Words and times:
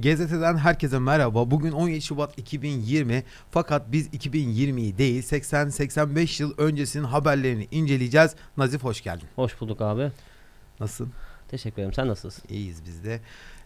GZT'den 0.00 0.56
herkese 0.56 0.98
merhaba. 0.98 1.50
Bugün 1.50 1.72
17 1.72 2.02
Şubat 2.02 2.38
2020 2.38 3.24
fakat 3.50 3.92
biz 3.92 4.08
2020'yi 4.08 4.98
değil 4.98 5.22
80-85 5.22 6.42
yıl 6.42 6.54
öncesinin 6.58 7.04
haberlerini 7.04 7.68
inceleyeceğiz. 7.70 8.34
Nazif 8.56 8.84
hoş 8.84 9.02
geldin. 9.02 9.28
Hoş 9.36 9.60
bulduk 9.60 9.80
abi. 9.80 10.12
Nasılsın? 10.80 11.12
Teşekkür 11.48 11.76
ederim. 11.76 11.92
Sen 11.92 12.08
nasılsın? 12.08 12.44
İyiyiz 12.48 12.84
biz 12.86 13.04
de. 13.04 13.20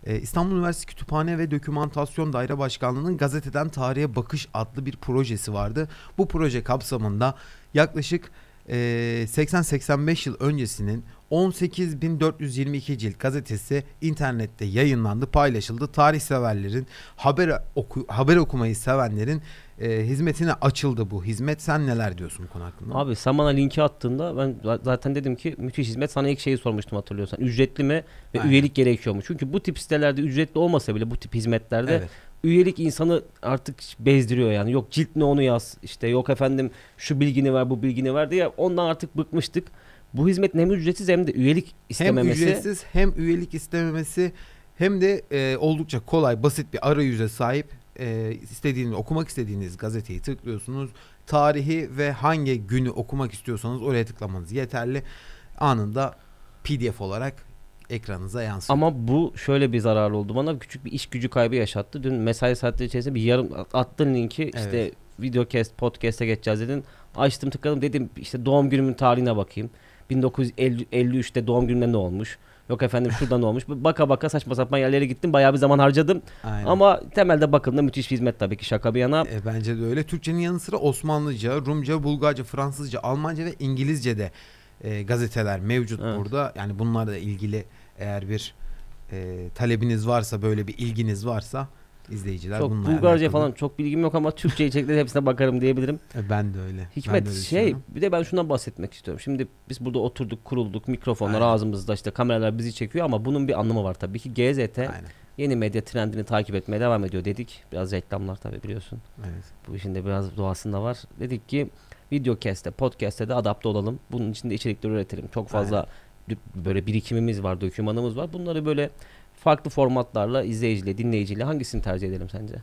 Ee, 0.05 0.19
İstanbul 0.21 0.57
Üniversitesi 0.57 0.87
Kütüphane 0.87 1.39
ve 1.39 1.51
Dokümantasyon 1.51 2.33
Daire 2.33 2.59
Başkanlığı'nın 2.59 3.17
Gazeteden 3.17 3.69
Tarihe 3.69 4.17
Bakış 4.17 4.49
adlı 4.55 4.87
bir 4.87 4.97
projesi 4.97 5.53
vardı. 5.53 5.89
Bu 6.19 6.29
proje 6.29 6.65
kapsamında 6.65 7.35
yaklaşık 7.75 8.31
80-85 8.69 10.29
yıl 10.29 10.37
öncesinin 10.41 11.05
18.422 11.31 12.99
cilt 12.99 13.19
gazetesi 13.19 13.85
internette 14.01 14.65
yayınlandı, 14.65 15.31
paylaşıldı. 15.31 15.87
Tarih 15.93 16.21
severlerin, 16.21 16.87
haber 17.17 17.63
oku, 17.75 18.07
haber 18.09 18.37
okumayı 18.37 18.77
sevenlerin 18.77 19.43
e, 19.81 20.07
hizmetine 20.07 20.53
açıldı 20.53 21.11
bu 21.11 21.25
hizmet. 21.25 21.63
Sen 21.63 21.87
neler 21.87 22.19
diyorsun 22.19 22.47
bu 22.49 22.53
konu 22.53 22.65
hakkında? 22.65 22.95
Abi 22.95 23.17
sen 23.17 23.39
bana 23.39 23.49
linki 23.49 23.83
attığında 23.83 24.37
ben 24.37 24.79
zaten 24.85 25.15
dedim 25.15 25.37
ki 25.37 25.55
müthiş 25.59 25.89
hizmet. 25.89 26.11
Sana 26.13 26.29
ilk 26.29 26.41
şeyi 26.41 26.59
sormuştum 26.59 26.97
hatırlıyorsan. 26.97 27.41
Ücretli 27.41 27.85
mi 27.85 28.05
ve 28.35 28.41
Aynen. 28.41 28.51
üyelik 28.53 28.75
gerekiyor 28.75 29.17
mu? 29.17 29.23
Çünkü 29.27 29.53
bu 29.53 29.61
tip 29.61 29.79
sitelerde 29.79 30.21
ücretli 30.21 30.59
olmasa 30.59 30.95
bile 30.95 31.11
bu 31.11 31.17
tip 31.17 31.35
hizmetlerde 31.35 31.97
Evet. 31.97 32.09
üyelik 32.45 32.79
insanı 32.79 33.23
artık 33.43 33.77
bezdiriyor 33.99 34.53
yani. 34.53 34.73
Yok 34.73 34.91
cilt 34.91 35.09
ne 35.17 35.25
onu 35.25 35.43
yaz. 35.43 35.77
işte 35.83 36.09
yok 36.09 36.31
efendim 36.31 36.71
şu 36.97 37.21
bilgini 37.21 37.55
ver 37.55 37.71
bu 37.71 37.83
bilgini 37.83 38.15
ver 38.15 38.31
diye 38.31 38.47
ondan 38.49 38.87
artık 38.87 39.17
bıkmıştık. 39.17 39.69
Bu 40.15 40.29
hizmetin 40.29 40.59
hem 40.59 40.71
ücretsiz 40.73 41.09
hem 41.09 41.27
de 41.27 41.33
üyelik 41.33 41.75
istememesi. 41.89 42.41
Hem 42.41 42.49
ücretsiz 42.49 42.85
hem 42.93 43.13
üyelik 43.17 43.55
istememesi 43.55 44.33
hem 44.77 45.01
de 45.01 45.23
e, 45.31 45.57
oldukça 45.57 46.01
kolay 46.01 46.43
basit 46.43 46.73
bir 46.73 46.91
arayüze 46.91 47.29
sahip 47.29 47.67
e, 47.99 48.35
istediğiniz 48.43 48.93
okumak 48.93 49.29
istediğiniz 49.29 49.77
gazeteyi 49.77 50.23
tıklıyorsunuz. 50.23 50.91
Tarihi 51.27 51.97
ve 51.97 52.13
hangi 52.13 52.61
günü 52.61 52.91
okumak 52.91 53.33
istiyorsanız 53.33 53.83
oraya 53.83 54.05
tıklamanız 54.05 54.53
yeterli. 54.53 55.03
Anında 55.59 56.15
PDF 56.65 57.01
olarak 57.01 57.35
ekranınıza 57.91 58.43
yansıyor. 58.43 58.79
Ama 58.79 59.09
bu 59.09 59.33
şöyle 59.37 59.73
bir 59.73 59.79
zararlı 59.79 60.17
oldu 60.17 60.37
bana. 60.37 60.59
Küçük 60.59 60.85
bir 60.85 60.93
iş 60.93 61.07
gücü 61.07 61.29
kaybı 61.29 61.55
yaşattı. 61.55 62.03
Dün 62.03 62.15
mesai 62.15 62.57
saatleri 62.57 62.89
içerisinde 62.89 63.15
bir 63.15 63.23
yarım 63.23 63.49
attın 63.73 64.15
linki 64.15 64.45
işte 64.45 64.79
Evet. 64.79 64.95
videocast 65.21 65.77
podcast'e 65.77 66.27
geçeceğiz 66.27 66.61
dedin. 66.61 66.85
Açtım 67.17 67.51
tıkladım 67.51 67.83
dedim 67.83 68.11
işte 68.17 68.47
doğum 68.47 68.71
günümün 68.71 68.95
tarihine 68.95 69.37
bakayım. 69.37 69.71
1953'te 70.11 71.47
doğum 71.47 71.67
günümde 71.67 71.93
ne 71.93 71.97
olmuş? 71.97 72.39
Yok 72.69 72.83
efendim 72.83 73.13
şurada 73.19 73.39
ne 73.39 73.47
olmuş? 73.47 73.65
Baka 73.69 74.09
baka 74.09 74.29
saçma 74.29 74.55
sapan 74.55 74.79
yerlere 74.79 75.07
gittim. 75.07 75.33
Bayağı 75.33 75.53
bir 75.53 75.59
zaman 75.59 75.79
harcadım. 75.79 76.23
Aynen. 76.45 76.67
Ama 76.67 77.01
temelde 77.15 77.53
bakımda 77.53 77.83
müthiş 77.83 78.11
bir 78.11 78.17
hizmet 78.17 78.39
tabii 78.39 78.57
ki 78.57 78.65
şaka 78.65 78.95
bir 78.95 79.01
yana. 79.01 79.21
E, 79.21 79.47
bence 79.47 79.79
de 79.79 79.85
öyle. 79.85 80.03
Türkçenin 80.03 80.39
yanı 80.39 80.61
sıra 80.61 80.77
Osmanlıca, 80.77 81.57
Rumca, 81.57 82.03
Bulgarca, 82.03 82.45
Fransızca, 82.45 83.01
Almanca 83.03 83.45
ve 83.45 83.55
İngilizce 83.59 84.19
de 84.19 84.31
e, 84.81 85.03
gazeteler 85.03 85.61
mevcut 85.61 86.01
Evet. 86.05 86.19
burada. 86.19 86.53
Yani 86.57 86.79
bunlarla 86.79 87.17
ilgili 87.17 87.65
eğer 87.99 88.29
bir 88.29 88.55
e, 89.13 89.49
talebiniz 89.55 90.09
varsa, 90.09 90.43
böyle 90.43 90.67
bir 90.67 90.79
ilginiz 90.79 91.27
varsa 91.27 91.69
izleyiciler 92.11 92.59
Çok 92.59 92.71
bununla 92.71 92.87
Bulgarca 92.87 93.09
alakalı. 93.27 93.31
falan 93.31 93.53
çok 93.53 93.79
bilgim 93.79 94.01
yok 94.01 94.15
ama 94.15 94.31
Türkçe 94.31 94.67
içerikleri 94.67 95.01
hepsine 95.01 95.27
bakarım 95.27 95.61
diyebilirim. 95.61 96.01
E, 96.15 96.31
ben 96.31 96.55
de 96.55 96.61
öyle. 96.61 96.79
Ben 96.79 96.85
de 96.85 96.97
Hikmet 96.97 97.27
öyle 97.29 97.37
şey 97.41 97.77
bir 97.89 98.03
de 98.03 98.13
ben 98.13 98.23
şundan 98.23 98.49
bahsetmek 98.49 98.95
istiyorum. 98.95 99.21
Şimdi 99.21 99.49
biz 99.69 99.81
burada 99.85 99.99
oturduk 99.99 100.45
kurulduk 100.45 100.89
mikrofonlar 100.89 101.35
Aynen. 101.35 101.47
ağzımızda 101.47 101.95
işte 101.95 102.11
kameralar 102.11 102.59
bizi 102.59 102.75
çekiyor 102.75 103.05
ama 103.05 103.25
bunun 103.25 103.49
bir 103.49 103.61
anlamı 103.61 103.85
var 103.85 103.95
tabii 103.95 104.19
ki. 104.19 104.31
GZT 104.35 104.79
Aynen. 104.79 104.95
yeni 105.39 105.57
medya 105.57 105.85
trendini 105.85 106.25
takip 106.25 106.55
etmeye 106.55 106.81
devam 106.81 107.05
ediyor 107.05 107.25
dedik. 107.25 107.63
Biraz 107.73 107.93
reklamlar 107.93 108.37
tabii 108.37 108.63
biliyorsun. 108.63 108.99
Evet. 109.21 109.45
Bu 109.69 109.77
işin 109.77 109.95
de 109.95 110.05
biraz 110.05 110.37
doğasında 110.37 110.83
var. 110.83 110.99
Dedik 111.21 111.49
ki 111.49 111.71
videocast'te 112.13 112.71
podcast'te 112.71 113.29
de 113.29 113.35
adapte 113.35 113.69
olalım. 113.69 113.99
Bunun 114.13 114.31
için 114.33 114.51
de 114.51 114.55
içerikler 114.55 114.91
üretelim. 114.91 115.29
Çok 115.35 115.49
fazla 115.49 115.87
dü- 116.29 116.37
böyle 116.55 116.87
birikimimiz 116.87 117.43
var, 117.43 117.61
dokümanımız 117.61 118.17
var. 118.17 118.33
Bunları 118.33 118.67
böyle 118.67 118.91
farklı 119.41 119.71
formatlarla 119.71 120.43
izleyiciyle, 120.43 120.99
dinleyiciyle 120.99 121.45
hangisini 121.45 121.83
tercih 121.83 122.09
edelim 122.09 122.29
sence? 122.31 122.55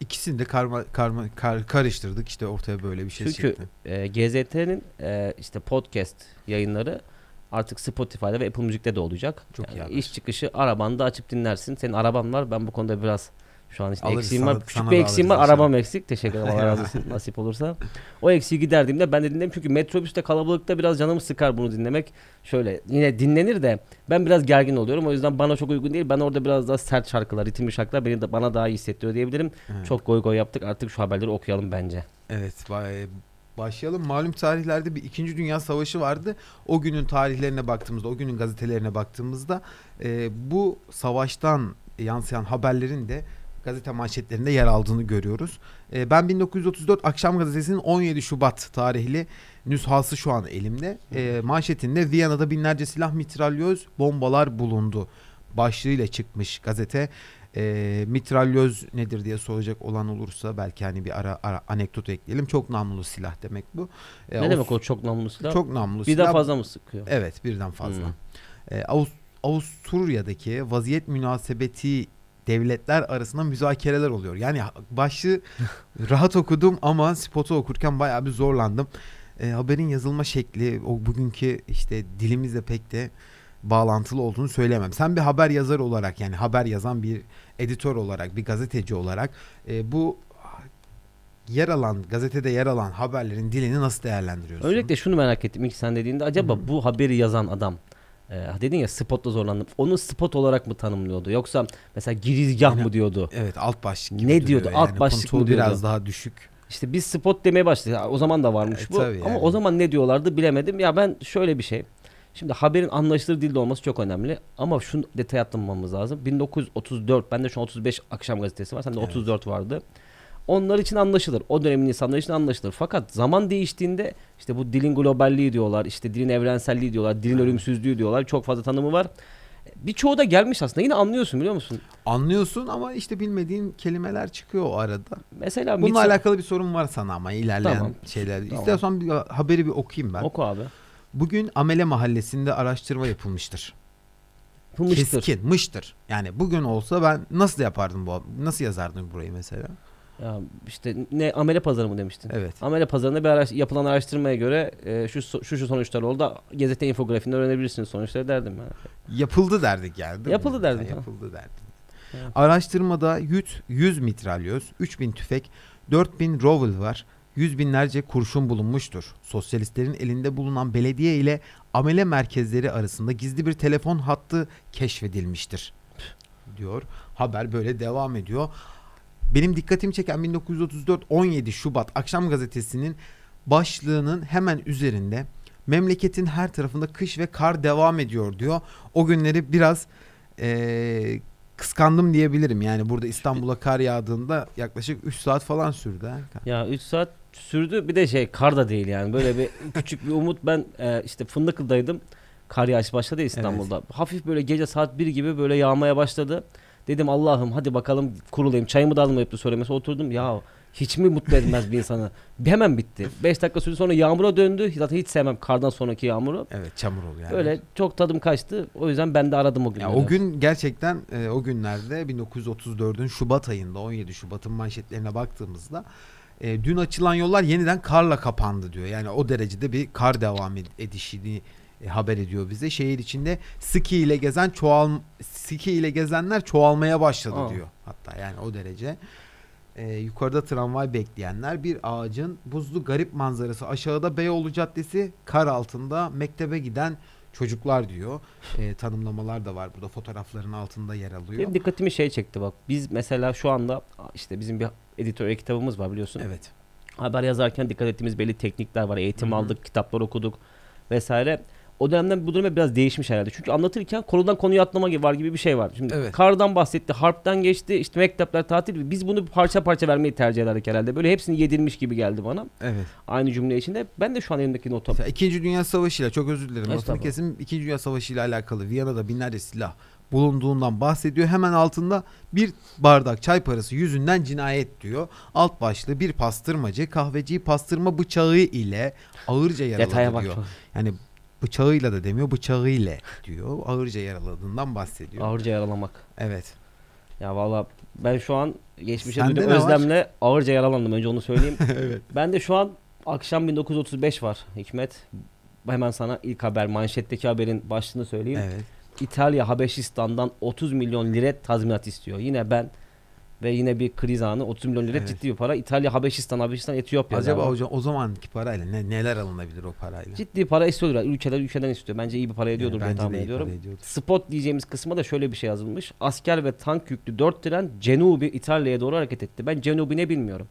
İkisini 0.00 0.38
de 0.38 0.44
karma, 0.44 0.84
karma, 0.84 1.24
kar- 1.36 1.66
karıştırdık 1.66 2.28
işte 2.28 2.46
ortaya 2.46 2.82
böyle 2.82 3.04
bir 3.04 3.10
şey 3.10 3.26
Çünkü 3.32 3.48
çıktı. 3.48 3.68
e, 3.84 4.06
GZT'nin 4.06 4.84
e, 5.00 5.34
işte 5.38 5.60
podcast 5.60 6.16
yayınları 6.46 7.00
artık 7.52 7.80
Spotify'da 7.80 8.40
ve 8.40 8.46
Apple 8.46 8.62
Müzik'te 8.62 8.94
de 8.94 9.00
olacak. 9.00 9.42
Çok 9.52 9.66
iyi 9.68 9.78
Yani 9.78 9.82
haber. 9.82 9.94
iş 9.96 10.12
çıkışı 10.12 10.50
arabanda 10.54 11.04
açıp 11.04 11.30
dinlersin. 11.30 11.76
Senin 11.76 11.92
araban 11.92 12.32
var. 12.32 12.50
Ben 12.50 12.66
bu 12.66 12.70
konuda 12.70 13.02
biraz 13.02 13.30
şu 13.70 13.84
an 13.84 13.92
işte 13.92 14.06
Alırız, 14.06 14.24
eksiğim 14.24 14.44
sana- 14.44 14.54
var. 14.54 14.60
Küçük 14.60 14.78
sana 14.78 14.90
bir 14.90 14.98
eksiğim 14.98 15.30
var. 15.30 15.38
Arabam 15.48 15.74
eksik. 15.74 16.08
Teşekkür 16.08 16.38
ederim. 16.38 16.54
Allah 16.56 16.66
razı 16.66 16.82
olsun 16.82 17.04
nasip 17.10 17.38
olursa. 17.38 17.76
O 18.22 18.30
eksiği 18.30 18.60
giderdiğimde 18.60 19.12
ben 19.12 19.22
de 19.22 19.34
dinlerim. 19.34 19.50
Çünkü 19.54 19.68
metrobüste 19.68 20.22
kalabalıkta 20.22 20.78
biraz 20.78 20.98
canımı 20.98 21.20
sıkar 21.20 21.56
bunu 21.56 21.72
dinlemek. 21.72 22.12
Şöyle 22.44 22.80
yine 22.88 23.18
dinlenir 23.18 23.62
de 23.62 23.78
ben 24.10 24.26
biraz 24.26 24.46
gergin 24.46 24.76
oluyorum. 24.76 25.06
O 25.06 25.12
yüzden 25.12 25.38
bana 25.38 25.56
çok 25.56 25.70
uygun 25.70 25.94
değil. 25.94 26.08
Ben 26.08 26.20
orada 26.20 26.44
biraz 26.44 26.68
daha 26.68 26.78
sert 26.78 27.08
şarkılar, 27.08 27.46
ritimli 27.46 27.72
şarkılar 27.72 28.04
beni 28.04 28.20
de 28.20 28.32
bana 28.32 28.54
daha 28.54 28.68
iyi 28.68 28.74
hissettiriyor 28.74 29.14
diyebilirim. 29.14 29.50
Evet. 29.76 29.86
Çok 29.86 30.06
goy 30.06 30.22
goy 30.22 30.36
yaptık. 30.36 30.62
Artık 30.62 30.90
şu 30.90 31.02
haberleri 31.02 31.30
okuyalım 31.30 31.72
bence. 31.72 32.04
Evet 32.30 32.54
bay- 32.70 33.06
başlayalım. 33.58 34.06
Malum 34.06 34.32
tarihlerde 34.32 34.94
bir 34.94 35.04
İkinci 35.04 35.36
Dünya 35.36 35.60
Savaşı 35.60 36.00
vardı. 36.00 36.36
O 36.66 36.80
günün 36.80 37.04
tarihlerine 37.04 37.66
baktığımızda, 37.66 38.08
o 38.08 38.16
günün 38.16 38.36
gazetelerine 38.36 38.94
baktığımızda 38.94 39.62
e, 40.04 40.28
bu 40.50 40.78
savaştan 40.90 41.74
yansıyan 41.98 42.44
haberlerin 42.44 43.08
de 43.08 43.24
gazete 43.66 43.90
manşetlerinde 43.90 44.50
yer 44.50 44.66
aldığını 44.66 45.02
görüyoruz. 45.02 45.58
E, 45.92 46.10
ben 46.10 46.28
1934 46.28 47.00
Akşam 47.04 47.38
Gazetesi'nin 47.38 47.78
17 47.78 48.22
Şubat 48.22 48.70
tarihli 48.72 49.26
nüshası 49.66 50.16
şu 50.16 50.32
an 50.32 50.46
elimde. 50.46 50.98
E, 51.14 51.40
manşetinde 51.44 52.10
Viyana'da 52.10 52.50
binlerce 52.50 52.86
silah 52.86 53.12
mitralyöz 53.12 53.86
bombalar 53.98 54.58
bulundu 54.58 55.08
başlığıyla 55.54 56.06
çıkmış 56.06 56.58
gazete. 56.58 57.08
E, 57.56 58.04
mitralyöz 58.08 58.86
nedir 58.94 59.24
diye 59.24 59.38
soracak 59.38 59.82
olan 59.82 60.08
olursa 60.08 60.56
belki 60.56 60.84
hani 60.84 61.04
bir 61.04 61.20
ara, 61.20 61.38
ara 61.42 61.60
anekdot 61.68 62.08
ekleyelim. 62.08 62.46
Çok 62.46 62.70
namlulu 62.70 63.04
silah 63.04 63.34
demek 63.42 63.64
bu. 63.74 63.88
E, 64.30 64.36
ne 64.36 64.40
Avust- 64.46 64.50
demek 64.50 64.72
o 64.72 64.78
çok 64.78 65.04
namlu 65.04 65.30
silah? 65.30 65.52
Çok 65.52 65.72
namlulu 65.72 66.06
Birden 66.06 66.22
silah. 66.22 66.32
fazla 66.32 66.56
mı 66.56 66.64
sıkıyor? 66.64 67.06
Evet 67.10 67.44
birden 67.44 67.70
fazla. 67.70 68.02
Hmm. 68.06 68.12
E, 68.78 68.82
Avust- 68.82 69.12
Avusturya'daki 69.42 70.70
vaziyet 70.70 71.08
münasebeti 71.08 72.06
devletler 72.46 73.02
arasında 73.02 73.44
müzakereler 73.44 74.08
oluyor. 74.08 74.34
Yani 74.34 74.62
başlığı 74.90 75.40
rahat 76.10 76.36
okudum 76.36 76.78
ama 76.82 77.14
spotu 77.14 77.54
okurken 77.54 77.98
bayağı 77.98 78.26
bir 78.26 78.30
zorlandım. 78.30 78.88
E, 79.40 79.50
haberin 79.50 79.88
yazılma 79.88 80.24
şekli 80.24 80.80
o 80.86 81.06
bugünkü 81.06 81.60
işte 81.68 82.04
dilimizle 82.20 82.62
pek 82.62 82.92
de 82.92 83.10
bağlantılı 83.62 84.22
olduğunu 84.22 84.48
söyleyemem. 84.48 84.92
Sen 84.92 85.16
bir 85.16 85.20
haber 85.20 85.50
yazar 85.50 85.78
olarak 85.78 86.20
yani 86.20 86.36
haber 86.36 86.66
yazan 86.66 87.02
bir 87.02 87.20
editör 87.58 87.96
olarak 87.96 88.36
bir 88.36 88.44
gazeteci 88.44 88.94
olarak 88.94 89.30
e, 89.68 89.92
bu 89.92 90.18
yer 91.48 91.68
alan 91.68 92.02
gazetede 92.02 92.50
yer 92.50 92.66
alan 92.66 92.90
haberlerin 92.90 93.52
dilini 93.52 93.80
nasıl 93.80 94.02
değerlendiriyorsun? 94.02 94.68
Öncelikle 94.68 94.96
şunu 94.96 95.16
merak 95.16 95.44
ettim 95.44 95.64
ilk 95.64 95.76
sen 95.76 95.96
dediğinde 95.96 96.24
acaba 96.24 96.56
Hı. 96.56 96.68
bu 96.68 96.84
haberi 96.84 97.16
yazan 97.16 97.46
adam 97.46 97.74
e, 98.30 98.46
dedin 98.60 98.78
ya 98.78 98.88
spotla 98.88 99.30
zorlandım. 99.30 99.66
Onu 99.78 99.98
spot 99.98 100.36
olarak 100.36 100.66
mı 100.66 100.74
tanımlıyordu 100.74 101.30
yoksa 101.30 101.66
mesela 101.94 102.12
girizgah 102.12 102.60
Yani- 102.70 102.82
mı 102.82 102.92
diyordu? 102.92 103.30
Evet 103.34 103.58
alt 103.58 103.84
başlık 103.84 104.20
Ne 104.20 104.46
diyordu? 104.46 104.70
Alt 104.74 104.88
yani. 104.88 105.00
başlık 105.00 105.24
mı 105.24 105.30
Kontrol 105.30 105.46
biraz 105.54 105.68
diyordu? 105.68 105.82
daha 105.82 106.06
düşük. 106.06 106.50
İşte 106.70 106.92
biz 106.92 107.06
spot 107.06 107.44
demeye 107.44 107.66
başladık. 107.66 107.98
O 108.10 108.18
zaman 108.18 108.42
da 108.42 108.54
varmış 108.54 108.80
E, 108.82 108.92
bu. 108.92 108.96
tabii 108.96 109.20
Ama 109.20 109.30
yani. 109.30 109.38
o 109.42 109.50
zaman 109.50 109.78
ne 109.78 109.92
diyorlardı 109.92 110.36
bilemedim. 110.36 110.80
Ya 110.80 110.96
ben 110.96 111.16
şöyle 111.22 111.58
bir 111.58 111.62
şey. 111.62 111.82
Şimdi 112.34 112.52
haberin 112.52 112.88
anlaşılır 112.88 113.40
dilde 113.40 113.58
olması 113.58 113.82
çok 113.82 113.98
önemli. 114.00 114.38
Ama 114.58 114.80
şu 114.80 115.02
detay 115.16 115.40
atlamamız 115.40 115.94
lazım. 115.94 116.24
1934, 116.24 117.32
bende 117.32 117.48
şu 117.48 117.60
an 117.60 117.64
35 117.64 118.00
akşam 118.10 118.40
gazetesi 118.40 118.76
var. 118.76 118.82
Sende 118.82 118.98
Evet. 118.98 119.08
34 119.08 119.46
vardı. 119.46 119.82
Onlar 120.46 120.78
için 120.78 120.96
anlaşılır. 120.96 121.42
O 121.48 121.64
dönemin 121.64 121.86
insanları 121.86 122.18
için 122.20 122.32
anlaşılır. 122.32 122.72
Fakat 122.72 123.12
zaman 123.12 123.50
değiştiğinde 123.50 124.14
işte 124.38 124.56
bu 124.56 124.72
dilin 124.72 124.94
globalliği 124.94 125.52
diyorlar. 125.52 125.86
işte 125.86 126.14
dilin 126.14 126.28
evrenselliği 126.28 126.92
diyorlar. 126.92 127.22
Dilin 127.22 127.38
ölümsüzlüğü 127.38 127.98
diyorlar. 127.98 128.24
Çok 128.24 128.44
fazla 128.44 128.62
tanımı 128.62 128.92
var. 128.92 129.06
Birçoğu 129.76 130.18
da 130.18 130.24
gelmiş 130.24 130.62
aslında. 130.62 130.80
Yine 130.82 130.94
anlıyorsun 130.94 131.40
biliyor 131.40 131.54
musun? 131.54 131.80
Anlıyorsun 132.06 132.66
ama 132.66 132.92
işte 132.92 133.20
bilmediğin 133.20 133.74
kelimeler 133.78 134.28
çıkıyor 134.32 134.64
o 134.64 134.76
arada. 134.78 135.16
Mesela 135.38 135.82
Bununla 135.82 135.98
Mitsa- 136.00 136.06
alakalı 136.06 136.38
bir 136.38 136.42
sorun 136.42 136.74
var 136.74 136.86
sana 136.86 137.14
ama 137.14 137.32
ilerleyen 137.32 137.78
Tamam. 137.78 137.92
şeyler. 138.06 138.38
Tamam. 138.48 138.58
İstersen 138.58 139.00
bir 139.00 139.08
haberi 139.08 139.66
bir 139.66 139.70
okuyayım 139.70 140.14
ben. 140.14 140.22
Oku 140.22 140.44
abi. 140.44 140.60
Bugün 141.14 141.50
Amele 141.54 141.84
Mahallesi'nde 141.84 142.54
araştırma 142.54 143.06
yapılmıştır. 143.06 143.74
Pılmıştır. 144.76 145.20
Keskin, 145.22 145.48
mıştır. 145.48 145.94
Yani 146.08 146.38
bugün 146.40 146.62
olsa 146.62 147.02
ben 147.02 147.20
nasıl 147.30 147.62
yapardım 147.62 148.06
bu? 148.06 148.22
Nasıl 148.40 148.64
yazardım 148.64 149.10
burayı 149.14 149.32
mesela? 149.32 149.68
Ya 150.22 150.40
işte 150.66 150.96
ne 151.12 151.32
amele 151.32 151.60
pazarı 151.60 151.88
mı 151.88 151.98
demiştin? 151.98 152.30
Evet. 152.34 152.62
Amele 152.62 152.86
pazarında 152.86 153.24
bir 153.24 153.28
araş- 153.28 153.52
yapılan 153.54 153.84
araştırmaya 153.84 154.34
göre 154.34 154.70
e, 154.84 155.08
şu 155.08 155.22
şu 155.22 155.44
şu 155.56 155.66
sonuçlar 155.66 156.02
oldu. 156.02 156.38
Gazete 156.54 156.86
infografiğinde 156.86 157.36
öğrenebilirsiniz 157.36 157.88
sonuçları 157.88 158.28
derdim 158.28 158.54
ben. 158.58 159.16
Yapıldı 159.16 159.62
derdik 159.62 159.98
yani. 159.98 160.14
değil 160.16 160.26
mi? 160.26 160.32
Yapıldı 160.32 160.62
derdim, 160.62 160.86
tamam. 160.88 161.04
Yapıldı 161.06 161.32
derdik. 161.32 161.66
Evet. 162.14 162.32
Araştırmada 162.34 163.18
100, 163.18 163.44
100 163.68 163.98
mitralyöz, 163.98 164.64
3000 164.80 165.12
tüfek, 165.12 165.50
4000 165.90 166.40
rovel 166.40 166.78
var. 166.80 167.04
Yüz 167.36 167.58
binlerce 167.58 168.02
kurşun 168.02 168.48
bulunmuştur. 168.48 169.14
Sosyalistlerin 169.22 169.94
elinde 169.94 170.36
bulunan 170.36 170.74
belediye 170.74 171.16
ile 171.16 171.40
amele 171.74 172.04
merkezleri 172.04 172.70
arasında 172.72 173.12
gizli 173.12 173.46
bir 173.46 173.52
telefon 173.52 173.98
hattı 173.98 174.48
keşfedilmiştir. 174.72 175.72
Diyor. 176.56 176.82
Haber 177.14 177.52
böyle 177.52 177.80
devam 177.80 178.16
ediyor. 178.16 178.48
Benim 179.34 179.56
dikkatimi 179.56 179.94
çeken 179.94 180.22
1934 180.22 181.02
17 181.10 181.52
Şubat 181.52 181.88
akşam 181.94 182.30
gazetesinin 182.30 182.96
başlığının 183.46 184.22
hemen 184.22 184.60
üzerinde 184.66 185.26
memleketin 185.66 186.26
her 186.26 186.52
tarafında 186.52 186.86
kış 186.86 187.18
ve 187.18 187.26
kar 187.26 187.62
devam 187.62 188.00
ediyor 188.00 188.38
diyor. 188.38 188.60
O 188.94 189.06
günleri 189.06 189.52
biraz 189.52 189.86
eee, 190.38 191.20
kıskandım 191.56 192.14
diyebilirim. 192.14 192.62
Yani 192.62 192.88
burada 192.88 193.06
İstanbul'a 193.06 193.54
kar 193.60 193.80
yağdığında 193.80 194.46
yaklaşık 194.56 195.04
3 195.06 195.14
saat 195.16 195.44
falan 195.44 195.70
sürdü. 195.70 196.06
ha. 196.06 196.18
Ya 196.46 196.68
3 196.68 196.80
saat 196.80 197.08
sürdü 197.32 197.88
bir 197.88 197.96
de 197.96 198.06
şey 198.06 198.26
kar 198.30 198.56
da 198.56 198.68
değil 198.68 198.86
yani 198.86 199.12
böyle 199.12 199.38
bir 199.38 199.48
küçük 199.74 200.06
bir 200.06 200.10
umut 200.12 200.38
ben 200.42 200.64
e, 200.78 201.02
işte 201.04 201.24
Fındıklı'daydım 201.24 202.00
kar 202.48 202.68
yağış 202.68 202.92
başladı 202.92 203.22
İstanbul'da 203.22 203.82
hafif 203.92 204.26
böyle 204.26 204.42
gece 204.42 204.66
saat 204.66 204.98
1 204.98 205.06
gibi 205.06 205.38
böyle 205.38 205.56
yağmaya 205.56 205.96
başladı 205.96 206.44
dedim 206.88 207.08
Allah'ım 207.08 207.52
hadi 207.52 207.74
bakalım 207.74 208.12
kurulayım. 208.30 208.66
Çayımı 208.66 208.96
da 208.96 209.02
almayıp 209.02 209.38
söylemesi 209.40 209.72
oturdum. 209.72 210.10
Ya 210.10 210.40
hiç 210.74 210.98
mi 210.98 211.08
mutlu 211.08 211.36
etmez 211.36 211.72
bir 211.72 211.78
insanı? 211.78 212.10
Hemen 212.44 212.78
bitti. 212.78 213.08
5 213.24 213.42
dakika 213.42 213.60
sürdü 213.60 213.76
sonra 213.76 213.92
yağmura 213.92 214.36
döndü. 214.36 214.72
Zaten 214.76 214.96
hiç 214.96 215.08
sevmem 215.08 215.36
kardan 215.40 215.70
sonraki 215.70 216.06
yağmuru. 216.06 216.46
Evet 216.50 216.76
çamur 216.76 217.02
oluyor 217.02 217.20
yani. 217.22 217.32
böyle 217.32 217.60
çok 217.74 217.96
tadım 217.96 218.18
kaçtı. 218.18 218.66
O 218.74 218.88
yüzden 218.88 219.14
ben 219.14 219.32
de 219.32 219.36
aradım 219.36 219.66
o 219.66 219.72
günleri. 219.72 219.90
Ya 219.90 219.96
o 219.96 220.06
gün 220.06 220.40
gerçekten 220.40 220.98
e, 221.12 221.28
o 221.28 221.42
günlerde 221.42 222.02
1934'ün 222.02 223.06
Şubat 223.06 223.48
ayında 223.48 223.78
17 223.78 224.14
Şubat'ın 224.14 224.52
manşetlerine 224.52 225.14
baktığımızda 225.14 225.84
e, 226.40 226.64
dün 226.64 226.76
açılan 226.76 227.14
yollar 227.14 227.42
yeniden 227.42 227.82
karla 227.82 228.16
kapandı 228.16 228.72
diyor. 228.72 228.86
Yani 228.86 229.10
o 229.10 229.28
derecede 229.28 229.72
bir 229.72 229.88
kar 229.92 230.20
devam 230.20 230.56
ed- 230.56 230.66
edişini 230.78 231.42
e, 231.84 231.88
haber 231.88 232.16
ediyor 232.16 232.50
bize. 232.50 232.70
Şehir 232.70 232.98
içinde 232.98 233.38
ski 233.60 233.96
ile 233.96 234.16
gezen 234.16 234.50
çoğal 234.50 234.90
ski 235.22 235.72
ile 235.72 235.90
gezenler 235.90 236.44
çoğalmaya 236.44 237.00
başladı 237.00 237.36
Aa. 237.36 237.50
diyor. 237.50 237.66
Hatta 237.84 238.20
yani 238.20 238.40
o 238.40 238.54
derece. 238.54 238.96
E, 239.76 239.94
yukarıda 239.94 240.44
tramvay 240.44 240.92
bekleyenler 240.94 241.64
bir 241.64 241.78
ağacın 241.82 242.38
buzlu 242.46 242.84
garip 242.84 243.14
manzarası 243.14 243.68
aşağıda 243.68 244.16
Beyoğlu 244.16 244.52
Caddesi 244.52 245.12
kar 245.24 245.46
altında 245.46 246.10
mektebe 246.10 246.58
giden 246.58 246.96
çocuklar 247.32 247.88
diyor. 247.88 248.20
E, 248.58 248.74
tanımlamalar 248.74 249.44
da 249.44 249.54
var 249.54 249.70
burada 249.74 249.88
fotoğrafların 249.88 250.52
altında 250.52 250.94
yer 250.94 251.12
alıyor. 251.12 251.38
Benim 251.38 251.54
dikkatimi 251.54 251.90
şey 251.90 252.10
çekti 252.10 252.40
bak 252.40 252.54
biz 252.68 252.92
mesela 252.92 253.32
şu 253.32 253.50
anda 253.50 253.82
işte 254.14 254.40
bizim 254.40 254.60
bir 254.60 254.68
editör 254.98 255.34
kitabımız 255.34 255.78
var 255.78 255.92
biliyorsun. 255.92 256.22
Evet. 256.26 256.50
haber 256.96 257.22
yazarken 257.22 257.70
dikkat 257.70 257.88
ettiğimiz 257.88 258.18
belli 258.18 258.34
teknikler 258.34 258.82
var. 258.82 258.96
Eğitim 258.96 259.28
Hı 259.28 259.34
hı. 259.34 259.38
aldık, 259.38 259.64
kitaplar 259.64 260.00
okuduk 260.00 260.38
vesaire. 260.90 261.42
O 261.80 261.90
dönemden 261.90 262.26
bu 262.26 262.34
döneme 262.34 262.56
biraz 262.56 262.76
değişmiş 262.76 263.10
herhalde. 263.10 263.30
Çünkü 263.30 263.50
anlatırken 263.52 264.02
konudan 264.02 264.36
konuya 264.36 264.62
atlama 264.62 264.88
gibi 264.88 265.02
var 265.02 265.14
gibi 265.14 265.32
bir 265.32 265.38
şey 265.38 265.58
var. 265.58 265.70
Şimdi 265.76 265.94
Evet. 265.96 266.12
kardan 266.12 266.54
bahsetti, 266.54 266.92
harpten 266.92 267.42
geçti, 267.42 267.74
işte 267.74 268.00
mektepler 268.00 268.48
tatil. 268.48 268.90
Biz 268.90 269.06
bunu 269.06 269.26
parça 269.26 269.64
parça 269.64 269.88
vermeyi 269.88 270.14
tercih 270.14 270.42
ederdik 270.42 270.66
herhalde. 270.66 270.96
Böyle 270.96 271.12
hepsini 271.12 271.40
yedirmiş 271.40 271.76
gibi 271.78 271.96
geldi 271.96 272.24
bana. 272.24 272.46
Evet. 272.60 272.86
Aynı 273.08 273.32
cümle 273.32 273.56
içinde. 273.56 273.86
Ben 274.00 274.14
de 274.14 274.20
şu 274.20 274.34
an 274.34 274.40
elimdeki 274.40 274.70
nota. 274.70 274.92
Mesela 274.92 275.08
İkinci 275.08 275.42
Dünya 275.42 275.64
Savaşı 275.64 276.02
ile 276.02 276.10
çok 276.10 276.28
özür 276.28 276.48
dilerim. 276.48 276.70
Estağfurullah. 276.70 277.02
kesin. 277.02 277.36
İkinci 277.40 277.64
Dünya 277.64 277.78
Savaşı 277.78 278.12
ile 278.12 278.20
alakalı 278.20 278.68
Viyana'da 278.68 279.08
binlerce 279.08 279.38
silah 279.38 279.72
bulunduğundan 280.12 280.80
bahsediyor. 280.80 281.26
Hemen 281.28 281.52
altında 281.52 282.02
bir 282.32 282.50
bardak 282.78 283.22
çay 283.22 283.40
parası 283.40 283.74
yüzünden 283.74 284.22
cinayet 284.22 284.80
diyor. 284.80 285.08
Alt 285.34 285.60
başlığı 285.60 286.00
bir 286.00 286.12
pastırmacı 286.12 286.90
kahveciyi 286.90 287.40
pastırma 287.40 287.98
bıçağı 287.98 288.36
ile 288.36 288.92
ağırca 289.28 289.64
yaraladı 289.64 289.90
Detaya 289.90 290.14
bak. 290.14 290.22
diyor. 290.22 290.34
çok. 290.34 290.44
Yani 290.74 290.92
bıçağıyla 291.42 291.92
da 291.92 292.04
demiyor 292.04 292.30
bıçağı 292.30 292.68
ile 292.68 292.98
diyor. 293.24 293.58
Ağırca 293.66 294.00
yaraladığından 294.00 294.74
bahsediyor. 294.74 295.26
Ağırca 295.26 295.50
yaralamak. 295.52 295.90
Evet. 296.18 296.54
Ya 297.20 297.36
valla 297.36 297.66
ben 297.94 298.18
şu 298.18 298.34
an 298.34 298.54
geçmişe 298.84 299.20
Sende 299.20 299.36
duyduğum 299.36 299.50
ne 299.50 299.54
var? 299.54 299.62
özlemle 299.62 300.10
ağırca 300.20 300.52
yaralandım. 300.52 300.92
Önce 300.92 301.08
onu 301.08 301.20
söyleyeyim. 301.20 301.56
evet. 301.78 302.02
Ben 302.14 302.32
de 302.32 302.40
şu 302.40 302.54
an 302.54 302.70
akşam 303.06 303.48
1935 303.48 304.22
var 304.22 304.38
Hikmet. 304.56 305.06
Hemen 305.68 305.90
sana 305.90 306.18
ilk 306.22 306.42
haber 306.42 306.66
manşetteki 306.66 307.28
haberin 307.28 307.70
başlığını 307.70 308.06
söyleyeyim. 308.06 308.40
Evet. 308.44 308.64
İtalya 309.00 309.48
Habeşistan'dan 309.48 310.30
30 310.40 310.72
milyon 310.72 311.12
lira 311.12 311.32
tazminat 311.42 311.86
istiyor. 311.86 312.18
Yine 312.18 312.50
ben 312.50 312.70
ve 313.42 313.50
yine 313.50 313.78
bir 313.78 313.92
kriz 313.92 314.22
anı 314.22 314.44
30 314.46 314.64
milyon 314.64 314.86
lira 314.86 314.98
Evet. 314.98 315.08
ciddi 315.08 315.28
bir 315.28 315.36
para. 315.36 315.54
İtalya 315.54 315.94
Habeşistan, 315.94 316.40
Habeşistan, 316.40 316.76
Etiyopya. 316.76 317.18
Acaba 317.18 317.36
galiba. 317.36 317.50
hocam 317.52 317.68
o 317.70 317.80
zamanki 317.80 318.28
parayla 318.28 318.64
ne, 318.66 318.88
neler 318.90 319.16
alınabilir 319.16 319.64
o 319.64 319.72
parayla? 319.80 320.14
ciddi 320.14 320.44
para 320.44 320.66
istiyorlar. 320.66 321.04
Ülkeler 321.04 321.40
ülkeden 321.40 321.68
istiyor. 321.70 321.98
Bence 321.98 322.18
iyi 322.18 322.28
bir 322.28 322.34
para 322.34 322.50
ediyordur 322.50 322.78
diye 322.80 322.88
Bence 322.88 322.98
de 322.98 323.02
tahmin 323.02 323.18
ediyorum. 323.18 323.50
Spot 323.82 324.30
diyeceğimiz 324.30 324.64
kısma 324.64 324.96
da 324.96 325.02
şöyle 325.02 325.32
bir 325.32 325.36
şey 325.36 325.48
yazılmış. 325.48 325.92
Asker 326.00 326.44
ve 326.44 326.52
tank 326.52 326.90
yüklü 326.90 327.18
4 327.18 327.42
tren 327.42 327.70
Cenubi 327.80 328.26
İtalya'ya 328.26 328.80
doğru 328.80 328.96
hareket 328.96 329.22
etti. 329.22 329.46
Ben 329.46 329.60
Cenubi 329.60 329.96
ne 329.96 330.08
bilmiyorum. 330.08 330.48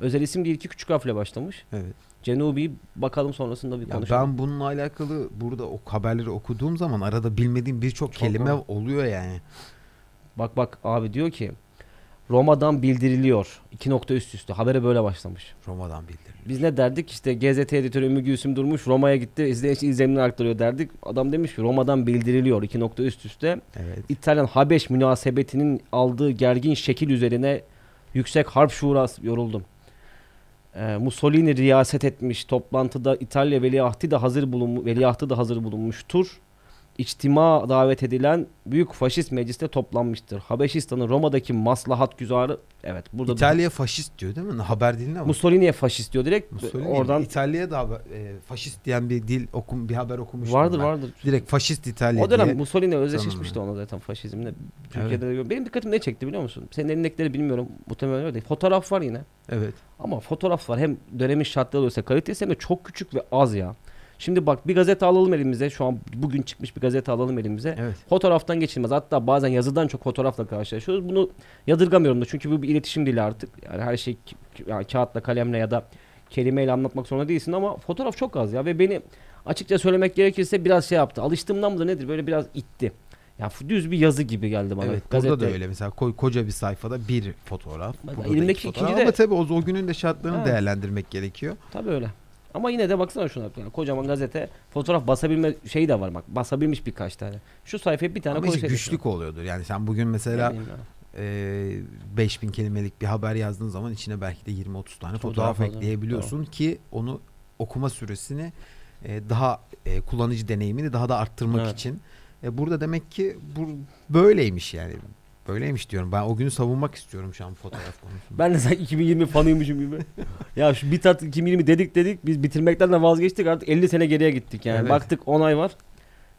Özel 0.00 0.20
isim 0.20 0.44
değil 0.44 0.56
iki 0.56 0.68
küçük 0.68 0.90
harfle 0.90 1.14
başlamış. 1.14 1.64
Evet. 1.72 1.94
Cenubi 2.22 2.72
bakalım 2.96 3.34
sonrasında 3.34 3.80
bir 3.80 3.86
Ya 3.88 3.94
konuşalım. 3.94 4.30
ben 4.30 4.38
bununla 4.38 4.64
alakalı 4.64 5.28
burada 5.40 5.64
o 5.68 5.80
haberleri 5.84 6.30
okuduğum 6.30 6.76
zaman 6.76 7.00
arada 7.00 7.36
bilmediğim 7.36 7.82
birçok 7.82 8.12
Çok 8.12 8.20
kelime 8.20 8.52
var. 8.52 8.62
oluyor 8.68 9.04
yani. 9.04 9.40
Bak 10.36 10.56
bak 10.56 10.78
abi 10.84 11.12
diyor 11.12 11.30
ki 11.30 11.52
Roma'dan 12.30 12.82
bildiriliyor. 12.82 13.60
İki 13.72 13.90
nokta 13.90 14.14
üst 14.14 14.34
üste. 14.34 14.52
Habere 14.52 14.84
böyle 14.84 15.02
başlamış. 15.02 15.54
Roma'dan 15.68 16.02
bildiriliyor. 16.02 16.36
Biz 16.48 16.60
ne 16.60 16.76
derdik? 16.76 17.10
İşte 17.10 17.34
GZT 17.34 17.72
editörü 17.72 18.06
Ümmü 18.06 18.20
Gülsüm 18.20 18.56
Durmuş 18.56 18.86
Roma'ya 18.86 19.16
gitti. 19.16 19.44
İzleyici 19.44 19.86
izlenimini 19.86 20.22
aktarıyor 20.22 20.58
derdik. 20.58 20.90
Adam 21.02 21.32
demiş 21.32 21.54
ki 21.54 21.62
Roma'dan 21.62 22.06
bildiriliyor. 22.06 22.62
iki 22.62 22.80
nokta 22.80 23.02
üst 23.02 23.26
üste. 23.26 23.60
Evet. 23.76 23.98
İtalyan 24.08 24.46
Habeş 24.46 24.90
münasebetinin 24.90 25.80
aldığı 25.92 26.30
gergin 26.30 26.74
şekil 26.74 27.10
üzerine 27.10 27.62
yüksek 28.14 28.46
harp 28.46 28.70
şurası 28.70 29.26
yoruldum. 29.26 29.64
Ee, 30.74 30.96
Mussolini 30.96 31.56
riyaset 31.56 32.04
etmiş. 32.04 32.44
Toplantıda 32.44 33.16
İtalya 33.16 33.62
veliahtı 33.62 34.10
da 34.10 34.22
hazır 34.22 34.52
bulunmu 34.52 34.84
veliahtı 34.84 35.30
da 35.30 35.38
hazır 35.38 35.64
bulunmuştur. 35.64 36.40
İçtima 36.98 37.68
davet 37.68 38.02
edilen 38.02 38.46
büyük 38.66 38.92
faşist 38.92 39.32
mecliste 39.32 39.68
toplanmıştır. 39.68 40.38
Habeşistan'ın 40.38 41.08
Roma'daki 41.08 41.52
maslahat 41.52 42.18
güzarı 42.18 42.58
evet 42.84 43.04
burada 43.12 43.32
İtalya 43.32 43.70
faşist 43.70 44.18
diyor 44.18 44.34
değil 44.36 44.46
mi? 44.46 44.62
Haber 44.62 44.98
diline 44.98 45.20
bak. 45.20 45.26
Mussolini'ye 45.26 45.72
faşist 45.72 46.12
diyor 46.12 46.24
direkt. 46.24 46.52
Mussolini 46.52 46.88
oradan 46.88 47.22
İtalya'ya 47.22 47.70
da 47.70 47.78
haber- 47.78 48.00
e, 48.14 48.40
faşist 48.40 48.84
diyen 48.84 49.10
bir 49.10 49.28
dil 49.28 49.46
okum 49.52 49.88
bir 49.88 49.94
haber 49.94 50.18
okumuştum 50.18 50.54
vardır 50.58 50.78
ben. 50.78 50.84
vardır. 50.84 51.10
Direkt 51.24 51.50
faşist 51.50 51.86
İtalya 51.86 52.24
O 52.24 52.30
dönem 52.30 52.46
diye. 52.46 52.54
Mussolini 52.56 52.96
özdeşleşmişti 52.96 53.58
ona 53.58 53.74
zaten 53.74 53.98
faşizmle. 53.98 54.54
Türkiye'de 54.90 55.36
de 55.36 55.50
benim 55.50 55.66
dikkatimi 55.66 55.94
ne 55.94 55.98
çekti 55.98 56.26
biliyor 56.26 56.42
musun? 56.42 56.68
Senin 56.70 56.88
elindekileri 56.88 57.34
bilmiyorum. 57.34 57.68
Muhtemelen 57.88 58.24
öyle. 58.24 58.40
Fotoğraf 58.40 58.92
var 58.92 59.00
yine. 59.02 59.20
Evet. 59.48 59.74
Ama 59.98 60.20
fotoğraf 60.20 60.70
var. 60.70 60.78
Hem 60.78 60.96
dönemin 61.18 61.44
şartları 61.44 61.82
olsa 61.82 62.02
kalitesi 62.02 62.44
hem 62.44 62.50
de 62.50 62.54
çok 62.54 62.84
küçük 62.84 63.14
ve 63.14 63.22
az 63.32 63.54
ya. 63.54 63.74
Şimdi 64.18 64.46
bak 64.46 64.66
bir 64.68 64.74
gazete 64.74 65.06
alalım 65.06 65.34
elimize. 65.34 65.70
Şu 65.70 65.84
an 65.84 65.98
bugün 66.14 66.42
çıkmış 66.42 66.76
bir 66.76 66.80
gazete 66.80 67.12
alalım 67.12 67.38
elimize. 67.38 67.76
Evet. 67.80 67.96
Fotoğraftan 68.08 68.60
geçilmez. 68.60 68.90
Hatta 68.90 69.26
bazen 69.26 69.48
yazıdan 69.48 69.86
çok 69.88 70.04
fotoğrafla 70.04 70.46
karşılaşıyoruz. 70.46 71.08
Bunu 71.08 71.30
yadırgamıyorum 71.66 72.20
da 72.20 72.24
çünkü 72.24 72.50
bu 72.50 72.62
bir 72.62 72.68
iletişim 72.68 73.06
dili 73.06 73.22
artık. 73.22 73.50
Yani 73.64 73.82
her 73.82 73.96
şey 73.96 74.16
yani 74.66 74.84
kağıtla, 74.84 75.20
kalemle 75.20 75.58
ya 75.58 75.70
da 75.70 75.84
kelimeyle 76.30 76.72
anlatmak 76.72 77.06
zorunda 77.06 77.28
değilsin 77.28 77.52
ama 77.52 77.76
fotoğraf 77.76 78.16
çok 78.16 78.36
az 78.36 78.52
ya 78.52 78.64
ve 78.64 78.78
beni 78.78 79.00
açıkça 79.46 79.78
söylemek 79.78 80.14
gerekirse 80.16 80.64
biraz 80.64 80.84
şey 80.88 80.96
yaptı. 80.96 81.22
Alıştığımdan 81.22 81.72
mıdır 81.72 81.86
nedir 81.86 82.08
böyle 82.08 82.26
biraz 82.26 82.46
itti. 82.54 82.92
Ya 83.38 83.50
düz 83.68 83.90
bir 83.90 83.98
yazı 83.98 84.22
gibi 84.22 84.48
geldi 84.50 84.76
bana. 84.76 84.86
Evet. 84.86 85.10
Gazete. 85.10 85.30
Burada 85.30 85.46
da 85.46 85.50
öyle 85.52 85.66
mesela 85.66 85.90
ko- 85.90 86.16
koca 86.16 86.46
bir 86.46 86.50
sayfada 86.50 87.08
bir 87.08 87.32
fotoğraf. 87.44 87.96
Bak, 88.04 88.14
elimdeki 88.26 88.52
iki 88.52 88.66
fotoğraf. 88.68 88.84
ikinci 88.90 88.98
de- 88.98 89.02
Ama 89.02 89.12
tabii 89.12 89.34
o, 89.34 89.56
o 89.58 89.62
günün 89.64 89.88
de 89.88 89.94
şartlarını 89.94 90.38
Ha. 90.38 90.44
değerlendirmek 90.46 91.10
gerekiyor. 91.10 91.56
Tabii 91.70 91.90
öyle. 91.90 92.06
Ama 92.56 92.70
yine 92.70 92.88
de 92.88 92.98
baksana 92.98 93.28
şuna. 93.28 93.44
Yani 93.56 93.70
kocaman 93.70 94.06
gazete 94.06 94.48
fotoğraf 94.70 95.06
basabilme 95.06 95.54
şeyi 95.68 95.88
de 95.88 96.00
var 96.00 96.14
bak. 96.14 96.24
Basabilmiş 96.28 96.86
birkaç 96.86 97.16
tane. 97.16 97.36
Şu 97.64 97.78
sayfaya 97.78 98.14
bir 98.14 98.22
tane 98.22 98.38
Ama 98.38 98.46
işte 98.46 98.66
güçlük 98.66 99.06
oluyordur. 99.06 99.42
Yani 99.42 99.64
sen 99.64 99.86
bugün 99.86 100.08
mesela 100.08 100.54
e, 101.18 101.76
5000 102.16 102.48
kelimelik 102.48 103.00
bir 103.00 103.06
haber 103.06 103.34
yazdığın 103.34 103.68
zaman 103.68 103.92
içine 103.92 104.20
belki 104.20 104.46
de 104.46 104.50
20-30 104.50 104.98
tane 104.98 105.18
fotoğraf 105.18 105.56
fazla. 105.58 105.76
ekleyebiliyorsun 105.76 106.44
ki 106.44 106.78
onu 106.92 107.20
okuma 107.58 107.90
süresini 107.90 108.52
e, 109.04 109.20
daha 109.28 109.60
e, 109.86 110.00
kullanıcı 110.00 110.48
deneyimini 110.48 110.92
daha 110.92 111.08
da 111.08 111.16
arttırmak 111.16 111.60
Evet. 111.60 111.74
için. 111.74 112.00
E, 112.42 112.58
burada 112.58 112.80
demek 112.80 113.10
ki 113.10 113.36
bu 113.56 113.68
böyleymiş 114.10 114.74
yani. 114.74 114.92
Böyleymiş 115.48 115.90
diyorum. 115.90 116.12
Ben 116.12 116.22
o 116.22 116.36
günü 116.36 116.50
savunmak 116.50 116.94
istiyorum 116.94 117.34
şu 117.34 117.46
an 117.46 117.54
fotoğraf 117.54 118.00
konusunda. 118.00 118.38
Ben 118.38 118.54
de 118.54 118.58
sanki 118.58 118.82
2020 118.82 119.26
fanıymışım 119.26 119.80
gibi. 119.80 119.98
ya 120.56 120.74
şu 120.74 120.90
bir 120.90 121.00
tat 121.00 121.22
2020 121.22 121.66
dedik 121.66 121.94
dedik 121.94 122.26
biz 122.26 122.42
bitirmekten 122.42 122.92
de 122.92 123.02
vazgeçtik 123.02 123.46
artık 123.46 123.68
50 123.68 123.88
sene 123.88 124.06
geriye 124.06 124.30
gittik 124.30 124.66
yani. 124.66 124.80
Evet. 124.80 124.90
Baktık 124.90 125.28
10 125.28 125.40
ay 125.40 125.56
var. 125.58 125.72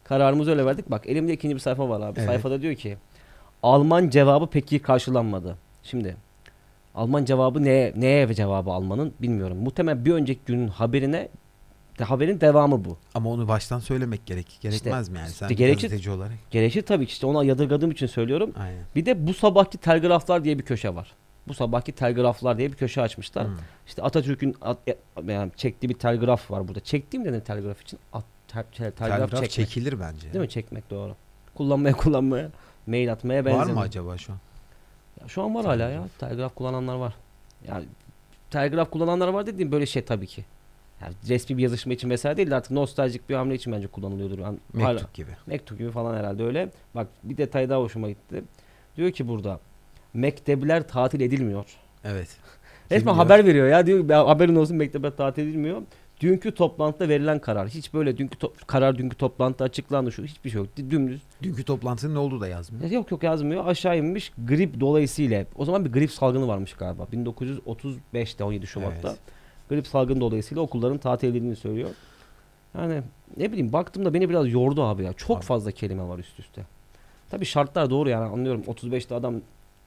Kararımızı 0.03 0.51
öyle 0.51 0.65
verdik. 0.65 0.91
Bak 0.91 1.07
elimde 1.07 1.33
ikinci 1.33 1.55
bir 1.55 1.59
sayfa 1.59 1.89
var 1.89 2.01
abi. 2.01 2.19
Evet. 2.19 2.29
Sayfada 2.29 2.61
diyor 2.61 2.75
ki 2.75 2.97
Alman 3.63 4.09
cevabı 4.09 4.47
pek 4.47 4.71
iyi 4.71 4.81
karşılanmadı. 4.81 5.57
Şimdi 5.83 6.15
Alman 6.95 7.25
cevabı 7.25 7.63
neye, 7.63 7.93
neye 7.95 8.33
cevabı 8.33 8.71
Alman'ın 8.71 9.13
bilmiyorum. 9.21 9.57
Muhtemelen 9.57 10.05
bir 10.05 10.11
önceki 10.11 10.39
günün 10.45 10.67
haberine 10.67 11.29
de 11.99 12.03
haberin 12.03 12.41
devamı 12.41 12.85
bu. 12.85 12.97
Ama 13.15 13.29
onu 13.29 13.47
baştan 13.47 13.79
söylemek 13.79 14.25
gerek 14.25 14.57
gerekmez 14.61 15.09
mi 15.09 15.17
yani 15.17 15.27
işte 15.27 15.47
sen 15.47 15.55
gerekir- 15.55 15.81
gazeteci 15.81 16.11
olarak? 16.11 16.33
Gerekir 16.51 16.81
tabii 16.81 17.05
ki 17.05 17.11
işte 17.11 17.25
ona 17.27 17.43
yadırgadığım 17.43 17.91
için 17.91 18.07
söylüyorum. 18.07 18.53
Aynen. 18.59 18.83
Bir 18.95 19.05
de 19.05 19.27
bu 19.27 19.33
sabahki 19.33 19.77
telgraflar 19.77 20.43
diye 20.43 20.59
bir 20.59 20.63
köşe 20.63 20.95
var. 20.95 21.13
Bu 21.47 21.53
sabahki 21.53 21.91
telgraflar 21.91 22.57
diye 22.57 22.71
bir 22.71 22.75
köşe 22.75 23.01
açmışlar. 23.01 23.47
Hmm. 23.47 23.53
İşte 23.87 24.01
Atatürk'ün 24.01 24.55
at- 24.61 24.77
e- 24.87 24.97
yani 25.27 25.51
çektiği 25.55 25.89
bir 25.89 25.93
telgraf 25.93 26.51
var 26.51 26.67
burada. 26.67 26.79
Çektiğim 26.79 27.25
dedim 27.25 27.41
telgraf 27.41 27.81
için. 27.81 27.99
At, 28.13 28.23
tel- 28.47 28.63
tel- 28.63 28.91
telgraf, 28.91 29.19
Telgraf 29.19 29.29
çekmek. 29.31 29.51
çekilir 29.51 29.99
bence. 29.99 30.33
Değil 30.33 30.41
mi? 30.41 30.49
Çekmek 30.49 30.89
doğru. 30.89 31.15
Kullanmaya 31.55 31.93
kullanmaya. 31.97 32.49
Mail 32.87 33.11
atmaya 33.11 33.39
Var 33.39 33.45
benzemiyor. 33.45 33.73
mı 33.77 33.81
acaba 33.81 34.17
şu 34.17 34.33
an? 34.33 34.39
Ya 35.21 35.27
şu 35.27 35.43
an 35.43 35.55
var 35.55 35.65
hala 35.65 35.83
ya. 35.83 35.89
Telgraf. 35.89 36.19
Telgraf 36.19 36.55
kullananlar 36.55 36.95
var. 36.95 37.13
Yani 37.67 37.85
telgraf 38.49 38.91
kullananlar 38.91 39.27
var 39.27 39.45
dediğim 39.47 39.71
böyle 39.71 39.85
şey 39.85 40.05
tabii 40.05 40.27
ki. 40.27 40.45
Yani 41.01 41.13
resmi 41.29 41.57
bir 41.57 41.63
yazışma 41.63 41.93
için 41.93 42.09
vesaire 42.09 42.37
değil 42.37 42.51
de 42.51 42.55
artık 42.55 42.71
nostaljik 42.71 43.29
bir 43.29 43.35
hamle 43.35 43.55
için 43.55 43.73
bence 43.73 43.87
kullanılıyordur. 43.87 44.39
Yani 44.39 44.57
hala- 44.75 44.93
Mektup 44.93 45.13
gibi. 45.13 45.31
Mektup 45.47 45.77
gibi 45.77 45.91
falan 45.91 46.15
herhalde 46.17 46.43
öyle. 46.43 46.69
Bak 46.95 47.07
bir 47.23 47.37
detay 47.37 47.69
daha 47.69 47.79
hoşuma 47.79 48.09
gitti. 48.09 48.43
Diyor 48.97 49.11
ki 49.11 49.27
burada 49.27 49.59
mektepler 50.13 50.87
tatil 50.87 51.21
edilmiyor. 51.21 51.65
Evet. 52.03 52.37
Resmen 52.91 53.13
haber 53.13 53.45
veriyor 53.45 53.67
ya 53.67 53.85
diyor 53.85 54.09
"Ya 54.09 54.27
haberin 54.27 54.55
olsun 54.55 54.77
mektepler 54.77 55.15
tatil 55.17 55.43
edilmiyor. 55.43 55.81
Dünkü 56.21 56.51
toplantıda 56.51 57.09
verilen 57.09 57.39
karar. 57.39 57.67
Hiç 57.69 57.93
böyle 57.93 58.17
dünkü 58.17 58.37
to- 58.37 58.51
karar 58.67 58.97
dünkü 58.97 59.17
toplantıda 59.17 59.63
açıklandı 59.63 60.11
şu 60.11 60.23
hiçbir 60.23 60.49
şey 60.49 60.61
yok. 60.61 60.69
Dümdüz. 60.77 61.21
Dünkü 61.43 61.63
toplantının 61.63 62.15
ne 62.15 62.19
olduğu 62.19 62.41
da 62.41 62.47
yazmıyor. 62.47 62.91
Yok 62.91 63.11
yok 63.11 63.23
yazmıyor. 63.23 63.65
Aşağı 63.67 63.97
inmiş 63.97 64.31
grip 64.47 64.79
dolayısıyla. 64.79 65.45
O 65.55 65.65
zaman 65.65 65.85
bir 65.85 65.91
grip 65.91 66.11
salgını 66.11 66.47
varmış 66.47 66.73
galiba. 66.73 67.03
1935'te 67.13 68.43
17 68.43 68.67
Şubat'ta. 68.67 69.07
Evet. 69.09 69.17
Grip 69.69 69.87
salgını 69.87 70.21
dolayısıyla 70.21 70.61
okulların 70.63 70.97
tatil 70.97 71.27
edildiğini 71.27 71.55
söylüyor. 71.55 71.89
Yani 72.77 73.01
ne 73.37 73.51
bileyim 73.51 73.73
baktığımda 73.73 74.13
beni 74.13 74.29
biraz 74.29 74.51
yordu 74.51 74.83
abi 74.83 75.03
ya. 75.03 75.13
Çok 75.13 75.37
Abi. 75.37 75.45
fazla 75.45 75.71
kelime 75.71 76.07
var 76.07 76.19
üst 76.19 76.39
üste. 76.39 76.65
Tabii 77.29 77.45
şartlar 77.45 77.89
doğru 77.89 78.09
yani 78.09 78.25
anlıyorum. 78.31 78.61
35'te 78.67 79.15
adam 79.15 79.35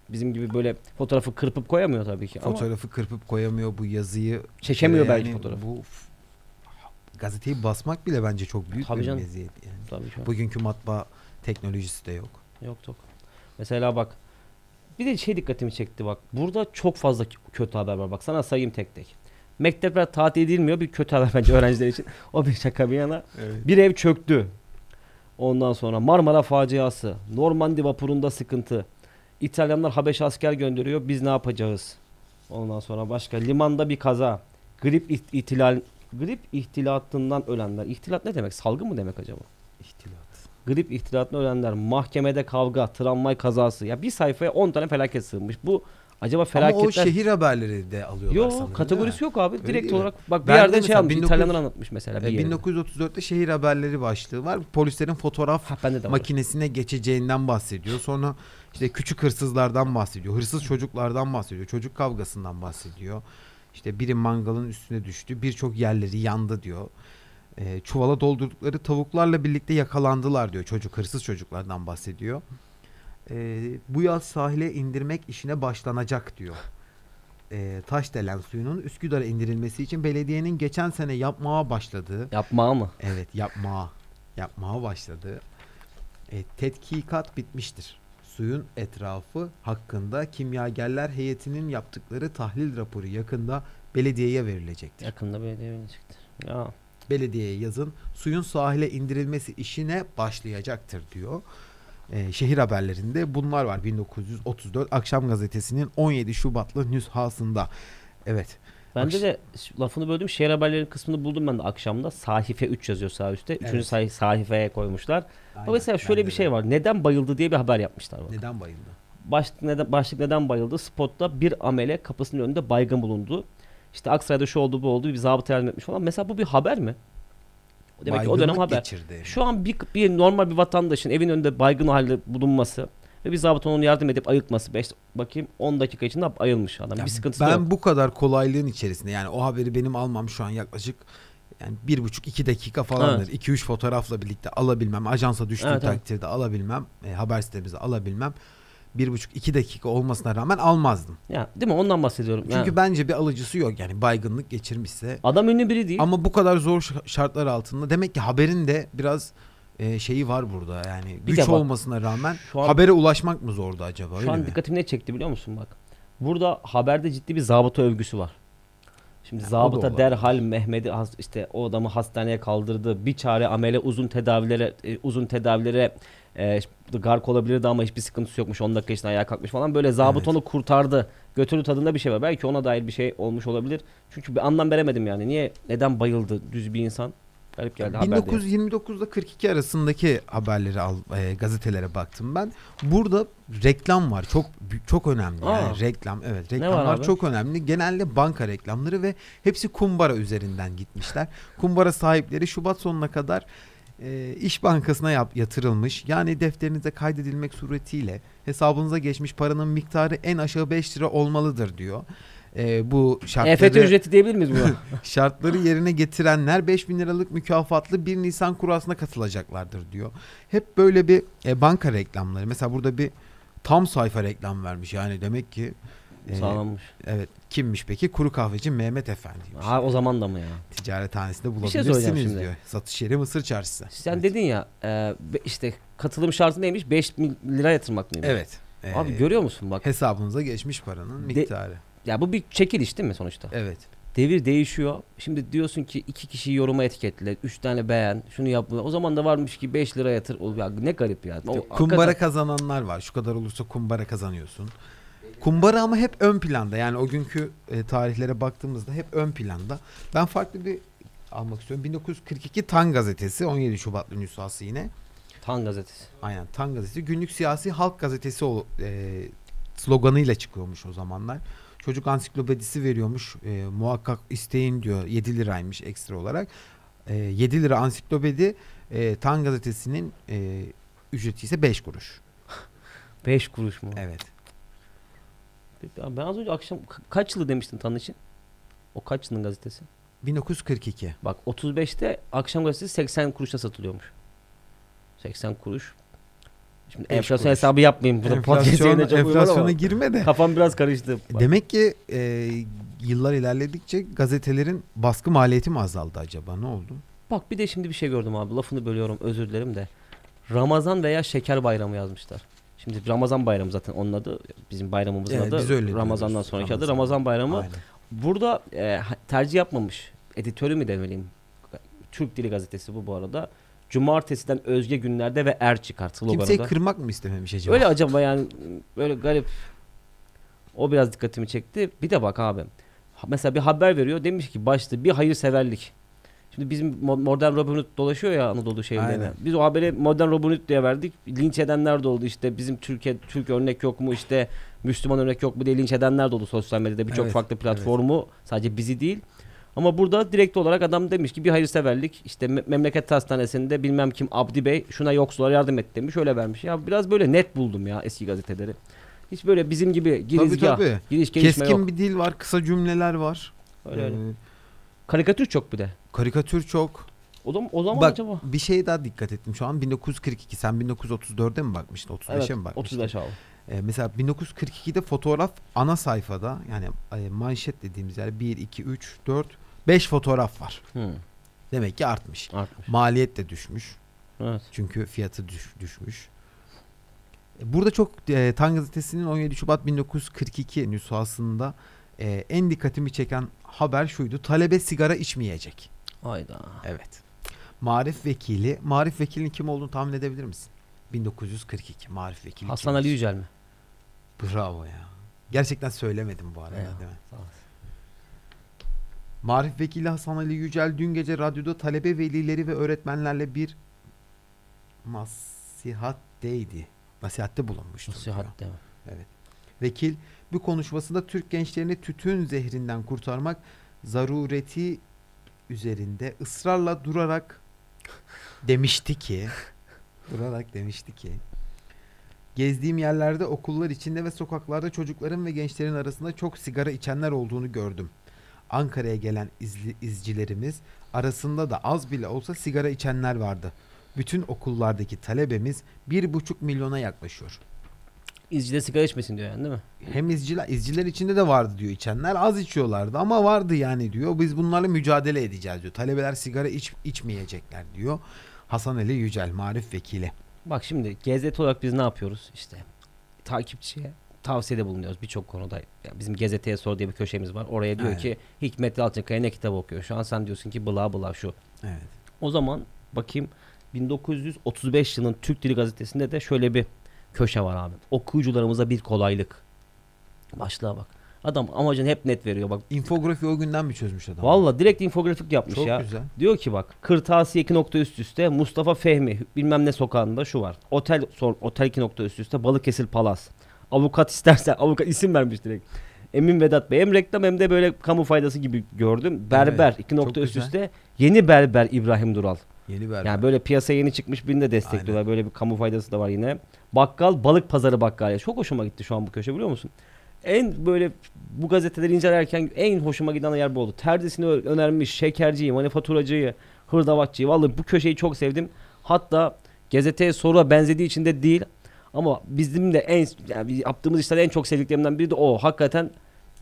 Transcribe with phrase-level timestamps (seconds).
[0.09, 2.41] bizim gibi böyle fotoğrafı kırpıp koyamıyor tabii ki.
[2.41, 4.43] Ama Fotoğrafı kırpıp koyamıyor bu yazıyı.
[4.61, 5.63] çekemiyor Ee, belki yani fotoğrafı.
[5.67, 5.83] Bu
[7.19, 9.19] gazeteyi basmak bile bence çok büyük Tabii bir canım.
[9.21, 9.79] meziyet yani.
[9.91, 10.27] Tabii an.
[10.27, 11.07] Bugünkü matbaa
[11.43, 12.29] teknolojisi de yok.
[12.63, 12.97] Yok yok.
[13.59, 14.17] Mesela bak
[14.99, 16.19] bir de şey dikkatimi çekti bak.
[16.33, 18.11] Burada çok fazla kötü haber var.
[18.11, 19.17] Bak sana sayayım tek tek.
[19.61, 20.81] Mektepler tatil edilmiyor.
[20.81, 22.07] Bir kötü haber bence öğrenciler için.
[22.33, 23.23] O bir şaka bir yana.
[23.45, 23.67] Evet.
[23.67, 24.47] Bir ev çöktü.
[25.39, 27.15] Ondan sonra Marmara faciası.
[27.35, 28.87] Normandiya vapurunda sıkıntı.
[29.41, 31.09] İtalyanlar Habeş asker gönderiyor.
[31.09, 31.97] Biz ne yapacağız?
[32.51, 33.37] Ondan sonra başka.
[33.37, 34.41] Limanda bir kaza.
[34.81, 35.81] Grip iht- ihtilal
[36.13, 37.87] grip ihtilatından ölenler.
[37.87, 38.55] İhtilat ne demek?
[38.55, 39.41] Salgın mı demek acaba?
[39.81, 40.21] İhtilat.
[40.67, 43.87] Grip ihtilatına ölenler, mahkemede kavga, tramvay kazası.
[43.87, 45.57] Ya bir sayfaya 10 tane felaket sığmış.
[45.65, 45.85] Bu
[46.21, 46.81] acaba felaketler...
[46.81, 49.57] Ama o şehir haberleri de alıyorlar Yok sanırım, kategorisi yok abi.
[49.57, 51.11] Öyle Direkt olarak bak bir Ben de yerde şey almış.
[51.11, 52.55] 1900 İtalyanlar anlatmış mesela bir Ee, yerde.
[52.55, 54.61] 1934'te şehir haberleri başlığı var.
[54.73, 58.01] Polislerin fotoğraf Ha de makinesine geçeceğinden bahsediyor.
[58.01, 58.35] Sonra
[58.73, 60.35] işte küçük hırsızlardan bahsediyor.
[60.35, 61.67] Hırsız çocuklardan bahsediyor.
[61.67, 63.23] Çocuk kavgasından bahsediyor.
[63.75, 65.43] İşte biri mangalın üstüne düştü.
[65.43, 66.89] Birçok yerleri yandı diyor.
[67.59, 70.65] Ee, çuvala doldurdukları tavuklarla birlikte yakalandılar diyor.
[70.65, 72.43] Çocuk hırsız çocuklardan bahsediyor.
[73.31, 76.57] Ee, bu yaz sahile indirmek işine başlanacak diyor.
[77.53, 82.91] Ee, Taşdelen suyunun Üsküdar'a indirilmesi için belediyenin geçen sene yapmaya başladığı Yapma mı?
[83.01, 83.91] Evet yapmaya
[84.37, 85.41] yapmaya başladı.
[86.33, 88.01] E, tetkikat bitmiştir.
[88.23, 95.07] Suyun etrafı hakkında kimyagerler heyetinin yaptıkları tahlil raporu yakında belediyeye verilecektir.
[95.07, 96.17] Yakında belediye çıktı.
[96.47, 96.67] Ya
[97.11, 101.43] Belediyeye yazın suyun sahile indirilmesi işine başlayacaktır diyor.
[102.13, 107.69] E, şehir haberlerinde bunlar var 1934 Akşam Gazetesi'nin 17 Şubatlı nüshasında.
[108.27, 108.59] Evet.
[108.97, 109.37] bende Akş- de
[109.81, 110.29] lafını böldüm.
[110.29, 112.11] Şehir haberlerinin kısmını buldum ben de akşamda.
[112.11, 113.55] Sahife 3 yazıyor sağ üstte.
[113.57, 113.87] Üçüncü Evet.
[113.87, 115.25] say- sayfaya koymuşlar.
[115.57, 116.35] Aynen, mesela şöyle bir de.
[116.35, 116.71] şey var.
[116.71, 118.21] Neden bayıldı diye bir haber yapmışlar.
[118.25, 118.31] Bak.
[118.31, 118.81] Neden bayıldı?
[119.25, 120.79] Başlık neden, başlık neden bayıldı?
[120.79, 123.45] Spotta bir amele kapısının önünde baygın bulundu.
[123.95, 126.03] İşte Aksaray'da şu oldu bu oldu bir zabıta yardım etmiş falan.
[126.03, 126.95] Mesela bu bir haber mi?
[128.07, 128.77] Demek ki o dönem Baygınlık haber.
[128.79, 129.21] geçirdi.
[129.25, 132.89] Şu an bir, bir normal bir vatandaşın evin önünde baygın halde bulunması
[133.25, 134.75] ve bir zabıta onu yardım edip ayıltması.
[134.75, 136.99] Beş, bakayım 10 dakika içinde ayılmış adam.
[136.99, 137.71] Ya bir sıkıntısı ben yok.
[137.71, 140.97] bu kadar kolaylığın içerisinde yani o haberi benim almam şu an yaklaşık
[141.61, 143.25] yani bir buçuk iki dakika falandır.
[143.25, 143.35] Evet.
[143.35, 145.07] 2 üç fotoğrafla birlikte alabilmem.
[145.07, 145.95] Ajansa düştüğü Evet, evet.
[145.95, 146.87] takdirde alabilmem.
[147.05, 148.35] e, haber sitemize alabilmem.
[148.95, 151.19] Bir buçuk iki dakika olmasına rağmen almazdım.
[151.29, 151.79] Ya, değil mi?
[151.79, 152.45] Ondan bahsediyorum.
[152.53, 155.19] Çünkü Ya, bence bir alıcısı yok yani baygınlık geçirmişse.
[155.23, 156.03] adam ünlü biri değil.
[156.03, 159.33] Ama bu kadar zor şartlar altında demek ki haberin de biraz
[159.79, 163.53] e, şeyi var burada yani Bir güç bak, olmasına rağmen şu an- habere ulaşmak mı
[163.53, 164.47] zordu acaba Şu an mi?
[164.47, 165.69] dikkatimi ne çekti biliyor musun bak.
[166.21, 168.31] Burada haberde ciddi bir zabıta övgüsü var.
[169.25, 173.07] Şimdi zabıta derhal Mehmet'i işte o adamı hastaneye kaldırdı.
[173.07, 175.93] Bir çare amele uzun tedavilere e, uzun tedavilere
[176.37, 176.59] e,
[176.93, 178.61] gark olabilirdi ama hiçbir sıkıntısı yokmuş.
[178.61, 179.75] 10 dakika içinde ayağa kalkmış falan.
[179.75, 180.29] Böyle zabıt Evet.
[180.29, 181.09] onu kurtardı.
[181.35, 182.23] Götürdü tadında bir şey var.
[182.23, 183.81] Belki ona dair bir şey olmuş olabilir.
[184.11, 185.29] Çünkü bir anlam veremedim yani.
[185.29, 187.13] Niye neden bayıldı düz bir insan?
[187.57, 188.31] Garip geldi haberde.
[188.31, 192.53] 1929'da 42 arasındaki haberleri al e, gazetelere baktım ben.
[192.83, 193.27] Burada
[193.65, 194.27] reklam var.
[194.33, 194.47] Çok
[194.87, 195.45] çok önemli.
[195.45, 195.61] Aa.
[195.61, 197.05] Yani reklam evet var reklamlar abi?
[197.05, 197.67] çok önemli.
[197.67, 199.15] Genelde banka reklamları ve
[199.45, 201.29] hepsi kumbara üzerinden gitmişler.
[201.59, 203.47] kumbara sahipleri Şubat sonuna kadar
[204.03, 206.05] e, İş Bankası'na yap, yatırılmış.
[206.07, 212.03] Yani defterinize kaydedilmek suretiyle hesabınıza geçmiş paranın miktarı en aşağı 5 lira olmalıdır diyor.
[212.57, 214.75] E, bu şartları EFT ücreti diyebilir miyiz buna?
[215.03, 220.11] Şartları yerine getirenler 5000 liralık mükafatlı 1 Nisan kurasına katılacaklardır diyor.
[220.49, 222.47] Hep böyle bir e, banka reklamları.
[222.47, 223.11] Mesela burada bir
[223.65, 224.93] tam sayfa reklam vermiş.
[224.93, 225.75] Yani demek ki
[226.29, 226.83] e, Sağlanmış.
[227.07, 228.09] evet kimmiş peki?
[228.09, 229.65] Kuru kahveci Mehmet Efendi'ymiş.
[229.67, 230.47] Ha o zaman da mı ya?
[230.71, 232.41] Ticarethanesinde şey bulabilirsiniz şimdi.
[232.41, 232.55] diyor.
[232.67, 233.87] Satış yeri Mısır Çarşısı.
[233.91, 234.23] Sen evet.
[234.23, 235.15] dedin ya e,
[235.45, 236.91] işte katılım şartı neymiş?
[236.91, 238.29] 5 bin lira yatırmak mıymış?
[238.31, 238.59] Evet.
[238.95, 239.87] Abi Ee, görüyor musun bak.
[239.87, 241.75] hesabınıza geçmiş paranın De- miktarı.
[242.07, 243.49] Ya bu bir çekiliş değil mi sonuçta?
[243.53, 243.79] Evet.
[244.17, 245.03] Devir değişiyor.
[245.19, 248.67] Şimdi diyorsun ki iki kişiyi yoruma etiketle, üç tane beğen, şunu yap.
[248.71, 248.81] bunu.
[248.83, 250.57] O zaman da varmış ki 5 lira yatır.
[250.57, 251.43] Ya ne garip ya.
[251.47, 253.01] O, kumbara hakikaten- kazananlar var.
[253.01, 254.69] Şu kadar olursa kumbara kazanıyorsun.
[255.41, 256.77] Kumbara ama hep ön planda.
[256.77, 259.79] Yani o günkü e, tarihlere baktığımızda hep ön planda.
[260.15, 260.79] Ben farklı bir
[261.33, 261.85] almak istiyorum.
[261.85, 264.89] 1942 Tan gazetesi 17 Şubatlı nüshası yine.
[265.43, 266.05] Tan gazetesi.
[266.23, 267.05] Aynen Tan gazetesi.
[267.05, 269.23] Günlük siyasi halk gazetesi o, e,
[269.77, 271.39] sloganıyla çıkıyormuş o zamanlar.
[271.81, 273.37] Çocuk ansiklopedisi veriyormuş.
[273.45, 275.07] E, muhakkak isteyin diyor.
[275.07, 276.49] 7 liraymış ekstra olarak.
[277.07, 278.55] E, 7 lira ansiklopedi
[278.91, 280.65] e, Tan gazetesinin e,
[281.13, 282.21] ücreti ise 5 kuruş.
[283.27, 283.91] 5 kuruş mu?
[283.97, 284.21] Evet.
[285.99, 288.15] Ben az önce akşam ka- kaç yılı demiştin Tan için?
[288.95, 289.85] O kaç yılın gazetesi?
[290.23, 291.15] 1942.
[291.23, 294.13] Bak 35'te akşam gazetesi 80 kuruşa satılıyormuş.
[295.19, 295.95] 80 kuruş.
[296.93, 297.51] Şimdi Beş enflasyon kuruş.
[297.51, 298.23] hesabı yapmayayım.
[298.25, 300.23] Burada Enflasyon, enflasyona girme de.
[300.23, 301.19] Kafam biraz karıştı.
[301.33, 301.41] Bak.
[301.41, 302.51] Demek ki e,
[303.01, 306.57] yıllar ilerledikçe gazetelerin baskı maliyeti mi azaldı acaba?
[306.57, 306.93] Ne oldu?
[307.31, 308.55] Bak bir de şimdi bir şey gördüm abi.
[308.55, 309.89] Lafını bölüyorum özür dilerim de.
[310.55, 312.41] Ramazan veya şeker bayramı yazmışlar.
[312.79, 314.39] Şimdi Ramazan bayramı zaten onun adı.
[314.71, 315.75] Bizim bayramımızın Evet, adı.
[315.75, 316.47] öyle Ramazan'dan diyoruz.
[316.47, 316.95] sonraki adı Ramazan.
[316.95, 317.57] Ramazan bayramı.
[317.57, 317.71] Aynen.
[318.13, 320.13] Burada e, tercih yapmamış.
[320.37, 321.27] Editörü mü demeliyim?
[322.13, 323.51] Türk Dili Gazetesi bu bu arada.
[323.91, 326.45] Cumartesiden özge günlerde ve er çıkar sloganında.
[326.47, 327.75] Kimseyi kırmak mı istememiş acaba?
[327.75, 328.47] Öyle acaba yani
[328.97, 329.47] böyle garip.
[330.75, 331.91] O biraz dikkatimi çekti.
[332.03, 332.65] Bir de bak abi.
[333.29, 334.25] Mesela bir haber veriyor.
[334.25, 335.93] Demiş ki başta bir hayırseverlik.
[336.55, 339.13] Şimdi bizim Mo- Modern Robin Hood dolaşıyor ya Anadolu şehirlerine.
[339.23, 339.35] Aynen.
[339.41, 341.13] Biz o haberi Modern Robin Hood diye verdik.
[341.29, 342.57] Linç edenler de oldu işte.
[342.57, 344.49] Bizim Türkiye Türk örnek yok mu işte
[344.85, 348.27] Müslüman örnek yok mu diye linç edenler de oldu sosyal medyada birçok Evet, farklı platformu
[348.45, 349.19] sadece bizi değil.
[349.81, 354.29] Ama burada direkt olarak adam demiş ki bir hayırseverlik işte me- memleket hastanesinde bilmem kim
[354.31, 356.65] Abdi Bey şuna yoksullara yardım et demiş öyle vermiş.
[356.65, 358.75] Ya biraz böyle net buldum ya eski gazeteleri.
[359.33, 360.99] Hiç böyle bizim gibi Tabii girizgah, tabii.
[361.11, 361.89] giriş gelişme Keskin yok.
[361.89, 363.53] bir dil var, kısa cümleler var.
[363.91, 364.15] Öyle öyle.
[364.15, 364.33] Ee,
[365.07, 365.91] Karikatür çok bir de.
[366.13, 367.07] karikatür çok.
[367.45, 368.41] O zaman, o zaman Bak acaba?
[368.43, 372.65] bir şeye daha dikkat ettim şu an 1942 sen 1934'e mi bakmıştın 35'e Evet, mi
[372.65, 372.97] bakmıştın?
[372.97, 373.25] 35 abi.
[373.71, 379.47] Ee, mesela 1942'de fotoğraf ana sayfada yani e, manşet dediğimiz yer 1 2 3 4
[379.89, 380.83] 5 fotoğraf var.
[380.93, 381.13] Hı,
[381.73, 382.51] Demek ki artmış.
[382.55, 382.89] artmış.
[382.89, 383.97] Maliyet de düşmüş.
[384.41, 384.63] Evet.
[384.73, 386.29] Çünkü fiyatı düş- düşmüş.
[387.63, 391.75] E, Burada çok e, Tan gazetesinin 17 Şubat 1942 nüshasında
[392.21, 394.43] e, en dikkatimi çeken haber şuydu.
[394.43, 395.91] Talebe sigara içmeyecek.
[396.23, 396.61] Hayda.
[396.85, 397.23] Evet.
[397.81, 398.79] Marif vekili.
[398.83, 400.71] Marif vekilinin kim olduğunu tahmin edebilir misin?
[401.13, 402.69] 1942 Marif vekili.
[402.69, 402.99] Hasan kimmiş?
[403.05, 403.45] Ali Yücel mi?
[404.43, 405.01] Bravo ya.
[405.51, 407.17] Gerçekten söylemedim bu arada Eyvallah, değil mi?
[407.31, 407.53] sağ olasın.
[409.43, 413.77] Marif Vekili Hasan Ali Yücel dün gece radyoda talebe velileri ve öğretmenlerle bir
[415.07, 416.89] nasihatteydi.
[417.23, 418.13] Nasihatte bulunmuştu.
[418.13, 418.37] diyor.
[418.37, 418.73] Nasihat deme.
[419.83, 420.15] Vekil
[420.53, 423.57] bu konuşmasında Türk gençlerini tütün zehrinden kurtarmak
[424.05, 424.99] zarureti
[425.71, 427.61] üzerinde ısrarla durarak
[428.69, 429.49] demişti ki
[430.31, 431.33] durarak demişti ki
[432.57, 438.11] gezdiğim yerlerde okullar içinde ve sokaklarda çocukların ve gençlerin arasında çok sigara içenler olduğunu gördüm.
[438.71, 440.81] Ankara'ya gelen izli, izcilerimiz
[441.15, 443.73] arasında da az bile olsa sigara içenler vardı.
[444.17, 447.59] Bütün okullardaki talebemiz bir buçuk milyona yaklaşıyor.
[448.51, 449.83] İzcide sigara içmesin diyor yani değil mi?
[450.13, 452.37] Hem izciler, izciler içinde de vardı diyor içenler.
[452.39, 454.39] Az içiyorlardı ama vardı yani diyor.
[454.39, 455.93] Biz bunlarla mücadele edeceğiz diyor.
[455.93, 458.19] Talebeler sigara iç, içmeyecekler diyor.
[458.69, 460.33] Hasan Ali Yücel, Marif Vekili.
[460.67, 462.51] Bak şimdi GZT olarak biz ne yapıyoruz?
[462.55, 462.77] İşte
[463.45, 465.77] takipçiye tavsiyede bulunuyoruz birçok konuda.
[465.79, 467.67] Ya bizim GZT'ye sor diye bir köşemiz var.
[467.71, 468.21] Oraya diyor Aynen.
[468.21, 470.03] ki Hikmet Yalçınkaya ne kitap okuyor?
[470.03, 471.55] Şu an sen diyorsun ki bla bla şu.
[471.85, 472.03] Evet.
[472.41, 472.81] O zaman
[473.13, 473.49] bakayım
[473.95, 476.87] 1935 yılının Türk Dili Gazetesi'nde de şöyle bir
[477.35, 477.95] köşe var abi.
[478.11, 479.63] Okuyucularımıza bir kolaylık.
[480.57, 481.07] Başlığa bak.
[481.45, 482.83] Adam amacını hep net veriyor bak.
[482.91, 484.45] İnfografi o günden mi çözmüş adam?
[484.45, 486.01] Valla direkt infografik yapmış Çok ya.
[486.01, 486.23] güzel.
[486.39, 490.77] Diyor ki bak kırtasiye 2 nokta üst üste Mustafa Fehmi bilmem ne sokağında şu var.
[490.91, 493.49] Otel sor, otel 2 nokta üst üste Balıkesir Palas.
[493.91, 495.87] Avukat istersen avukat isim vermiş direkt.
[496.35, 499.51] Emin Vedat Bey hem reklam hem de böyle kamu faydası gibi gördüm.
[499.51, 502.57] Berber Evet, 2 nokta üst üste yeni berber İbrahim Dural.
[502.89, 503.25] Yeni berber.
[503.25, 505.27] Yani böyle piyasaya yeni çıkmış birini de destekliyorlar.
[505.27, 506.59] Böyle bir kamu faydası da var yine.
[506.93, 508.39] Bakkal balık pazarı bakkal.
[508.39, 509.91] Çok hoşuma gitti şu an bu köşe biliyor musun?
[510.45, 511.11] En böyle
[511.51, 513.95] bu gazeteleri incelerken en hoşuma giden yer bu oldu.
[513.97, 516.55] Terzisini önermiş, şekerciyi, manifaturacıyı,
[516.87, 517.49] hırdavatçıyı.
[517.49, 518.69] Vallahi bu köşeyi çok sevdim.
[519.03, 519.57] Hatta
[519.93, 521.63] gazeteye soruya benzediği için de değil.
[522.15, 525.59] Ama bizim de en yani yaptığımız işler en çok sevdiklerimden biri de o.
[525.59, 526.11] Hakikaten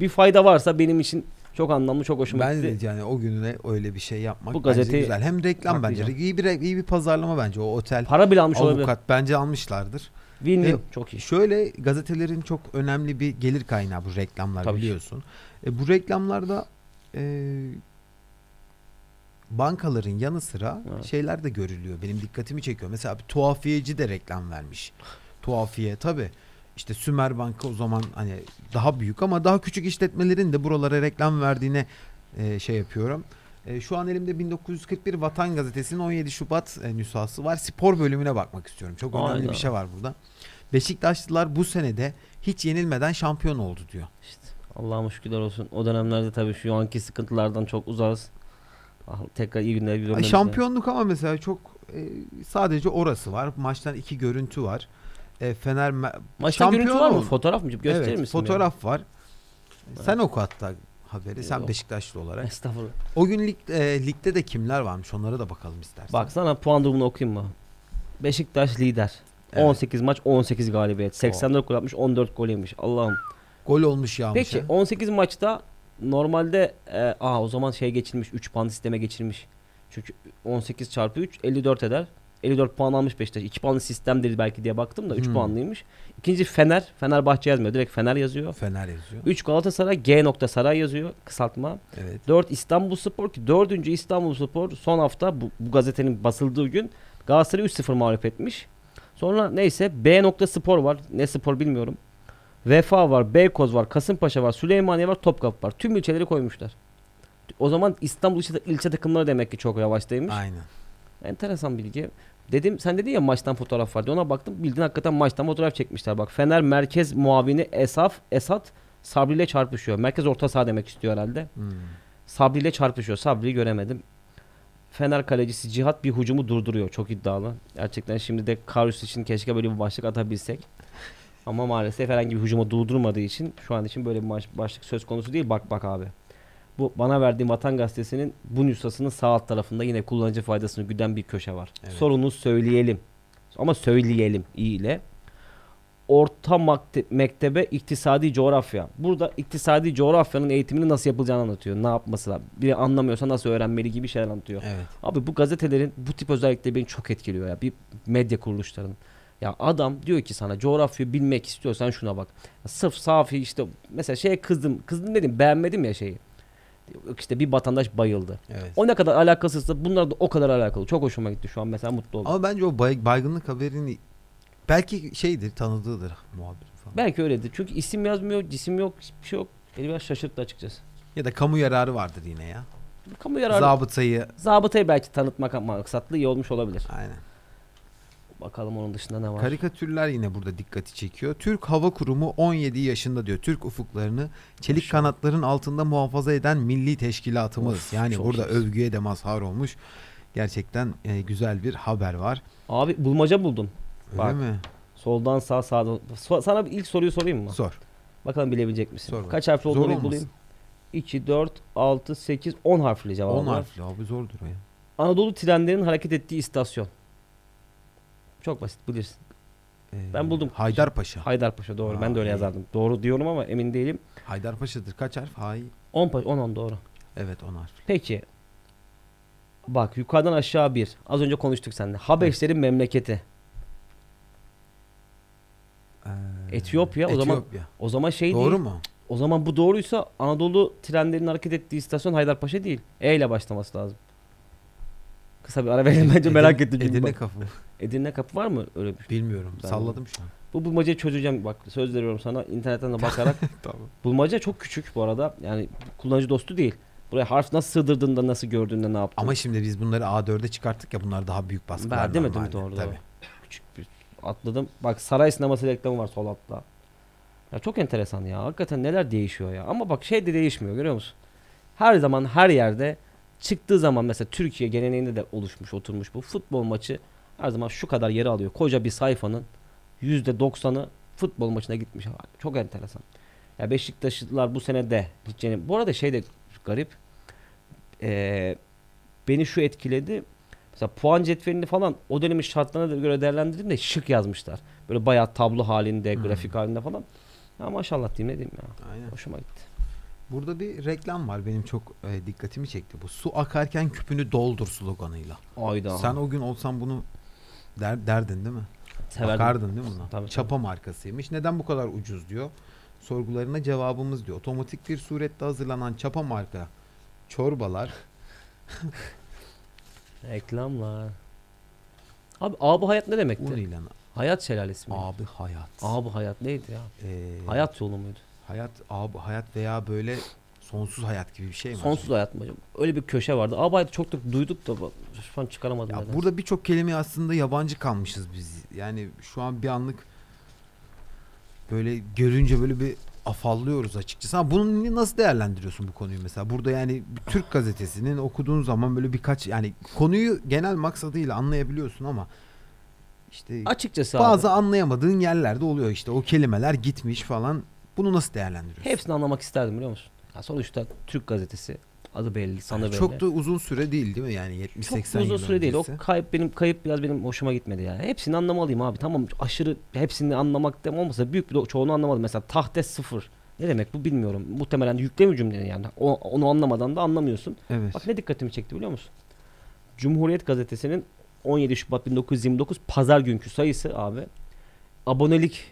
[0.01, 2.81] bir fayda varsa benim için çok anlamlı, çok hoşuma Ben gitti.
[2.81, 5.23] de yani o gününe öyle bir şey yapmak Bu bence gazeteyi güzel.
[5.23, 6.15] Hem reklam bence.
[6.17, 8.05] İyi bir iyi bir pazarlama bence o otel.
[8.05, 8.79] Para bile almış olabilir.
[8.81, 10.11] Avukat bence almışlardır.
[10.45, 10.73] Win-win.
[10.73, 11.21] Ve Çok iyi.
[11.21, 14.83] Şöyle gazetelerin çok önemli bir gelir kaynağı bu reklamlar Tabii ki.
[14.83, 15.23] biliyorsun.
[15.67, 16.67] E, bu reklamlarda
[17.15, 17.23] e,
[19.51, 21.05] bankaların yanı sıra Evet.
[21.05, 21.99] şeyler de görülüyor.
[22.03, 22.91] Benim dikkatimi çekiyor.
[22.91, 24.93] Mesela bir tuhafiyeci de reklam vermiş.
[25.49, 26.31] Tuhafiye tabi.
[26.77, 28.35] İşte Sümer Banka o zaman hani
[28.75, 31.87] daha büyük ama daha küçük işletmelerin de buralara reklam verdiğine
[32.37, 33.25] e, şey yapıyorum.
[33.67, 37.57] E, şu an elimde 1941 Vatan Gazetesi'nin 17 Şubat e, nüshası var.
[37.57, 38.97] Spor bölümüne bakmak istiyorum.
[39.01, 39.51] Çok önemli Hayda.
[39.51, 40.15] bir şey var burada.
[40.73, 44.07] Beşiktaşlılar bu senede hiç yenilmeden şampiyon oldu diyor.
[44.23, 45.69] İşte Allah'a şükürler olsun.
[45.73, 48.31] O dönemlerde tabii şu anki sıkıntılardan çok uzağız.
[49.09, 51.59] Ah, tekrar iyi günler görmemiz şampiyonluk ama mesela çok
[51.95, 52.09] e,
[52.45, 53.51] sadece orası var.
[53.57, 54.89] Maçtan iki görüntü var.
[55.41, 57.21] E, Fener Maçta şampiyon görüntü var mı?
[57.21, 57.71] Fotoğraf mı?
[57.71, 58.33] Gösterir evet, misin?
[58.33, 59.01] fotoğraf var.
[60.03, 60.73] Sen oku hatta
[61.09, 61.45] haberi.
[61.45, 61.69] Sen Yok.
[61.69, 62.27] Beşiktaşlı Ya?
[62.27, 62.47] olarak.
[62.47, 62.91] Estağfurullah.
[63.17, 66.13] O gün lig, e, ligde de kimler varmış onlara da bakalım istersen.
[66.13, 67.47] Bak sana puan durumunu okuyayım mı?
[68.21, 69.13] Beşiktaş lider.
[69.53, 69.65] Evet.
[69.65, 71.17] 18 maç 18 galibiyet.
[71.17, 72.75] 84 gol atmış 14 gol yemiş.
[72.79, 73.17] Allah'ım.
[73.67, 74.35] Gol olmuş yağmış.
[74.35, 74.67] Peki ha.
[74.69, 75.63] 18 maçta
[76.03, 79.47] normalde e, aa o zaman şey geçilmiş 3 puan sisteme geçilmiş.
[79.91, 80.13] Çünkü
[80.45, 82.07] 18 çarpı 3 54 eder.
[82.43, 83.43] 54 puan almış Beşiktaş.
[83.43, 85.35] 2 puanlı sistemdir belki diye baktım da 3 Hmm.
[85.35, 85.85] puanlıymış.
[86.19, 86.85] İkinci Fener.
[87.01, 87.75] Fenerbahçe yazmıyor.
[87.75, 88.53] Direkt Fener yazıyor.
[88.53, 89.23] Fener yazıyor.
[89.27, 91.11] 3 Galatasaray G nokta Saray yazıyor.
[91.25, 91.79] Kısaltma.
[91.97, 92.29] Evet.
[92.29, 93.87] 4 İstanbul Spor ki 4.
[93.89, 96.91] İstanbul Spor son hafta bu, bu gazetenin basıldığı gün
[97.27, 98.67] Galatasaray 3-0 mağlup etmiş.
[99.17, 100.99] Sonra neyse B nokta Spor var.
[101.13, 101.97] Ne spor bilmiyorum.
[102.67, 105.71] Vefa var, Beykoz var, Kasımpaşa var, Süleymaniye var, Topkapı var.
[105.79, 106.73] Tüm ilçeleri koymuşlar.
[107.59, 110.35] O zaman İstanbul ilçe, ilçe takımları demek ki çok yavaştaymış.
[110.35, 110.63] Aynen.
[111.25, 112.11] Enteresan bilgi.
[112.53, 114.55] Dedim sen dedin ya maçtan fotoğraf var diye ona baktım.
[114.59, 116.19] Bildiğin hakikaten maçtan fotoğraf çekmişler.
[116.19, 119.99] Bak Fener merkez muavini Esaf, Esat Sabri ile çarpışıyor.
[119.99, 121.47] Merkez orta saha demek istiyor herhalde.
[121.55, 121.71] Hmm.
[122.27, 123.19] Sabri ile çarpışıyor.
[123.19, 124.03] Sabri'yi göremedim.
[124.91, 126.89] Fener kalecisi Cihat bir hücumu durduruyor.
[126.89, 127.55] Çok iddialı.
[127.77, 130.61] Gerçekten şimdi de Karius için keşke böyle bir başlık atabilsek.
[131.47, 135.07] Ama maalesef herhangi bir hücumu durdurmadığı için şu an için böyle bir baş- başlık söz
[135.07, 135.49] konusu değil.
[135.49, 136.05] Bak bak abi.
[136.79, 141.23] Bu bana verdiğim Vatan Gazetesi'nin bu nüshasının sağ alt tarafında yine kullanıcı faydasını güden bir
[141.23, 141.73] köşe var.
[141.85, 141.93] Evet.
[141.93, 143.01] Sorunu söyleyelim.
[143.57, 145.01] Ama söyleyelim iyi ile.
[146.09, 148.89] Orta mektebe iktisadi coğrafya.
[148.99, 151.77] Burada iktisadi coğrafyanın eğitimini nasıl yapılacağını anlatıyor.
[151.77, 152.47] Ne yapması lazım.
[152.57, 154.63] Biri anlamıyorsa nasıl öğrenmeli gibi şeyler anlatıyor.
[154.67, 154.87] Evet.
[155.03, 157.61] Abi bu gazetelerin bu tip özellikleri beni çok etkiliyor ya.
[157.63, 157.73] Bir
[158.07, 158.97] medya kuruluşlarının.
[159.41, 162.29] Ya adam diyor ki sana coğrafyayı bilmek istiyorsan şuna bak.
[162.65, 164.83] Ya sırf safi işte mesela şeye kızdım.
[164.87, 166.19] Kızdım dedim beğenmedim ya şeyi.
[167.19, 168.41] İşte bir vatandaş bayıldı.
[168.51, 168.73] Evet.
[168.77, 170.87] O ne kadar alakasızsa bunlar da o kadar alakalı.
[170.87, 172.31] Çok hoşuma gitti şu an mesela mutlu oldum.
[172.33, 173.99] Ama bence o bay- baygınlık haberini
[174.69, 176.97] belki şeydir tanıdığıdır muhabir falan.
[176.97, 177.51] Belki öyledir.
[177.55, 179.49] Çünkü isim yazmıyor, cisim yok, hiçbir şey yok.
[179.79, 180.81] Beni biraz şaşırttı açıkçası.
[181.17, 182.65] Ya da kamu yararı vardır yine ya.
[183.19, 183.61] Kamu yararı.
[183.61, 186.83] Zabıtayı Zabıtayı belki tanıtmak maksatlı iyi olmuş olabilir.
[186.97, 187.17] aynen.
[188.41, 189.41] Bakalım onun dışında ne var.
[189.41, 191.35] Karikatürler yine burada dikkati çekiyor.
[191.35, 193.39] Türk Hava Kurumu 17 yaşında diyor.
[193.39, 194.29] Türk ufuklarını
[194.61, 195.03] çelik Maşallah.
[195.03, 197.75] kanatların altında muhafaza eden milli teşkilatımız.
[197.75, 198.51] Of, yani burada iyi.
[198.51, 199.77] övgüye de mazhar olmuş.
[200.35, 202.43] Gerçekten e, güzel bir haber var.
[202.69, 203.71] Abi bulmaca buldum.
[204.13, 204.35] Öyle Bak.
[204.35, 204.61] mi?
[204.95, 206.01] Soldan sağ sağdan.
[206.15, 207.51] So- sana ilk soruyu sorayım mı?
[207.53, 207.79] Sor.
[208.27, 209.11] Bakalım bilebilecek misin?
[209.11, 209.29] Sor.
[209.31, 210.29] Kaç harfli olduğunu bir bulayım.
[210.93, 213.55] 2, 4, 6, 8, 10 harfli cevabı 10 var.
[213.55, 214.53] harfli abi zordur o ya.
[214.99, 216.89] Anadolu trenlerinin hareket ettiği istasyon.
[218.49, 219.17] Çok basit bilirsin.
[219.93, 220.51] Ee, Ben buldum.
[220.55, 221.27] Haydarpaşa.
[221.27, 222.01] Haydarpaşa doğru.
[222.01, 222.67] ben de öyle yazardım.
[222.75, 223.99] Doğru diyorum ama emin değilim.
[224.25, 224.93] Haydarpaşa'dır.
[224.93, 225.39] Kaç harf?
[225.39, 225.63] Hay.
[225.93, 226.75] 10 paş 10 10 doğru.
[227.17, 227.71] Evet 10 harf.
[227.87, 228.23] Peki.
[229.69, 230.89] Bak yukarıdan aşağı bir.
[231.07, 231.97] Az önce konuştuk seninle.
[231.97, 233.23] Habeşlerin memleketi.
[236.07, 236.11] Ee,
[236.53, 237.63] Etiyopya, o zaman- Etiyopya.
[237.79, 238.63] O zaman şey Doğru değil.
[238.63, 238.81] mu?
[239.09, 242.81] O zaman bu doğruysa Anadolu trenlerinin hareket ettiği istasyon Haydarpaşa değil.
[243.01, 243.97] E ile başlaması lazım.
[245.49, 246.83] Kısa bir ara verelim bence merak Edirne- ettim.
[246.91, 247.17] Edirne bak.
[247.19, 247.35] kapı.
[247.81, 249.19] Edirne kapı var mı öyle bir şey?
[249.19, 249.53] Bilmiyorum.
[249.65, 250.29] Ben Salladım şu an.
[250.55, 253.37] Bu bulmacayı çözeceğim bak söz veriyorum sana internetten de bakarak.
[253.63, 253.81] Tamam.
[254.05, 255.35] bulmaca çok küçük bu arada.
[255.43, 256.75] Yani kullanıcı dostu değil.
[257.13, 259.23] Buraya harf nasıl sığdırdığında nasıl gördüğünde ne yaptın.
[259.23, 261.99] Ama şimdi biz bunları A4'e çıkarttık ya bunlar daha büyük baskılar.
[262.09, 262.53] Ben demedim normalde.
[262.53, 262.99] doğru Tabii.
[263.43, 263.87] Küçük bir
[264.23, 264.69] atladım.
[264.81, 266.63] Bak saray sineması reklamı var sol altta.
[267.53, 268.45] Ya çok enteresan ya.
[268.45, 269.65] Hakikaten neler değişiyor ya.
[269.65, 271.15] Ama bak şey de değişmiyor görüyor musun?
[271.77, 272.97] Her zaman her yerde
[273.41, 276.99] çıktığı zaman mesela Türkiye geleneğinde de oluşmuş oturmuş bu futbol maçı
[277.39, 278.51] her zaman şu kadar yeri alıyor.
[278.53, 279.45] Koca bir sayfanın
[280.03, 282.07] %90'ı futbol maçına gitmiş.
[282.39, 283.03] Çok enteresan.
[283.59, 285.07] Ya Beşiktaşlılar bu sene de.
[285.69, 286.23] Bu arada şey de
[286.65, 286.89] garip.
[288.03, 288.57] Ee,
[289.29, 290.23] beni şu etkiledi.
[290.73, 294.61] Mesela puan cetvelini falan o dönemin şartlarına göre değerlendirdiğimde şık yazmışlar.
[294.89, 296.23] Böyle bayağı tablo halinde, Hmm.
[296.23, 297.05] grafik halinde falan.
[297.61, 298.91] Ya maşallah diyeyim ne diyeyim ya.
[298.93, 299.09] Aynen.
[299.11, 299.63] Hoşuma gitti.
[300.31, 303.09] Burada bir reklam var benim çok e, dikkatimi çekti bu.
[303.09, 305.39] Su akarken küpünü doldur sloganıyla.
[305.57, 305.99] Ayda.
[305.99, 307.03] Sen o gün olsan bunu
[307.81, 308.63] der, derdin değil mi?
[309.11, 309.35] Severdim.
[309.35, 310.09] Bakardın değil mi buna?
[310.09, 311.31] Tabii, Çapa markasıymış.
[311.31, 312.51] Neden bu kadar ucuz diyor.
[313.01, 314.39] Sorgularına cevabımız diyor.
[314.39, 316.69] Otomatik bir surette hazırlanan çapa marka
[317.29, 317.91] çorbalar
[320.25, 321.09] Reklamlar.
[322.41, 323.53] Abi abi hayat ne demekti?
[323.53, 323.89] un ilanı.
[324.15, 324.97] Hayat şelalesi mi?
[324.99, 325.69] Abi hayat.
[325.83, 326.81] Abi hayat neydi ya?
[327.03, 328.19] Ee, Hayat yolu muydu?
[328.49, 330.17] Hayat abi hayat veya böyle
[330.61, 331.79] sonsuz hayat gibi bir şey mi?
[331.79, 332.57] Sonsuz hayat mı acaba?
[332.79, 333.55] Öyle bir köşe vardı.
[333.59, 334.75] Abi hayat çok da duyduk da
[335.35, 335.97] şu an çıkaramadım.
[335.97, 338.65] Ya burada birçok kelime aslında yabancı kalmışız biz.
[338.77, 339.97] Yani şu an bir anlık
[341.71, 344.39] böyle görünce böyle bir afallıyoruz açıkçası.
[344.39, 346.51] Ama bunu nasıl değerlendiriyorsun bu konuyu mesela?
[346.51, 352.27] Burada yani bir Türk gazetesinin okuduğun zaman böyle birkaç yani konuyu genel maksadıyla anlayabiliyorsun ama
[353.31, 357.63] işte Açıkçası bazı abi, anlayamadığın yerlerde oluyor işte o kelimeler gitmiş falan.
[357.99, 358.91] Bunu nasıl değerlendiriyorsun?
[358.91, 360.13] hepsini anlamak isterdim biliyor musun?
[360.37, 361.79] Ya sonuçta Türk gazetesi
[362.15, 362.93] adı belli, sanı belli.
[362.97, 364.33] Çok da uzun süre değil değil mi?
[364.33, 365.75] Yani 70-80 Çok uzun yıl süre değil.
[365.75, 365.99] O öncesi.
[365.99, 368.03] kayıp benim kayıp biraz benim hoşuma gitmedi yani.
[368.03, 368.99] Hepsini anlamalıyım abi.
[368.99, 372.23] Tamam aşırı hepsini anlamak dem olmasa büyük bir çoğunu anlamadım.
[372.23, 373.31] Mesela tahte sıfır.
[373.61, 374.47] Ne demek bu bilmiyorum.
[374.59, 375.87] Muhtemelen yüklemi cümleni yani.
[375.97, 377.57] O, onu anlamadan da anlamıyorsun.
[377.71, 377.95] Evet.
[377.95, 379.11] Bak ne dikkatimi çekti biliyor musun?
[379.97, 381.05] Cumhuriyet Gazetesi'nin
[381.45, 384.21] 17 Şubat 1929 pazar günkü sayısı abi
[385.07, 385.65] abonelik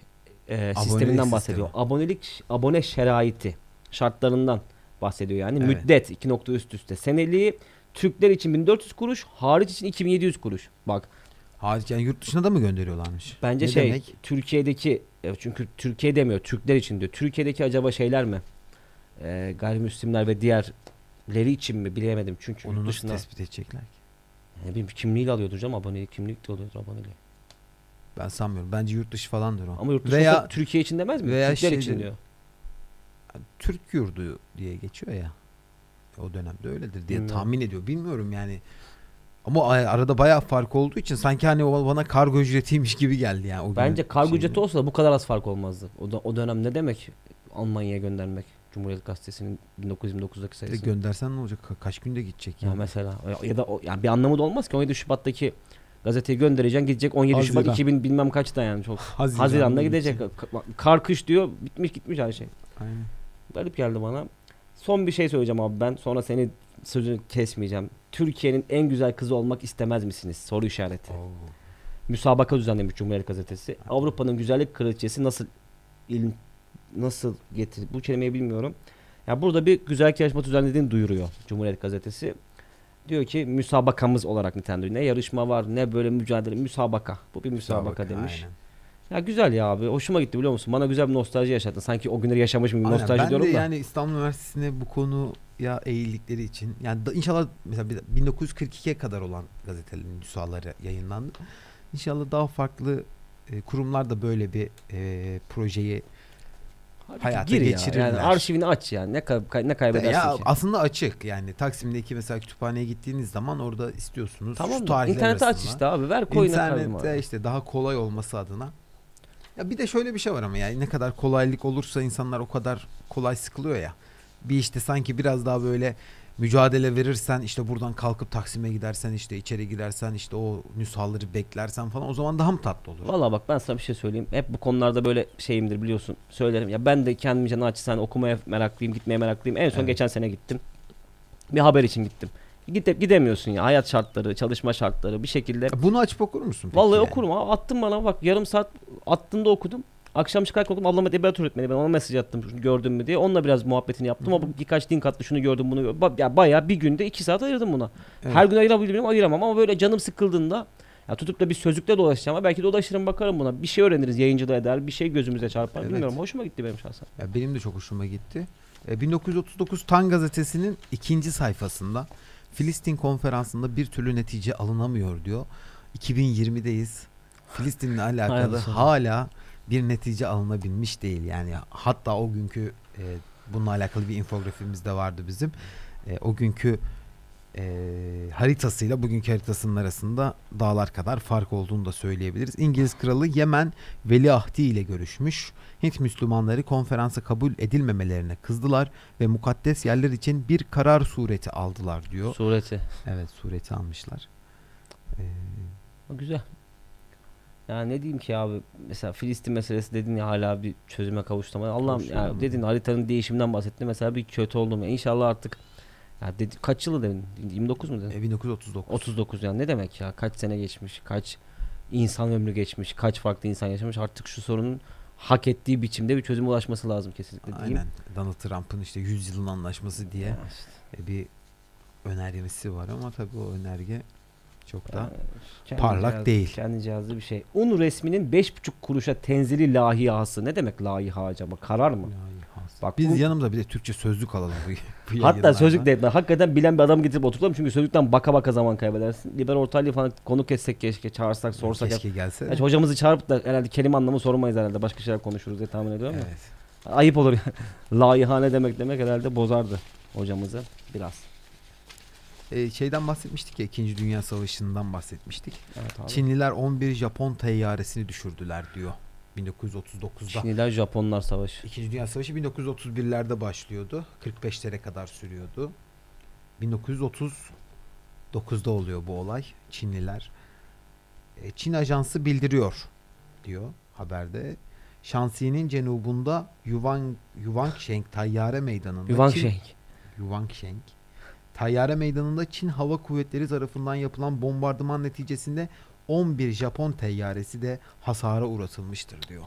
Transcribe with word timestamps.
e, 0.48 0.74
sisteminden 0.76 1.12
sistemi. 1.12 1.32
bahsediyor. 1.32 1.68
Abonelik 1.74 2.42
abone 2.50 2.82
şeraiti 2.82 3.56
şartlarından 3.90 4.60
bahsediyor 5.02 5.40
yani. 5.40 5.58
Evet. 5.64 5.68
Müddet 5.82 6.10
2 6.10 6.28
nokta 6.28 6.52
üst 6.52 6.74
üste. 6.74 6.96
Seneliği 6.96 7.58
Türkler 7.94 8.30
için 8.30 8.54
1400 8.54 8.92
kuruş, 8.92 9.24
hariç 9.24 9.70
için 9.70 9.86
2700 9.86 10.36
kuruş. 10.36 10.68
Bak 10.86 11.08
Hariç 11.58 11.90
yani 11.90 12.02
yurt 12.02 12.22
dışına 12.22 12.44
da 12.44 12.50
mı 12.50 12.60
gönderiyorlarmış? 12.60 13.36
bence 13.42 13.66
Ne 13.66 13.70
şey 13.70 13.86
demek? 13.86 14.14
Türkiye'deki 14.22 15.02
e, 15.24 15.34
çünkü 15.38 15.68
Türkiye 15.76 16.16
demiyor 16.16 16.40
Türkler 16.40 16.76
için 16.76 17.00
diyor. 17.00 17.12
Türkiye'deki 17.12 17.64
acaba 17.64 17.92
şeyler 17.92 18.24
mi? 18.24 18.42
E, 19.22 19.54
gayrimüslimler 19.58 20.26
ve 20.26 20.40
diğerleri 20.40 21.50
için 21.50 21.76
mi 21.76 21.96
bilemedim. 21.96 22.36
Çünkü 22.40 22.68
Onu 22.68 22.78
yurt 22.78 22.88
dışına 22.88 23.10
tespit 23.12 23.40
edecekler 23.40 23.80
ki? 23.80 23.86
ne 24.64 24.70
bileyim 24.70 24.86
kimliğiyle 24.94 25.32
alıyordur 25.32 25.58
canım 25.58 25.74
abonelik 25.74 26.12
kimlik 26.12 26.48
de 26.48 26.52
alıyordur 26.52 26.80
aboneliği. 26.80 27.14
Ben 28.18 28.28
sanmıyorum. 28.28 28.72
Bence 28.72 28.96
yurt 28.96 29.12
dışı 29.12 29.30
falandır 29.30 29.68
o. 29.68 29.76
Ama 29.80 29.92
yurt 29.92 30.04
dışı 30.06 30.16
Veya 30.16 30.48
Türkiye 30.48 30.82
için 30.82 30.98
demez 30.98 31.22
mi? 31.22 31.30
veya 31.30 31.50
Türkler 31.54 31.68
şeyde- 31.68 31.80
için 31.82 31.98
diyor. 31.98 32.14
Türk 33.58 33.80
yurdu 33.92 34.38
diye 34.58 34.76
geçiyor 34.76 35.12
ya. 35.16 35.32
O 36.18 36.34
dönemde 36.34 36.68
öyledir 36.68 36.92
diye 36.92 37.08
Bilmiyorum. 37.08 37.28
tahmin 37.36 37.60
ediyor. 37.60 37.86
Bilmiyorum 37.86 38.32
yani. 38.32 38.60
Ama 39.44 39.68
arada 39.72 40.18
bayağı 40.18 40.40
fark 40.40 40.74
olduğu 40.74 40.98
için 40.98 41.14
sanki 41.14 41.46
hani 41.46 41.64
bana 41.66 42.04
kargo 42.04 42.40
ücretiymiş 42.40 42.94
gibi 42.94 43.16
geldi 43.18 43.46
yani. 43.46 43.60
O 43.72 43.76
Bence 43.76 44.08
kargo 44.08 44.28
şeyinde. 44.28 44.46
ücreti 44.46 44.60
olsa 44.60 44.78
da 44.78 44.86
bu 44.86 44.92
kadar 44.92 45.12
az 45.12 45.26
fark 45.26 45.46
olmazdı. 45.46 45.88
O, 45.98 46.12
da, 46.12 46.18
o 46.18 46.36
dönem 46.36 46.62
ne 46.62 46.74
demek 46.74 47.10
Almanya'ya 47.54 47.98
göndermek? 47.98 48.44
Cumhuriyet 48.74 49.04
Gazetesi'nin 49.04 49.58
1929'daki 49.82 50.36
Bir 50.36 50.50
de 50.50 50.54
sayısı. 50.54 50.84
göndersen 50.84 51.36
ne 51.36 51.40
olacak? 51.40 51.58
Ka- 51.70 51.74
kaç 51.80 51.98
günde 51.98 52.22
gidecek 52.22 52.62
ya 52.62 52.68
ya? 52.68 52.74
mesela 52.74 53.14
ya, 53.28 53.48
ya 53.48 53.56
da 53.56 53.64
o, 53.64 53.80
yani 53.84 54.02
bir 54.02 54.08
anlamı 54.08 54.38
da 54.38 54.42
olmaz 54.42 54.68
ki 54.68 54.76
17 54.76 54.94
Şubat'taki 54.94 55.54
gazeteyi 56.06 56.38
göndereceksin 56.38 56.86
gidecek 56.86 57.14
17 57.14 57.46
Şubat 57.46 57.56
Haziran. 57.56 57.74
2000 57.74 58.04
bilmem 58.04 58.30
kaçta 58.30 58.62
yani 58.62 58.84
çok. 58.84 58.98
Haziran'da 58.98 59.42
Haziran'da 59.42 59.82
gidecek. 59.82 60.20
Ka- 60.20 60.62
Kar 60.76 61.04
kış 61.04 61.26
diyor 61.28 61.48
bitmiş 61.62 61.92
gitmiş 61.92 62.18
her 62.18 62.32
şey. 62.32 62.46
Aynen. 62.80 63.04
Garip 63.54 63.76
geldi 63.76 64.02
bana. 64.02 64.24
Son 64.74 65.06
bir 65.06 65.12
şey 65.12 65.28
söyleyeceğim 65.28 65.60
abi 65.60 65.80
ben. 65.80 65.94
Sonra 65.96 66.22
seni 66.22 66.48
sözünü 66.84 67.18
kesmeyeceğim. 67.28 67.90
Türkiye'nin 68.12 68.64
en 68.70 68.88
güzel 68.88 69.12
kızı 69.12 69.34
olmak 69.34 69.64
istemez 69.64 70.04
misiniz? 70.04 70.36
Soru 70.36 70.66
işareti. 70.66 71.12
Oo. 71.12 71.28
Müsabaka 72.08 72.56
düzenlemiş 72.56 72.94
Cumhuriyet 72.94 73.26
Gazetesi. 73.26 73.76
Avrupa'nın 73.88 74.36
güzellik 74.36 74.74
kraliçesi 74.74 75.24
nasıl 75.24 75.46
ilim 76.08 76.34
nasıl 76.96 77.34
getir 77.54 77.84
bu 77.92 78.00
kelimeyi 78.00 78.34
bilmiyorum. 78.34 78.74
Ya 79.26 79.42
burada 79.42 79.66
bir 79.66 79.86
güzellik 79.86 80.20
yarışması 80.20 80.46
düzenlediğini 80.46 80.90
duyuruyor 80.90 81.28
Cumhuriyet 81.46 81.80
Gazetesi. 81.80 82.34
Diyor 83.08 83.24
ki 83.24 83.46
müsabakamız 83.46 84.26
olarak 84.26 84.56
nitelendiriyor. 84.56 84.94
Ne 84.94 85.04
yarışma 85.04 85.48
var 85.48 85.74
ne 85.76 85.92
böyle 85.92 86.10
mücadele 86.10 86.54
müsabaka. 86.54 87.18
Bu 87.34 87.44
bir 87.44 87.50
müsabaka, 87.50 88.08
demiş. 88.08 88.42
aynen. 88.44 88.54
Ya 89.10 89.18
güzel 89.20 89.52
ya 89.52 89.66
abi. 89.66 89.86
Hoşuma 89.86 90.20
gitti 90.20 90.38
biliyor 90.38 90.52
musun? 90.52 90.72
Bana 90.72 90.86
güzel 90.86 91.08
bir 91.08 91.14
nostalji 91.14 91.52
yaşattın. 91.52 91.80
Sanki 91.80 92.10
o 92.10 92.20
günleri 92.20 92.38
yaşamış 92.38 92.72
mıyım 92.72 92.86
Aynen. 92.86 92.98
nostalji 93.00 93.22
ben 93.22 93.28
diyorum 93.28 93.46
de 93.46 93.54
da. 93.54 93.58
yani 93.60 93.76
İstanbul 93.76 94.12
Üniversitesi'ne 94.14 94.80
bu 94.80 94.84
konuya 94.84 95.80
eğildikleri 95.86 96.42
için 96.42 96.74
yani 96.82 97.06
da, 97.06 97.12
inşallah 97.12 97.46
mesela 97.64 97.90
bir- 97.90 97.98
1942'ye 98.22 98.98
kadar 98.98 99.20
olan 99.20 99.44
gazetelerin 99.66 100.20
nüshaları 100.20 100.74
yayınlandı. 100.84 101.38
İnşallah 101.92 102.30
daha 102.30 102.46
farklı 102.46 103.02
e, 103.52 103.60
kurumlar 103.60 104.10
da 104.10 104.22
böyle 104.22 104.52
bir 104.52 104.68
e, 104.92 105.40
projeyi 105.48 106.02
hayata 107.20 107.42
gir 107.42 107.60
ya. 107.60 107.70
geçirirler. 107.70 108.06
Yani 108.06 108.20
arşivini 108.20 108.66
aç 108.66 108.92
yani. 108.92 109.12
Ne, 109.12 109.20
kay- 109.24 109.68
ne 109.68 109.74
kaybedersin 109.74 110.10
ya 110.10 110.36
ki? 110.36 110.42
aslında 110.44 110.80
açık 110.80 111.24
yani 111.24 111.52
Taksim'deki 111.52 112.14
mesela 112.14 112.40
kütüphaneye 112.40 112.84
gittiğiniz 112.84 113.30
zaman 113.30 113.60
orada 113.60 113.90
istiyorsunuz 113.90 114.58
Tamam 114.58 114.78
şu 114.78 114.84
tarihler 114.84 115.14
internete 115.14 115.46
aç 115.46 115.64
işte 115.64 115.86
abi. 115.86 116.08
Ver 116.08 116.24
koyun 116.24 116.52
atarım 116.52 116.94
İnternette 116.94 117.18
işte 117.18 117.44
daha 117.44 117.64
kolay 117.64 117.96
olması 117.96 118.38
adına. 118.38 118.68
Ya 119.56 119.70
bir 119.70 119.78
de 119.78 119.86
şöyle 119.86 120.14
bir 120.14 120.18
şey 120.18 120.32
var 120.32 120.42
ama 120.42 120.58
yani 120.58 120.80
ne 120.80 120.86
kadar 120.86 121.16
kolaylık 121.16 121.64
olursa 121.64 122.02
insanlar 122.02 122.40
o 122.40 122.48
kadar 122.48 122.88
kolay 123.08 123.36
sıkılıyor 123.36 123.76
ya. 123.76 123.94
Bir 124.44 124.58
işte 124.58 124.80
sanki 124.80 125.18
biraz 125.18 125.46
daha 125.46 125.62
böyle 125.62 125.96
mücadele 126.38 126.96
verirsen 126.96 127.40
işte 127.40 127.68
buradan 127.68 127.92
kalkıp 127.92 128.30
Taksim'e 128.30 128.68
gidersen 128.68 129.12
işte 129.12 129.36
içeri 129.36 129.68
gidersen 129.68 130.14
işte 130.14 130.36
o 130.36 130.62
nüshaları 130.76 131.34
beklersen 131.34 131.88
falan 131.88 132.08
o 132.08 132.14
zaman 132.14 132.38
daha 132.38 132.52
mı 132.52 132.60
tatlı 132.60 132.92
olur? 132.92 133.00
Valla 133.06 133.32
bak 133.32 133.42
ben 133.48 133.58
sana 133.58 133.76
bir 133.78 133.82
şey 133.82 133.94
söyleyeyim. 133.94 134.26
Hep 134.30 134.48
bu 134.48 134.58
konularda 134.58 135.04
böyle 135.04 135.26
şeyimdir 135.38 135.82
biliyorsun. 135.82 136.16
Söylerim. 136.30 136.68
Ya 136.68 136.84
ben 136.84 137.06
de 137.06 137.14
kendimce 137.14 137.60
naçizane 137.60 138.00
okumaya 138.00 138.38
meraklıyım, 138.46 138.94
gitmeye 138.94 139.16
meraklıyım. 139.18 139.56
En 139.56 139.68
son 139.70 139.78
Evet. 139.78 139.86
geçen 139.88 140.06
sene 140.06 140.28
gittim. 140.28 140.60
Bir 141.52 141.60
haber 141.60 141.84
için 141.84 142.04
gittim. 142.04 142.30
Gide, 142.68 142.92
gidemiyorsun 142.92 143.50
ya. 143.50 143.64
Hayat 143.64 143.88
şartları, 143.88 144.34
çalışma 144.34 144.72
şartları 144.72 145.22
bir 145.22 145.28
şekilde. 145.28 145.68
Bunu 145.82 145.98
açıp 145.98 146.20
okur 146.20 146.42
musun? 146.42 146.72
Vallahi 146.74 146.96
yani? 146.96 147.06
okurum 147.06 147.32
abi. 147.32 147.52
Attın 147.52 147.82
bana 147.82 148.04
bak 148.04 148.22
yarım 148.22 148.46
saat 148.46 148.70
attığında 149.06 149.50
okudum. 149.50 149.84
Akşam 150.16 150.44
çıkarken 150.44 150.74
okudum. 150.74 150.86
Ablam 150.86 151.06
edebiyat 151.06 151.40
öğretmeni. 151.40 151.70
Ben 151.70 151.74
ona 151.74 151.88
mesaj 151.88 152.16
attım 152.16 152.42
şunu 152.50 152.60
gördün 152.60 152.92
mü 152.92 153.06
diye. 153.06 153.18
Onunla 153.18 153.44
biraz 153.44 153.64
muhabbetini 153.64 154.08
yaptım 154.08 154.32
ama 154.34 154.46
birkaç 154.58 154.92
link 154.92 155.06
attı 155.06 155.24
şunu 155.24 155.42
gördüm 155.42 155.70
bunu 155.70 155.82
gördüm. 155.82 156.00
Ba- 156.00 156.20
Ya 156.20 156.36
bayağı 156.36 156.68
bir 156.68 156.74
günde 156.74 157.06
iki 157.06 157.24
saat 157.24 157.42
ayırdım 157.42 157.72
buna. 157.72 157.90
Evet. 158.24 158.34
Her 158.34 158.44
gün 158.46 158.56
ayırabilirim 158.56 159.06
ayıramam 159.06 159.42
ama 159.42 159.56
böyle 159.56 159.78
canım 159.78 160.00
sıkıldığında 160.00 160.66
ya 161.08 161.14
tutup 161.14 161.40
da 161.40 161.50
bir 161.50 161.54
sözlükle 161.54 161.98
dolaşacağım 161.98 162.36
ama 162.36 162.44
belki 162.44 162.62
dolaşırım 162.62 163.06
bakarım 163.06 163.38
buna. 163.38 163.62
Bir 163.62 163.66
şey 163.66 163.84
öğreniriz 163.84 164.18
yayıncılığa 164.18 164.56
eder. 164.56 164.86
Bir 164.86 164.92
şey 164.92 165.08
gözümüze 165.12 165.48
çarpar. 165.48 165.80
Evet. 165.80 165.90
Bilmiyorum. 165.92 166.18
Hoşuma 166.18 166.44
gitti 166.44 166.64
benim 166.64 166.78
şahsen. 166.78 167.08
Ya 167.18 167.34
benim 167.34 167.54
de 167.54 167.60
çok 167.60 167.74
hoşuma 167.74 168.06
gitti. 168.06 168.46
E, 168.88 169.00
1939 169.00 169.82
Tan 169.82 170.08
gazetesinin 170.08 170.78
ikinci 170.92 171.32
sayfasında 171.32 172.06
Filistin 172.52 172.96
konferansında 172.96 173.76
bir 173.76 173.86
türlü 173.86 174.16
netice 174.16 174.54
alınamıyor 174.54 175.24
diyor. 175.24 175.46
2020'deyiz. 175.98 177.02
Filistin'le 177.52 177.98
alakalı 177.98 178.36
Hayırlısı 178.36 178.70
hala 178.70 179.28
bir 179.70 179.82
netice 179.82 180.26
alınabilmiş 180.26 181.02
değil. 181.02 181.24
Yani 181.24 181.54
hatta 181.70 182.16
o 182.16 182.32
günkü 182.32 182.72
e, 182.98 183.02
bununla 183.52 183.70
alakalı 183.70 184.08
bir 184.08 184.16
infografimiz 184.16 184.84
de 184.84 184.92
vardı 184.92 185.24
bizim. 185.28 185.52
E, 186.06 186.18
o 186.18 186.36
günkü 186.36 186.78
e, 187.58 188.30
haritasıyla 188.34 189.02
bugünkü 189.02 189.32
haritasının 189.32 189.76
arasında 189.76 190.34
dağlar 190.60 190.92
kadar 190.92 191.20
fark 191.20 191.52
olduğunu 191.52 191.84
da 191.84 191.92
söyleyebiliriz. 191.92 192.54
İngiliz 192.58 192.98
kralı 192.98 193.26
Yemen 193.26 193.72
Veliahdi 194.06 194.62
ile 194.62 194.82
görüşmüş. 194.82 195.52
Hint 195.82 196.00
Müslümanları 196.00 196.62
konferansa 196.62 197.20
kabul 197.20 197.52
edilmemelerine 197.58 198.36
kızdılar 198.36 198.90
ve 199.20 199.26
mukaddes 199.26 199.84
yerler 199.84 200.10
için 200.10 200.48
bir 200.48 200.64
karar 200.70 201.00
sureti 201.00 201.50
aldılar 201.50 202.10
diyor. 202.10 202.34
Sureti. 202.34 202.80
Evet 203.06 203.30
sureti 203.30 203.74
almışlar. 203.74 204.28
Ee, 205.18 205.22
Güzel. 206.10 206.42
Yani 207.68 207.92
ne 207.92 208.02
diyeyim 208.02 208.18
ki 208.18 208.36
abi 208.36 208.60
mesela 208.88 209.12
Filistin 209.12 209.54
meselesi 209.54 209.92
dedin 209.94 210.16
ya 210.16 210.26
hala 210.26 210.62
bir 210.62 210.74
çözüme 210.86 211.22
kavuşturamadı. 211.22 211.72
Allah'ım 211.72 212.04
ya 212.10 212.40
dedin 212.40 212.62
haritanın 212.62 213.08
değişiminden 213.08 213.52
bahsettin 213.52 213.86
mesela 213.86 214.14
bir 214.14 214.24
kötü 214.24 214.58
oldum 214.58 214.82
ya. 214.82 214.88
İnşallah 214.88 215.28
artık 215.28 215.58
ya 216.22 216.38
dedi, 216.38 216.54
kaç 216.62 216.86
yılı 216.86 217.02
dedin? 217.02 217.24
29 217.50 217.90
mu 217.90 218.00
dedin? 218.00 218.10
E, 218.10 218.22
1939. 218.22 218.94
39 218.94 219.42
yani 219.42 219.58
ne 219.58 219.68
demek 219.68 220.00
ya? 220.00 220.12
Kaç 220.12 220.36
sene 220.36 220.56
geçmiş? 220.56 221.00
Kaç 221.04 221.38
insan 221.92 222.32
ömrü 222.32 222.52
geçmiş? 222.52 222.92
Kaç 222.92 223.20
farklı 223.20 223.48
insan 223.48 223.66
yaşamış? 223.66 223.98
Artık 223.98 224.28
şu 224.28 224.42
sorunun 224.42 224.80
hak 225.16 225.48
ettiği 225.48 225.82
biçimde 225.82 226.16
bir 226.16 226.22
çözüme 226.22 226.48
ulaşması 226.48 226.88
lazım 226.88 227.12
kesinlikle 227.12 227.52
diyeyim. 227.56 227.78
Aynen. 227.78 227.86
Donald 228.16 228.34
Trump'ın 228.34 228.80
işte 228.80 229.00
100 229.00 229.28
yılın 229.28 229.46
anlaşması 229.46 230.12
diye 230.12 230.26
Ya 230.26 230.38
işte. 230.48 231.02
e, 231.02 231.06
bir 231.06 231.26
önergesi 232.04 232.74
var 232.74 232.88
ama 232.88 233.10
tabii 233.10 233.36
o 233.38 233.50
önerge 233.52 234.02
çok 234.66 234.92
da 234.92 234.96
Yani 234.98 235.08
kendi 235.64 235.82
parlak 235.82 236.12
cihaz- 236.14 236.26
değil. 236.26 236.52
Kendi 236.54 236.82
cihazlı 236.82 237.16
bir 237.16 237.20
şey. 237.20 237.42
Un 237.54 237.78
resminin 237.78 238.32
5,5 238.32 238.70
kuruşa 238.82 239.14
tenzili 239.14 239.74
lahiyası. 239.74 240.44
Ne 240.44 240.56
demek 240.56 240.82
layiha 240.82 241.24
acaba? 241.24 241.56
Karar 241.56 241.90
mı? 241.90 242.06
Layihası. 242.06 242.82
Bak 242.82 242.98
Biz 242.98 243.10
bu- 243.10 243.16
yanımıza 243.16 243.52
bir 243.52 243.56
de 243.56 243.64
Türkçe 243.64 243.92
sözlük 243.92 244.34
alalım 244.34 244.54
bu, 244.68 244.70
bu 245.18 245.24
Hatta 245.24 245.54
sözlük 245.54 245.86
de 245.86 245.92
etme. 245.92 246.08
Hakikaten 246.08 246.56
bilen 246.56 246.78
bir 246.78 246.82
adam 246.82 247.02
getirip 247.02 247.24
oturtalım 247.24 247.52
çünkü 247.52 247.70
sözlükten 247.70 248.12
baka 248.12 248.34
baka 248.34 248.52
zaman 248.52 248.76
kaybedersin. 248.76 249.38
Liber 249.38 249.54
Ortaylı'yı 249.54 249.92
falan 249.92 250.12
konuk 250.24 250.50
etsek 250.50 250.80
keşke 250.80 251.10
çağırsak 251.10 251.54
sorsak. 251.54 251.90
Keşke 251.90 252.08
gelse. 252.10 252.46
Gerçi 252.46 252.62
hocamızı 252.62 252.96
çağırıp 252.96 253.28
da 253.28 253.40
herhalde 253.44 253.68
kelime 253.68 253.96
anlamı 253.96 254.20
sormayız 254.20 254.56
herhalde. 254.56 254.82
Başka 254.82 255.00
şeyler 255.00 255.20
konuşuruz 255.20 255.58
diye 255.58 255.66
tahmin 255.66 255.90
ediyorum. 255.92 256.16
Evet. 256.18 256.38
Ayıp 256.96 257.16
olur. 257.16 257.34
Layiha 257.92 258.40
ne 258.40 258.52
demek 258.52 258.78
demek 258.78 259.00
herhalde 259.00 259.36
bozardı 259.36 259.78
hocamızı 260.14 260.62
biraz. 260.94 261.35
E, 262.52 262.70
şeyden 262.70 263.08
bahsetmiştik 263.08 263.58
ya 263.58 263.66
2. 263.66 263.96
Dünya 263.96 264.22
Savaşı'ndan 264.22 264.92
bahsetmiştik. 264.92 265.54
Evet 265.80 266.00
abi. 266.00 266.08
Çinliler 266.08 266.50
11 266.50 266.94
Japon 266.94 267.34
teyyaresini 267.34 268.08
düşürdüler 268.08 268.64
diyor 268.74 268.92
1939'da. 269.36 270.40
Çinliler 270.42 270.70
Japonlar 270.70 271.20
savaşı. 271.20 271.66
İkinci 271.66 271.92
Dünya 271.92 272.06
Savaşı 272.06 272.32
1931'lerde 272.32 273.40
başlıyordu. 273.40 274.06
45'lere 274.24 274.82
kadar 274.82 275.06
sürüyordu. 275.06 275.72
1939'da 276.62 278.70
oluyor 278.70 279.06
bu 279.06 279.12
olay. 279.20 279.44
Çinliler. 279.70 280.30
E, 281.42 281.50
Çin 281.50 281.72
ajansı 281.72 282.24
bildiriyor 282.24 282.74
diyor 283.44 283.72
haberde. 283.94 284.56
Şansi'nin 285.02 285.68
cenubunda 285.68 286.50
Yuvan 286.64 287.16
Yuvansheng 287.40 288.06
Tayyare 288.12 288.60
Meydanı'nda 288.60 289.12
Yuvan 289.12 289.30
Çin- 289.30 289.40
Şenk. 289.40 289.62
Yuvansheng 290.18 290.80
Tayyare 291.56 291.94
Meydanı'nda 291.94 292.44
Çin 292.44 292.68
Hava 292.68 292.96
Kuvvetleri 292.96 293.48
tarafından 293.48 293.94
yapılan 293.94 294.42
bombardıman 294.42 295.02
neticesinde 295.02 295.68
11 296.08 296.52
Japon 296.52 296.92
teyyaresi 296.92 297.62
de 297.62 297.78
hasara 298.00 298.44
uğratılmıştır 298.46 299.22
diyor. 299.28 299.42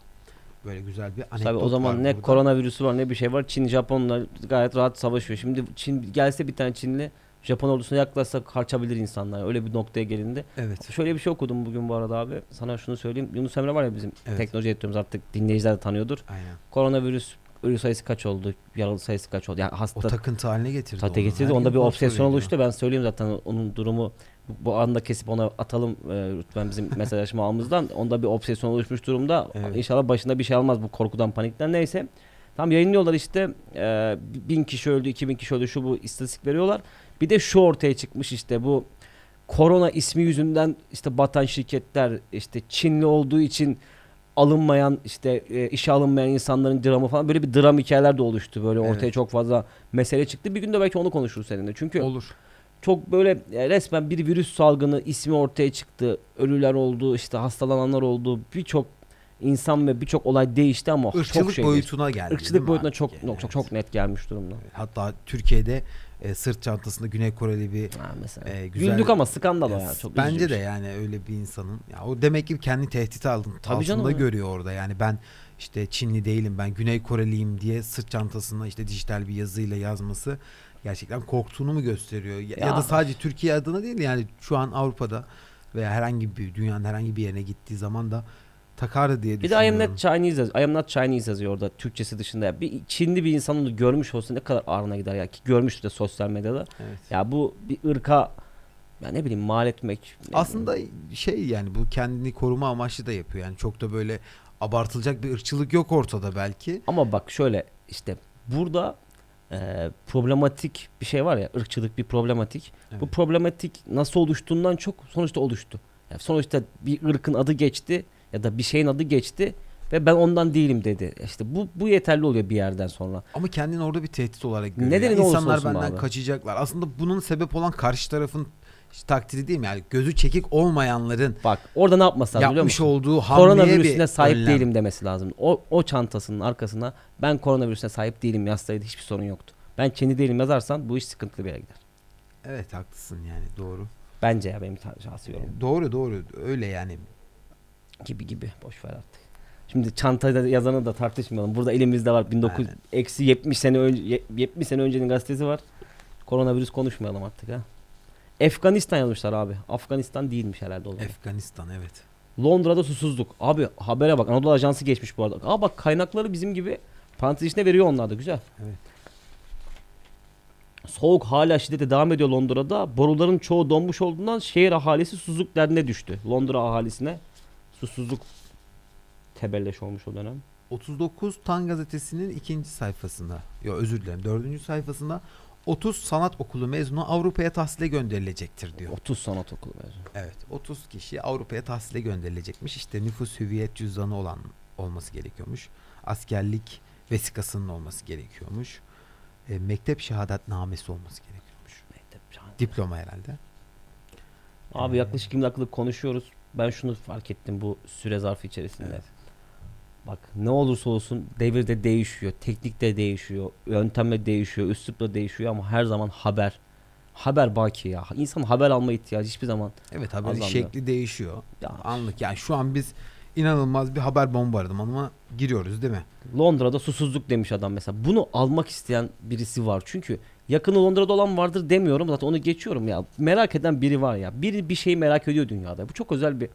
Böyle 0.66 0.82
güzel 0.82 1.18
bir 1.18 1.22
anekdot 1.22 1.44
Tabii 1.44 1.58
o 1.58 1.70
zaman 1.70 2.04
ne 2.04 2.14
burada. 2.14 2.22
koronavirüsü 2.22 2.86
var 2.86 2.98
ne 2.98 3.10
bir 3.10 3.16
şey 3.16 3.34
var. 3.34 3.48
Çin 3.48 3.68
Japonlar 3.68 4.24
gayet 4.50 4.76
rahat 4.76 4.98
savaşıyor. 5.00 5.40
Şimdi 5.40 5.64
Çin 5.76 6.14
gelse 6.14 6.48
bir 6.48 6.56
tane 6.56 6.74
Çinli 6.74 7.12
Japon 7.44 7.70
ordusuna 7.70 8.00
yaklaşsa 8.00 8.44
kaçabilir 8.44 8.96
insanlar. 8.96 9.48
Öyle 9.48 9.66
bir 9.66 9.74
noktaya 9.74 10.04
gelindi. 10.04 10.46
Evet. 10.58 10.92
Şöyle 10.92 11.14
bir 11.16 11.20
şey 11.20 11.34
okudum 11.34 11.66
bugün 11.66 11.90
bu 11.90 11.96
arada 11.96 12.18
abi. 12.18 12.42
Sana 12.52 12.78
şunu 12.78 12.98
söyleyeyim. 12.98 13.30
Yunus 13.34 13.58
Emre 13.58 13.74
var 13.76 13.84
ya 13.84 13.96
bizim 13.96 14.12
Evet. 14.28 14.38
teknoloji 14.38 14.70
editörümüz 14.70 14.98
artık 14.98 15.34
dinleyiciler 15.34 15.76
de 15.76 15.80
tanıyordur. 15.80 16.18
Aynen. 16.30 16.56
Koronavirüs 16.72 17.36
ölü 17.64 17.80
sayısı 17.80 18.04
kaç 18.06 18.26
oldu? 18.26 18.54
Yaralı 18.76 19.00
sayısı 19.00 19.30
kaç 19.30 19.50
oldu? 19.50 19.60
Yani 19.60 19.72
O 19.74 19.80
hasta 19.80 20.00
takıntı 20.08 20.48
haline 20.48 20.72
getirdi. 20.72 21.02
Tate 21.02 21.22
getirdi. 21.22 21.46
Her 21.46 21.52
Onda 21.52 21.74
bir 21.74 21.78
obsesyon 21.80 22.26
oluştu. 22.26 22.60
Ben 22.60 22.70
söyleyeyim 22.70 23.04
zaten 23.04 23.40
onun 23.46 23.76
durumu 23.76 24.12
bu- 24.60 24.76
anda 24.76 25.00
kesip 25.00 25.30
ona 25.30 25.46
atalım 25.46 25.92
e, 25.92 26.14
lütfen 26.38 26.70
bizim 26.70 26.90
mesajlaşma 26.98 27.46
ağımızdan. 27.46 27.88
Onda 27.96 28.22
bir 28.22 28.28
obsesyon 28.28 28.70
oluşmuş 28.72 29.08
durumda. 29.08 29.48
Evet. 29.54 29.76
İnşallah 29.76 30.08
başında 30.08 30.40
bir 30.40 30.44
şey 30.44 30.56
almaz 30.58 30.82
bu 30.84 30.88
korkudan 30.88 31.32
panikten 31.32 31.74
neyse. 31.74 32.08
Tam 32.58 32.72
yayınlıyorlar 32.72 33.14
işte 33.14 33.50
e, 33.76 34.18
bin 34.50 34.64
kişi 34.64 34.92
öldü, 34.92 35.10
2000 35.10 35.36
kişi 35.36 35.56
öldü 35.56 35.68
şu 35.68 35.84
bu 35.84 35.98
istatistik 35.98 36.48
veriyorlar. 36.48 36.82
Bir 37.22 37.30
de 37.30 37.40
şu 37.40 37.60
ortaya 37.60 37.94
çıkmış 37.96 38.32
işte 38.32 38.64
bu 38.64 38.86
korona 39.48 39.90
ismi 39.90 40.24
yüzünden 40.24 40.76
işte 40.92 41.18
batan 41.18 41.46
şirketler 41.46 42.20
işte 42.32 42.62
Çinli 42.70 43.06
olduğu 43.06 43.42
için 43.42 43.78
alınmayan 44.40 44.98
işte 45.06 45.44
e, 45.50 45.70
işe 45.70 45.92
alınmayan 45.92 46.30
insanların 46.30 46.84
dramı 46.84 47.08
falan 47.08 47.28
böyle 47.28 47.44
bir 47.44 47.54
dram 47.54 47.78
hikayeler 47.78 48.18
de 48.18 48.22
oluştu. 48.22 48.64
Böyle 48.64 48.80
ortaya 48.80 49.06
Evet. 49.06 49.14
çok 49.14 49.30
fazla 49.30 49.66
mesele 49.92 50.26
çıktı. 50.28 50.56
Bir 50.56 50.62
gün 50.62 50.74
de 50.74 50.80
belki 50.82 50.98
onu 50.98 51.10
konuşuruz 51.10 51.48
seninle. 51.48 51.72
Çünkü 51.76 52.02
Olur. 52.02 52.24
çok 52.82 53.12
böyle 53.12 53.32
e, 53.54 53.70
resmen 53.70 54.10
bir 54.10 54.28
virüs 54.28 54.54
salgını 54.54 55.02
ismi 55.02 55.34
ortaya 55.34 55.72
çıktı. 55.72 56.18
Ölüler 56.38 56.74
oldu, 56.74 57.16
işte 57.16 57.38
hastalananlar 57.38 58.02
oldu. 58.02 58.40
Birçok 58.56 58.86
insan 59.42 59.88
ve 59.88 60.02
birçok 60.02 60.26
olay 60.26 60.56
değişti 60.56 60.92
ama 60.92 61.12
çok 61.12 61.22
Irkçılık 61.22 61.54
şey 61.54 61.66
boyutuna 61.66 62.12
geldi. 62.12 62.34
Irkçılık 62.34 62.68
boyutuna 62.68 62.92
çok 62.92 63.12
yani? 63.14 63.22
çok 63.22 63.40
Evet. 63.42 63.52
çok 63.52 63.72
net 63.72 63.92
gelmiş 63.92 64.30
durumda. 64.30 64.56
Hatta 64.74 65.14
Türkiye'de 65.26 65.84
e, 66.22 66.36
sırt 66.36 66.62
çantasında 66.62 67.08
Güney 67.08 67.36
Koreli 67.36 67.74
bir 67.74 67.92
Ha 67.92 68.16
mesela. 68.22 68.50
e, 68.50 68.68
güzel 68.68 68.92
Güldük 68.92 69.10
ama 69.10 69.26
skandal 69.26 69.72
yani. 69.72 69.98
Çok 69.98 70.18
bence 70.18 70.30
üzücü 70.36 70.50
de 70.50 70.54
şey. 70.56 70.64
yani 70.64 70.92
öyle 70.92 71.28
bir 71.28 71.34
insanın 71.34 71.80
ya 71.92 72.04
o 72.06 72.22
demek 72.22 72.48
ki 72.48 72.60
kendi 72.60 72.90
tehdit 72.90 73.26
aldın 73.26 73.54
Tabii 73.62 73.86
canım 73.86 74.02
altında 74.02 74.12
ya. 74.12 74.18
görüyor 74.18 74.48
orada. 74.48 74.72
Yani 74.72 75.00
ben 75.00 75.20
işte 75.60 75.86
Çinli 75.86 76.26
değilim 76.26 76.56
ben 76.58 76.74
Güney 76.74 77.04
Koreliyim 77.04 77.62
diye 77.62 77.84
sırt 77.84 78.12
çantasında 78.12 78.68
işte 78.68 78.88
dijital 78.88 79.28
bir 79.28 79.34
yazıyla 79.34 79.78
yazması 79.78 80.38
gerçekten 80.84 81.22
korktuğunu 81.22 81.74
mu 81.74 81.82
gösteriyor? 81.82 82.40
Ya, 82.40 82.58
ya 82.60 82.68
Ya. 82.68 82.78
da 82.78 82.82
sadece 82.82 83.14
Türkiye 83.20 83.54
adına 83.54 83.84
değil 83.84 84.00
yani 84.00 84.28
şu 84.42 84.58
an 84.58 84.72
Avrupa'da 84.72 85.26
veya 85.76 85.92
herhangi 85.92 86.38
bir 86.38 86.56
dünyanın 86.56 86.86
herhangi 86.86 87.16
bir 87.16 87.24
yerine 87.24 87.42
gittiği 87.42 87.78
zaman 87.78 88.12
da 88.12 88.26
takardı 88.80 89.24
diye 89.24 89.42
Bir 89.42 89.50
de 89.50 89.54
I 89.54 89.70
am 89.70 89.80
not 89.80 89.98
Chinese 89.98 90.42
yazıyor. 90.42 90.60
I 90.60 90.64
am 90.64 90.74
not 90.74 90.88
Chinese 90.90 91.32
yazıyor 91.32 91.54
orada 91.54 91.70
Türkçesi 91.70 92.20
dışında. 92.20 92.62
Bir 92.62 92.82
Çinli 92.88 93.24
bir 93.24 93.32
insan 93.34 93.58
onu 93.58 93.76
görmüş 93.76 94.16
olsa 94.16 94.34
ne 94.34 94.40
kadar 94.40 94.64
ağrına 94.68 94.98
gider 94.98 95.16
ya 95.16 95.28
ki 95.28 95.40
görmüştü 95.46 95.84
de 95.84 95.90
sosyal 95.90 96.30
medyada. 96.30 96.66
Evet. 96.80 97.00
Ya 97.10 97.32
bu 97.32 97.56
bir 97.70 97.90
ırka 97.90 98.32
ya 99.02 99.10
ne 99.10 99.26
bileyim 99.26 99.44
mal 99.44 99.68
etmek. 99.68 100.16
Aslında 100.34 100.76
şey 101.14 101.46
yani 101.46 101.76
bu 101.76 101.90
kendini 101.92 102.34
koruma 102.34 102.70
amaçlı 102.70 103.06
da 103.06 103.12
yapıyor. 103.12 103.46
Yani 103.46 103.58
çok 103.58 103.82
da 103.82 103.94
böyle 103.94 104.20
abartılacak 104.62 105.24
bir 105.24 105.34
ırkçılık 105.34 105.74
yok 105.74 105.92
ortada 105.92 106.36
belki. 106.36 106.82
Ama 106.88 107.12
bak 107.12 107.32
şöyle 107.32 107.66
işte 107.90 108.16
burada 108.48 108.96
e, 109.52 109.90
problematik 110.08 110.90
bir 111.02 111.06
şey 111.06 111.26
var 111.26 111.38
ya 111.38 111.50
ırkçılık 111.56 111.98
bir 111.98 112.04
problematik. 112.04 112.74
Bu 112.92 112.96
Evet. 112.96 113.14
problematik 113.14 113.84
nasıl 113.88 114.20
oluştuğundan 114.20 114.76
çok 114.76 114.96
sonuçta 115.10 115.40
oluştu. 115.40 115.80
Yani 116.12 116.20
sonuçta 116.20 116.62
bir 116.82 117.04
ırkın 117.04 117.34
adı 117.34 117.54
geçti 117.54 118.06
ya 118.34 118.44
da 118.44 118.58
bir 118.58 118.64
şeyin 118.64 118.88
adı 118.88 119.04
geçti 119.04 119.56
ve 119.94 120.06
ben 120.06 120.14
ondan 120.14 120.54
değilim 120.54 120.84
dedi. 120.84 121.14
İşte 121.26 121.56
bu 121.56 121.68
bu 121.76 121.88
yeterli 121.88 122.26
oluyor 122.26 122.50
bir 122.50 122.56
yerden 122.56 122.88
sonra. 122.88 123.24
Ama 123.34 123.48
kendini 123.48 123.84
orada 123.84 124.04
bir 124.04 124.08
tehdit 124.08 124.46
olarak 124.46 124.76
görüyor. 124.76 124.92
Nedeni 124.92 125.14
Yani 125.14 125.28
İnsanlar 125.28 125.58
olsun 125.58 125.74
benden 125.76 125.92
abi. 125.92 125.98
kaçacaklar. 125.98 126.56
Aslında 126.60 127.00
bunun 127.00 127.20
sebep 127.20 127.56
olan 127.56 127.72
karşı 127.72 128.10
tarafın 128.10 128.48
işte 128.92 129.08
takdiri 129.08 129.48
değil 129.48 129.60
mi? 129.60 129.66
Yani 129.66 129.84
gözü 129.90 130.16
çekik 130.16 130.54
olmayanların 130.54 131.36
Bak 131.44 131.60
orada 131.76 131.98
ne 131.98 132.04
yapması 132.04 132.38
lazım 132.38 132.50
biliyor 132.50 132.58
yapmış 132.66 132.80
musun? 132.80 132.92
olduğu 132.94 133.22
Koronavirüsüne 133.22 134.08
sahip 134.08 134.36
önlem. 134.38 134.48
değilim 134.56 134.76
demesi 134.76 135.06
lazım. 135.06 135.32
O, 135.38 135.62
o 135.70 135.84
çantasının 135.84 136.40
arkasına 136.40 136.94
ben 137.22 137.38
koronavirüsüne 137.38 137.90
sahip 137.90 138.24
değilim 138.24 138.48
yazsaydı 138.48 138.86
hiçbir 138.86 139.02
sorun 139.04 139.24
yoktu. 139.24 139.54
Ben 139.78 139.90
kendi 139.90 140.18
değilim 140.18 140.40
yazarsan 140.40 140.90
bu 140.90 140.98
iş 140.98 141.06
sıkıntılı 141.06 141.46
bir 141.46 141.50
yere 141.50 141.60
gider. 141.60 141.76
Evet 142.46 142.74
haklısın 142.74 143.18
yani 143.24 143.44
doğru. 143.58 143.86
Bence 144.22 144.50
ya 144.50 144.62
benim 144.62 144.78
şahsi 145.04 145.32
yorumum. 145.32 145.62
Doğru 145.62 145.92
doğru 145.92 146.24
öyle 146.46 146.66
yani. 146.66 146.98
Gibi 148.06 148.28
gibi 148.28 148.52
boş 148.64 148.86
ver 148.86 148.90
artık. 148.90 149.22
Şimdi 149.68 149.96
çantada 149.96 150.48
yazanı 150.48 150.86
da 150.86 150.94
tartışmayalım. 150.94 151.56
Burada 151.56 151.72
elimizde 151.74 152.12
var 152.12 152.32
1900 152.32 152.68
Aynen. 152.68 152.80
eksi 152.94 153.24
70 153.24 153.60
sene 153.60 153.78
önce 153.80 154.04
ye- 154.04 154.24
70 154.38 154.68
sene 154.68 154.82
öncenin 154.82 155.10
gazetesi 155.10 155.46
var. 155.46 155.60
Koronavirüs 156.26 156.70
konuşmayalım 156.70 157.24
artık 157.24 157.50
ha. 157.50 157.62
Afganistan 158.46 158.98
yazmışlar 158.98 159.34
abi. 159.34 159.54
Afganistan 159.70 160.32
değilmiş 160.32 160.62
herhalde 160.62 160.90
o 160.90 160.92
zaman. 160.92 161.06
Afganistan 161.06 161.68
evet. 161.80 161.92
Londra'da 162.44 162.84
susuzluk. 162.84 163.36
Abi 163.40 163.68
habere 163.78 164.18
bak. 164.18 164.30
Anadolu 164.30 164.52
Ajansı 164.52 164.86
geçmiş 164.86 165.18
bu 165.18 165.24
arada. 165.24 165.36
Aa 165.44 165.62
bak 165.62 165.78
kaynakları 165.78 166.34
bizim 166.34 166.54
gibi 166.54 166.78
parantez 167.18 167.48
içine 167.48 167.66
veriyor 167.66 167.86
onlar 167.86 168.10
da 168.10 168.14
güzel. 168.14 168.40
Evet. 168.64 168.76
Soğuk 170.88 171.24
hala 171.24 171.60
şiddete 171.60 171.90
devam 171.90 172.12
ediyor 172.12 172.30
Londra'da. 172.30 172.98
Boruların 172.98 173.38
çoğu 173.38 173.70
donmuş 173.70 174.02
olduğundan 174.02 174.40
şehir 174.40 174.72
ahalisi 174.72 175.18
susuzluk 175.18 175.56
derdine 175.56 175.88
düştü. 175.88 176.20
Londra 176.30 176.60
ahalisine 176.60 177.18
susuzluk 177.80 178.22
tebelleş 179.36 179.84
olmuş 179.84 180.08
o 180.08 180.16
dönem. 180.16 180.42
39 180.70 181.40
Tan 181.44 181.68
gazetesinin 181.68 182.30
ikinci 182.30 182.70
sayfasında, 182.70 183.44
yo 183.64 183.74
özür 183.74 184.02
dilerim 184.02 184.24
dördüncü 184.24 184.60
sayfasında 184.60 185.22
30 185.66 185.98
sanat 185.98 186.42
okulu 186.42 186.68
mezunu 186.68 187.12
Avrupa'ya 187.12 187.54
tahsile 187.54 187.88
gönderilecektir 187.88 188.78
diyor. 188.78 188.92
30 188.92 189.20
sanat 189.20 189.54
okulu 189.54 189.74
mezunu. 189.84 190.02
Evet 190.16 190.38
30 190.50 190.88
kişi 190.88 191.22
Avrupa'ya 191.22 191.64
tahsile 191.64 192.02
gönderilecekmiş. 192.02 192.78
İşte 192.78 193.04
nüfus 193.04 193.40
hüviyet 193.40 193.76
cüzdanı 193.76 194.16
olan 194.16 194.40
olması 194.78 195.14
gerekiyormuş. 195.14 195.70
Askerlik 196.06 196.82
vesikasının 197.12 197.70
olması 197.70 198.06
gerekiyormuş. 198.06 198.80
E, 199.50 199.60
mektep 199.60 200.00
şehadetnamesi 200.00 200.92
olması 200.92 201.22
gerekiyormuş. 201.22 201.84
Mektep 201.96 202.22
şahane. 202.32 202.54
Diploma 202.60 202.98
herhalde. 202.98 203.38
Abi 204.74 204.98
yaklaşık 204.98 205.34
20 205.34 205.44
dakikalık 205.44 205.72
konuşuyoruz. 205.72 206.24
Ben 206.54 206.70
şunu 206.70 206.96
fark 206.96 207.32
ettim 207.32 207.62
bu 207.62 207.78
süre 207.88 208.20
zarfı 208.20 208.48
içerisinde. 208.48 208.90
Evet. 208.92 209.04
Bak 210.08 210.20
ne 210.36 210.50
olursa 210.50 210.90
olsun 210.90 211.26
devir 211.40 211.68
de 211.68 211.84
değişiyor, 211.84 212.34
teknik 212.42 212.82
de 212.82 212.98
değişiyor, 212.98 213.52
yöntem 213.68 214.12
de 214.12 214.26
değişiyor, 214.26 214.68
üslup 214.68 215.00
da 215.00 215.14
değişiyor 215.14 215.52
ama 215.52 215.72
her 215.72 215.84
zaman 215.84 216.08
haber. 216.08 216.60
Haber 217.14 217.56
baki 217.56 217.90
ya. 217.90 218.04
İnsan 218.16 218.44
haber 218.44 218.70
alma 218.70 218.92
ihtiyacı 218.92 219.30
hiçbir 219.30 219.48
zaman. 219.48 219.72
Evet 219.92 220.14
haberin 220.14 220.32
Azaldı. 220.36 220.52
şekli 220.52 220.88
değişiyor. 220.88 221.44
Ya, 221.62 221.70
Anlık 221.84 222.22
yani 222.22 222.38
şu 222.38 222.56
an 222.56 222.76
biz 222.76 222.94
inanılmaz 223.36 223.96
bir 223.96 224.00
haber 224.00 224.34
bombardımanına 224.34 225.12
giriyoruz 225.38 225.82
değil 225.82 225.94
mi? 225.94 226.04
Londra'da 226.38 226.80
susuzluk 226.80 227.30
demiş 227.30 227.52
adam 227.52 227.74
mesela. 227.74 228.06
Bunu 228.06 228.30
almak 228.34 228.68
isteyen 228.70 229.10
birisi 229.22 229.66
var. 229.68 229.84
Çünkü 229.86 230.20
yakını 230.50 230.84
Londra'da 230.86 231.14
olan 231.14 231.38
vardır 231.38 231.70
demiyorum. 231.70 232.08
Zaten 232.08 232.28
onu 232.28 232.38
geçiyorum 232.38 232.88
ya. 232.88 233.06
Merak 233.18 233.56
eden 233.56 233.82
biri 233.82 234.02
var 234.02 234.16
ya. 234.16 234.42
Biri 234.42 234.70
bir 234.70 234.76
şeyi 234.76 234.98
merak 234.98 235.28
ediyor 235.28 235.48
dünyada. 235.50 235.90
Bu 235.90 235.94
çok 235.94 236.12
özel 236.12 236.42
bir 236.42 236.50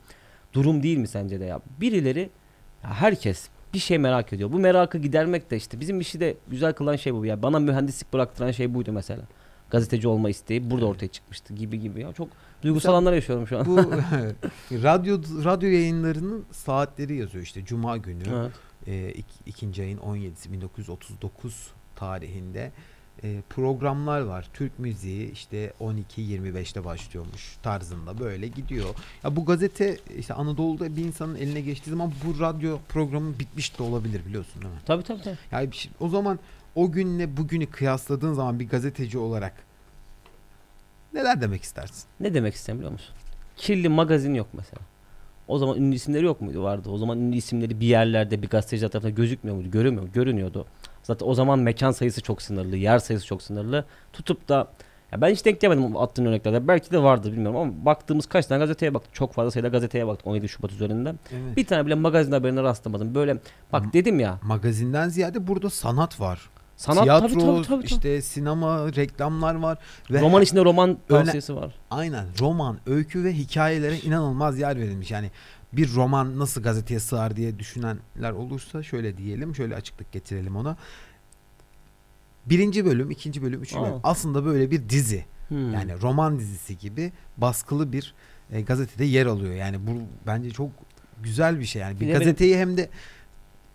durum 0.52 0.82
değil 0.82 0.98
mi 0.98 1.08
sence 1.08 1.40
de 1.40 1.44
ya? 1.44 1.60
Birileri 1.80 2.30
ya 2.84 2.94
herkes 2.94 3.48
bir 3.74 3.78
şey 3.78 3.98
merak 3.98 4.32
ediyor. 4.32 4.52
Bu 4.52 4.58
merakı 4.58 4.98
gidermek 4.98 5.50
de 5.50 5.56
işte 5.56 5.80
bizim 5.80 6.00
işi 6.00 6.20
de 6.20 6.36
güzel 6.48 6.72
kılan 6.72 6.96
şey 6.96 7.14
bu. 7.14 7.26
Ya 7.26 7.42
bana 7.42 7.58
mühendislik 7.58 8.12
bıraktıran 8.12 8.50
şey 8.50 8.74
buydu 8.74 8.92
mesela. 8.92 9.22
Gazeteci 9.70 10.08
olma 10.08 10.30
isteği 10.30 10.70
burada 10.70 10.86
ortaya 10.86 11.08
çıkmıştı 11.08 11.54
gibi 11.54 11.80
gibi 11.80 12.00
ya. 12.00 12.12
Çok 12.12 12.28
duygusal 12.62 12.88
Mesela 12.88 12.96
anlar 12.98 13.12
yaşıyorum 13.12 13.46
şu 13.46 13.58
an. 13.58 13.66
Bu 13.66 13.76
radyo 14.82 15.18
radyo 15.44 15.68
yayınlarının 15.68 16.44
saatleri 16.52 17.16
yazıyor 17.16 17.44
işte 17.44 17.64
Cuma 17.64 17.96
günü 17.96 18.22
Evet. 18.34 18.52
e, 18.86 18.92
ik- 19.20 19.42
ikinci 19.46 19.82
ayın 19.82 19.98
17'si 19.98 20.52
1939 20.52 21.70
tarihinde 21.96 22.72
e, 23.22 23.40
programlar 23.50 24.20
var. 24.20 24.48
Türk 24.52 24.78
müziği 24.78 25.32
işte 25.32 25.72
12-25'te 25.80 26.84
başlıyormuş 26.84 27.56
tarzında 27.62 28.18
böyle 28.18 28.48
gidiyor. 28.48 28.88
Ya 29.24 29.36
bu 29.36 29.44
gazete 29.44 29.98
işte 30.18 30.34
Anadolu'da 30.34 30.96
bir 30.96 31.04
insanın 31.04 31.34
eline 31.36 31.60
geçtiği 31.60 31.90
zaman 31.90 32.12
bu 32.24 32.40
radyo 32.40 32.78
programı 32.88 33.38
bitmiş 33.38 33.78
de 33.78 33.82
olabilir 33.82 34.26
biliyorsun 34.26 34.62
değil 34.62 34.74
mi? 34.74 34.80
Tabii 34.86 35.02
tabii 35.02 35.22
tabii. 35.22 35.38
Yani 35.52 35.74
şey- 35.74 35.92
o 36.00 36.08
zaman 36.08 36.38
o 36.74 36.92
günle 36.92 37.36
bugünü 37.36 37.66
kıyasladığın 37.66 38.32
zaman 38.32 38.60
bir 38.60 38.68
gazeteci 38.68 39.18
olarak 39.18 39.54
neler 41.14 41.40
demek 41.40 41.62
istersin? 41.62 42.04
Ne 42.20 42.34
demek 42.34 42.54
istedim 42.54 42.78
biliyor 42.78 42.92
musun? 42.92 43.14
Kirli 43.56 43.88
magazin 43.88 44.34
yok 44.34 44.46
mesela. 44.52 44.82
O 45.48 45.58
zaman 45.58 45.76
ünlü 45.78 45.94
isimleri 45.94 46.24
yok 46.24 46.40
muydu? 46.40 46.62
Vardı. 46.62 46.90
O 46.90 46.98
zaman 46.98 47.18
ünlü 47.18 47.36
isimleri 47.36 47.80
bir 47.80 47.86
yerlerde 47.86 48.42
bir 48.42 48.48
gazeteci 48.48 48.88
tarafından 48.88 49.14
gözükmüyor 49.14 49.56
muydu? 49.56 49.70
Görünmüyor 49.70 50.06
mu? 50.06 50.12
Görünüyordu. 50.12 50.66
Zaten 51.02 51.26
o 51.26 51.34
zaman 51.34 51.58
mekan 51.58 51.90
sayısı 51.90 52.22
çok 52.22 52.42
sınırlı, 52.42 52.76
yer 52.76 52.98
sayısı 52.98 53.26
çok 53.26 53.42
sınırlı. 53.42 53.84
Tutup 54.12 54.48
da 54.48 54.68
ya 55.12 55.20
ben 55.20 55.30
hiç 55.30 55.44
denk 55.44 55.60
gelmedim 55.60 55.96
attığın 55.96 56.26
örneklerde. 56.26 56.68
Belki 56.68 56.90
de 56.90 57.02
vardır 57.02 57.32
bilmiyorum 57.32 57.56
ama 57.56 57.72
baktığımız 57.84 58.26
kaç 58.26 58.46
tane 58.46 58.58
gazeteye 58.58 58.94
baktık. 58.94 59.14
Çok 59.14 59.32
fazla 59.32 59.50
sayıda 59.50 59.68
gazeteye 59.68 60.06
baktık 60.06 60.26
17 60.26 60.48
Şubat 60.48 60.72
üzerinden. 60.72 61.18
Evet. 61.32 61.56
Bir 61.56 61.66
tane 61.66 61.86
bile 61.86 61.94
magazin 61.94 62.32
haberine 62.32 62.62
rastlamadım. 62.62 63.14
Böyle 63.14 63.36
bak 63.72 63.84
M- 63.84 63.92
dedim 63.92 64.20
ya. 64.20 64.38
Magazinden 64.42 65.08
ziyade 65.08 65.46
burada 65.46 65.70
sanat 65.70 66.20
var. 66.20 66.50
Sanat 66.76 67.02
Tiyatro, 67.02 67.28
tabii, 67.28 67.40
tabii, 67.40 67.62
tabii, 67.66 67.84
işte 67.84 68.22
sinema, 68.22 68.92
reklamlar 68.92 69.54
var 69.54 69.78
ve 70.10 70.20
roman 70.20 70.42
içinde 70.42 70.64
roman 70.64 70.98
tavsiyesi 71.08 71.56
var. 71.56 71.74
aynen 71.90 72.26
roman, 72.40 72.78
öykü 72.86 73.24
ve 73.24 73.32
hikayelere 73.32 73.98
inanılmaz 73.98 74.58
yer 74.58 74.76
verilmiş. 74.76 75.10
Yani 75.10 75.30
bir 75.72 75.94
roman 75.94 76.38
nasıl 76.38 76.62
gazeteye 76.62 77.00
sığar 77.00 77.36
diye 77.36 77.58
düşünenler 77.58 78.32
olursa 78.32 78.82
şöyle 78.82 79.16
diyelim, 79.16 79.54
şöyle 79.54 79.76
açıklık 79.76 80.12
getirelim 80.12 80.56
ona. 80.56 80.76
Birinci 82.46 82.84
bölüm, 82.84 83.10
ikinci 83.10 83.42
bölüm, 83.42 83.62
üçüncü 83.62 83.82
Aa. 83.82 83.86
bölüm 83.86 84.00
aslında 84.04 84.44
böyle 84.44 84.70
bir 84.70 84.88
dizi. 84.88 85.24
Hmm. 85.48 85.74
Yani 85.74 86.00
roman 86.02 86.38
dizisi 86.38 86.78
gibi 86.78 87.12
baskılı 87.36 87.92
bir 87.92 88.14
e, 88.52 88.60
gazetede 88.60 89.04
yer 89.04 89.26
alıyor. 89.26 89.54
Yani 89.54 89.86
bu 89.86 89.90
bence 90.26 90.50
çok 90.50 90.70
güzel 91.22 91.60
bir 91.60 91.64
şey. 91.64 91.82
Yani 91.82 92.00
bir 92.00 92.06
benim- 92.06 92.18
gazeteyi 92.18 92.56
hem 92.58 92.76
de 92.76 92.88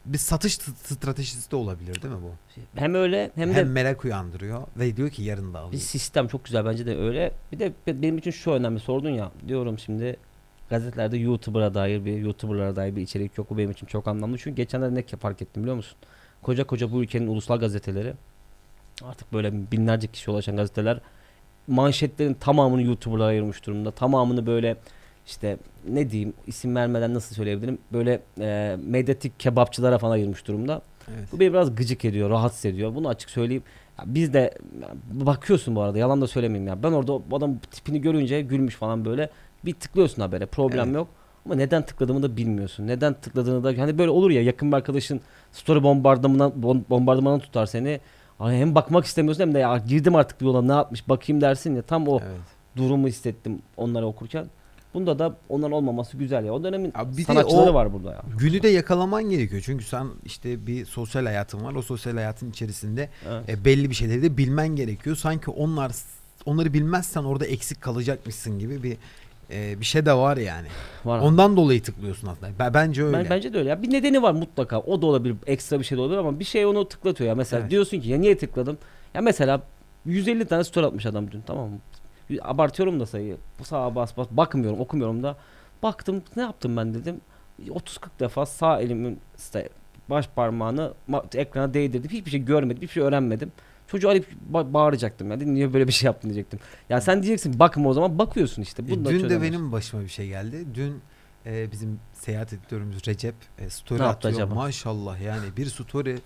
bir 0.05 0.17
satış 0.17 0.53
stratejisi 0.83 1.51
de 1.51 1.55
olabilir 1.55 2.01
değil 2.01 2.13
mi 2.13 2.19
bu? 2.23 2.31
hem 2.75 2.95
öyle 2.95 3.31
hem 3.35 3.49
Hem, 3.49 3.55
de 3.55 3.63
merak 3.71 4.05
uyandırıyor 4.05 4.61
ve 4.77 4.97
diyor 4.97 5.09
ki 5.09 5.23
yarın 5.23 5.49
da 5.53 5.57
Bir 5.57 5.59
alayım. 5.63 5.79
sistem 5.79 6.27
çok 6.27 6.45
güzel 6.45 6.65
bence 6.65 6.85
de 6.85 6.97
öyle. 6.97 7.31
Bir 7.51 7.59
de 7.59 7.73
be- 7.87 8.01
benim 8.01 8.17
için 8.17 8.31
şu 8.31 8.51
önemli 8.51 8.79
sordun 8.79 9.09
ya 9.09 9.31
diyorum 9.47 9.79
şimdi 9.79 10.17
gazetelerde 10.69 11.17
YouTuber'a 11.17 11.73
dair 11.73 12.05
bir 12.05 12.17
YouTuber'lara 12.17 12.75
dair 12.75 12.95
bir 12.95 13.01
içerik 13.01 13.37
yok. 13.37 13.49
Bu 13.49 13.57
benim 13.57 13.71
için 13.71 13.87
çok 13.87 14.07
anlamlı. 14.07 14.37
Çünkü 14.37 14.55
geçenlerde 14.55 14.95
ne 14.95 15.17
fark 15.17 15.41
ettim 15.41 15.63
biliyor 15.63 15.75
musun? 15.75 15.97
Koca 16.41 16.63
koca 16.63 16.91
bu 16.91 17.03
ülkenin 17.03 17.27
ulusal 17.27 17.59
gazeteleri 17.59 18.13
artık 19.03 19.33
böyle 19.33 19.71
binlerce 19.71 20.07
kişi 20.07 20.31
ulaşan 20.31 20.55
gazeteler 20.57 20.99
manşetlerin 21.67 22.33
tamamını 22.33 22.81
YouTuber'lara 22.81 23.27
ayırmış 23.27 23.65
durumda. 23.65 23.91
Tamamını 23.91 24.45
böyle 24.45 24.77
işte 25.29 25.57
ne 25.89 26.09
diyeyim 26.11 26.33
isim 26.47 26.75
vermeden 26.75 27.13
nasıl 27.13 27.35
söyleyebilirim? 27.35 27.77
Böyle 27.93 28.21
e, 28.39 28.77
medyatik 28.85 29.39
kebapçılara 29.39 29.97
falan 29.97 30.11
ayırmış 30.11 30.47
durumda. 30.47 30.81
Evet. 31.17 31.27
Bu 31.31 31.39
beni 31.39 31.53
biraz 31.53 31.75
gıcık 31.75 32.05
ediyor, 32.05 32.29
rahatsız 32.29 32.65
ediyor. 32.65 32.95
Bunu 32.95 33.07
açık 33.09 33.29
söyleyeyim. 33.29 33.63
Ya 33.99 34.03
biz 34.07 34.33
de 34.33 34.39
ya 34.81 34.87
bakıyorsun 35.11 35.75
bu 35.75 35.81
arada 35.81 35.97
yalan 35.97 36.21
da 36.21 36.27
söylemeyeyim 36.27 36.67
ya. 36.67 36.83
Ben 36.83 36.91
orada 36.91 37.13
adam 37.35 37.57
tipini 37.71 38.01
görünce 38.01 38.41
gülmüş 38.41 38.75
falan 38.75 39.05
böyle 39.05 39.29
bir 39.65 39.73
tıklıyorsun 39.73 40.21
habere. 40.21 40.45
Problem 40.45 40.85
Evet. 40.85 40.95
yok. 40.95 41.07
Ama 41.45 41.55
neden 41.55 41.81
tıkladığımı 41.85 42.23
da 42.23 42.37
bilmiyorsun. 42.37 42.87
Neden 42.87 43.13
tıkladığını 43.13 43.63
da 43.63 43.81
hani 43.81 43.97
böyle 43.97 44.09
olur 44.11 44.31
ya 44.31 44.41
yakın 44.41 44.71
bir 44.71 44.77
arkadaşın 44.77 45.21
story 45.51 45.83
bombardımanına 45.83 46.43
bom- 46.47 46.83
bombardımanına 46.89 47.39
tutar 47.39 47.65
seni. 47.65 47.99
Ay 48.39 48.57
hem 48.57 48.75
bakmak 48.75 49.05
istemiyorsun 49.05 49.41
hem 49.41 49.53
de 49.53 49.59
ya 49.59 49.77
girdim 49.77 50.15
artık 50.15 50.41
bir 50.41 50.45
yola 50.45 50.61
ne 50.61 50.71
yapmış 50.71 51.09
bakayım 51.09 51.41
dersin 51.41 51.75
ya 51.75 51.81
tam 51.81 52.07
o 52.07 52.19
Evet. 52.19 52.39
durumu 52.77 53.07
hissettim 53.07 53.61
onları 53.77 54.05
okurken. 54.07 54.45
Bunda 54.99 55.19
da 55.19 55.35
onların 55.49 55.71
olmaması 55.71 56.17
güzel 56.17 56.45
ya. 56.45 56.53
O 56.53 56.63
dönemin 56.63 56.91
Abi 56.95 57.11
bir 57.11 57.17
de 57.17 57.23
sanatçıları 57.23 57.71
o- 57.71 57.73
var 57.73 57.93
burada 57.93 58.11
ya. 58.11 58.21
Günü 58.39 58.63
de 58.63 58.67
yakalaman 58.69 59.23
gerekiyor. 59.29 59.61
Çünkü 59.65 59.85
sen 59.85 60.07
işte 60.25 60.67
bir 60.67 60.85
sosyal 60.85 61.25
hayatın 61.25 61.63
var. 61.63 61.75
O 61.75 61.81
sosyal 61.81 62.13
hayatın 62.13 62.49
içerisinde 62.49 63.09
Evet. 63.29 63.49
e, 63.49 63.65
belli 63.65 63.89
bir 63.89 63.95
şeyleri 63.95 64.21
de 64.23 64.37
bilmen 64.37 64.67
gerekiyor. 64.67 65.15
Sanki 65.15 65.51
onlar 65.51 65.91
onları 66.45 66.73
bilmezsen 66.73 67.23
orada 67.23 67.45
eksik 67.45 67.81
kalacakmışsın 67.81 68.59
gibi 68.59 68.83
bir 68.83 68.97
e, 69.51 69.79
bir 69.79 69.85
şey 69.85 70.05
de 70.05 70.13
var 70.13 70.37
yani. 70.37 70.67
Var. 71.05 71.19
Ondan 71.19 71.57
dolayı 71.57 71.83
tıklıyorsun 71.83 72.27
aslında. 72.27 72.51
Ben- 72.59 72.73
Bence 72.73 73.03
öyle. 73.03 73.17
Ben, 73.17 73.27
bence 73.29 73.53
de 73.53 73.57
öyle. 73.57 73.69
Ya. 73.69 73.81
Bir 73.81 73.91
nedeni 73.91 74.21
var 74.21 74.31
mutlaka. 74.33 74.79
O 74.79 75.01
da 75.01 75.05
olabilir. 75.05 75.35
Ekstra 75.47 75.79
bir 75.79 75.83
şey 75.85 75.97
de 75.97 76.01
olabilir 76.01 76.17
ama 76.19 76.39
bir 76.39 76.45
şey 76.45 76.65
onu 76.65 76.87
tıklatıyor 76.89 77.27
ya. 77.27 77.35
Mesela 77.35 77.59
Evet. 77.61 77.71
diyorsun 77.71 77.99
ki 77.99 78.09
ya 78.09 78.17
niye 78.17 78.37
tıkladım? 78.37 78.77
Ya 79.13 79.21
mesela 79.21 79.61
150 80.05 80.45
tane 80.45 80.63
story 80.63 80.85
atmış 80.85 81.05
adam 81.05 81.31
dün 81.31 81.41
tamam 81.47 81.69
mı? 81.69 81.79
Abartıyorum 82.41 82.99
da 82.99 83.05
sayıyı. 83.05 83.37
Bu 83.59 83.63
sağa 83.63 83.95
bas 83.95 84.17
bas 84.17 84.27
bakmıyorum 84.31 84.79
okumuyorum 84.79 85.23
da. 85.23 85.37
Baktım 85.83 86.23
ne 86.35 86.41
yaptım 86.41 86.77
ben 86.77 86.93
dedim. 86.93 87.21
30-40 87.67 87.75
defa 88.19 88.45
sağ 88.45 88.81
elimin 88.81 89.19
işte 89.37 89.69
baş 90.09 90.27
parmağını 90.35 90.93
ma- 91.09 91.37
ekrana 91.37 91.73
değdirdim. 91.73 92.11
Hiçbir 92.11 92.31
şey 92.31 92.45
görmedim. 92.45 92.77
Hiçbir 92.77 92.93
şey 92.93 93.03
öğrenmedim. 93.03 93.51
Çocuğu 93.87 94.09
arayıp 94.09 94.27
ba- 94.53 94.73
bağıracaktım. 94.73 95.31
Yani 95.31 95.53
niye 95.53 95.73
böyle 95.73 95.87
bir 95.87 95.91
şey 95.93 96.05
yaptın 96.05 96.29
diyecektim. 96.29 96.59
Ya 96.89 97.01
sen 97.01 97.23
diyeceksin 97.23 97.59
bakma 97.59 97.89
o 97.89 97.93
zaman 97.93 98.19
bakıyorsun 98.19 98.61
işte. 98.61 98.83
E, 98.83 98.89
Bunu 98.89 99.05
da 99.05 99.09
Dün 99.09 99.15
de 99.17 99.21
çözemezsin. 99.21 99.53
benim 99.53 99.71
başıma 99.71 100.03
bir 100.03 100.07
şey 100.07 100.27
geldi. 100.27 100.65
Dün 100.75 101.01
e, 101.45 101.71
bizim 101.71 101.99
seyahat 102.13 102.53
editörümüz 102.53 103.07
Recep 103.07 103.35
e, 103.59 103.69
story 103.69 103.99
Ne 103.99 104.05
atıyor. 104.05 104.33
acaba? 104.33 104.55
Maşallah 104.55 105.21
yani 105.21 105.45
bir 105.57 105.65
story 105.65 106.17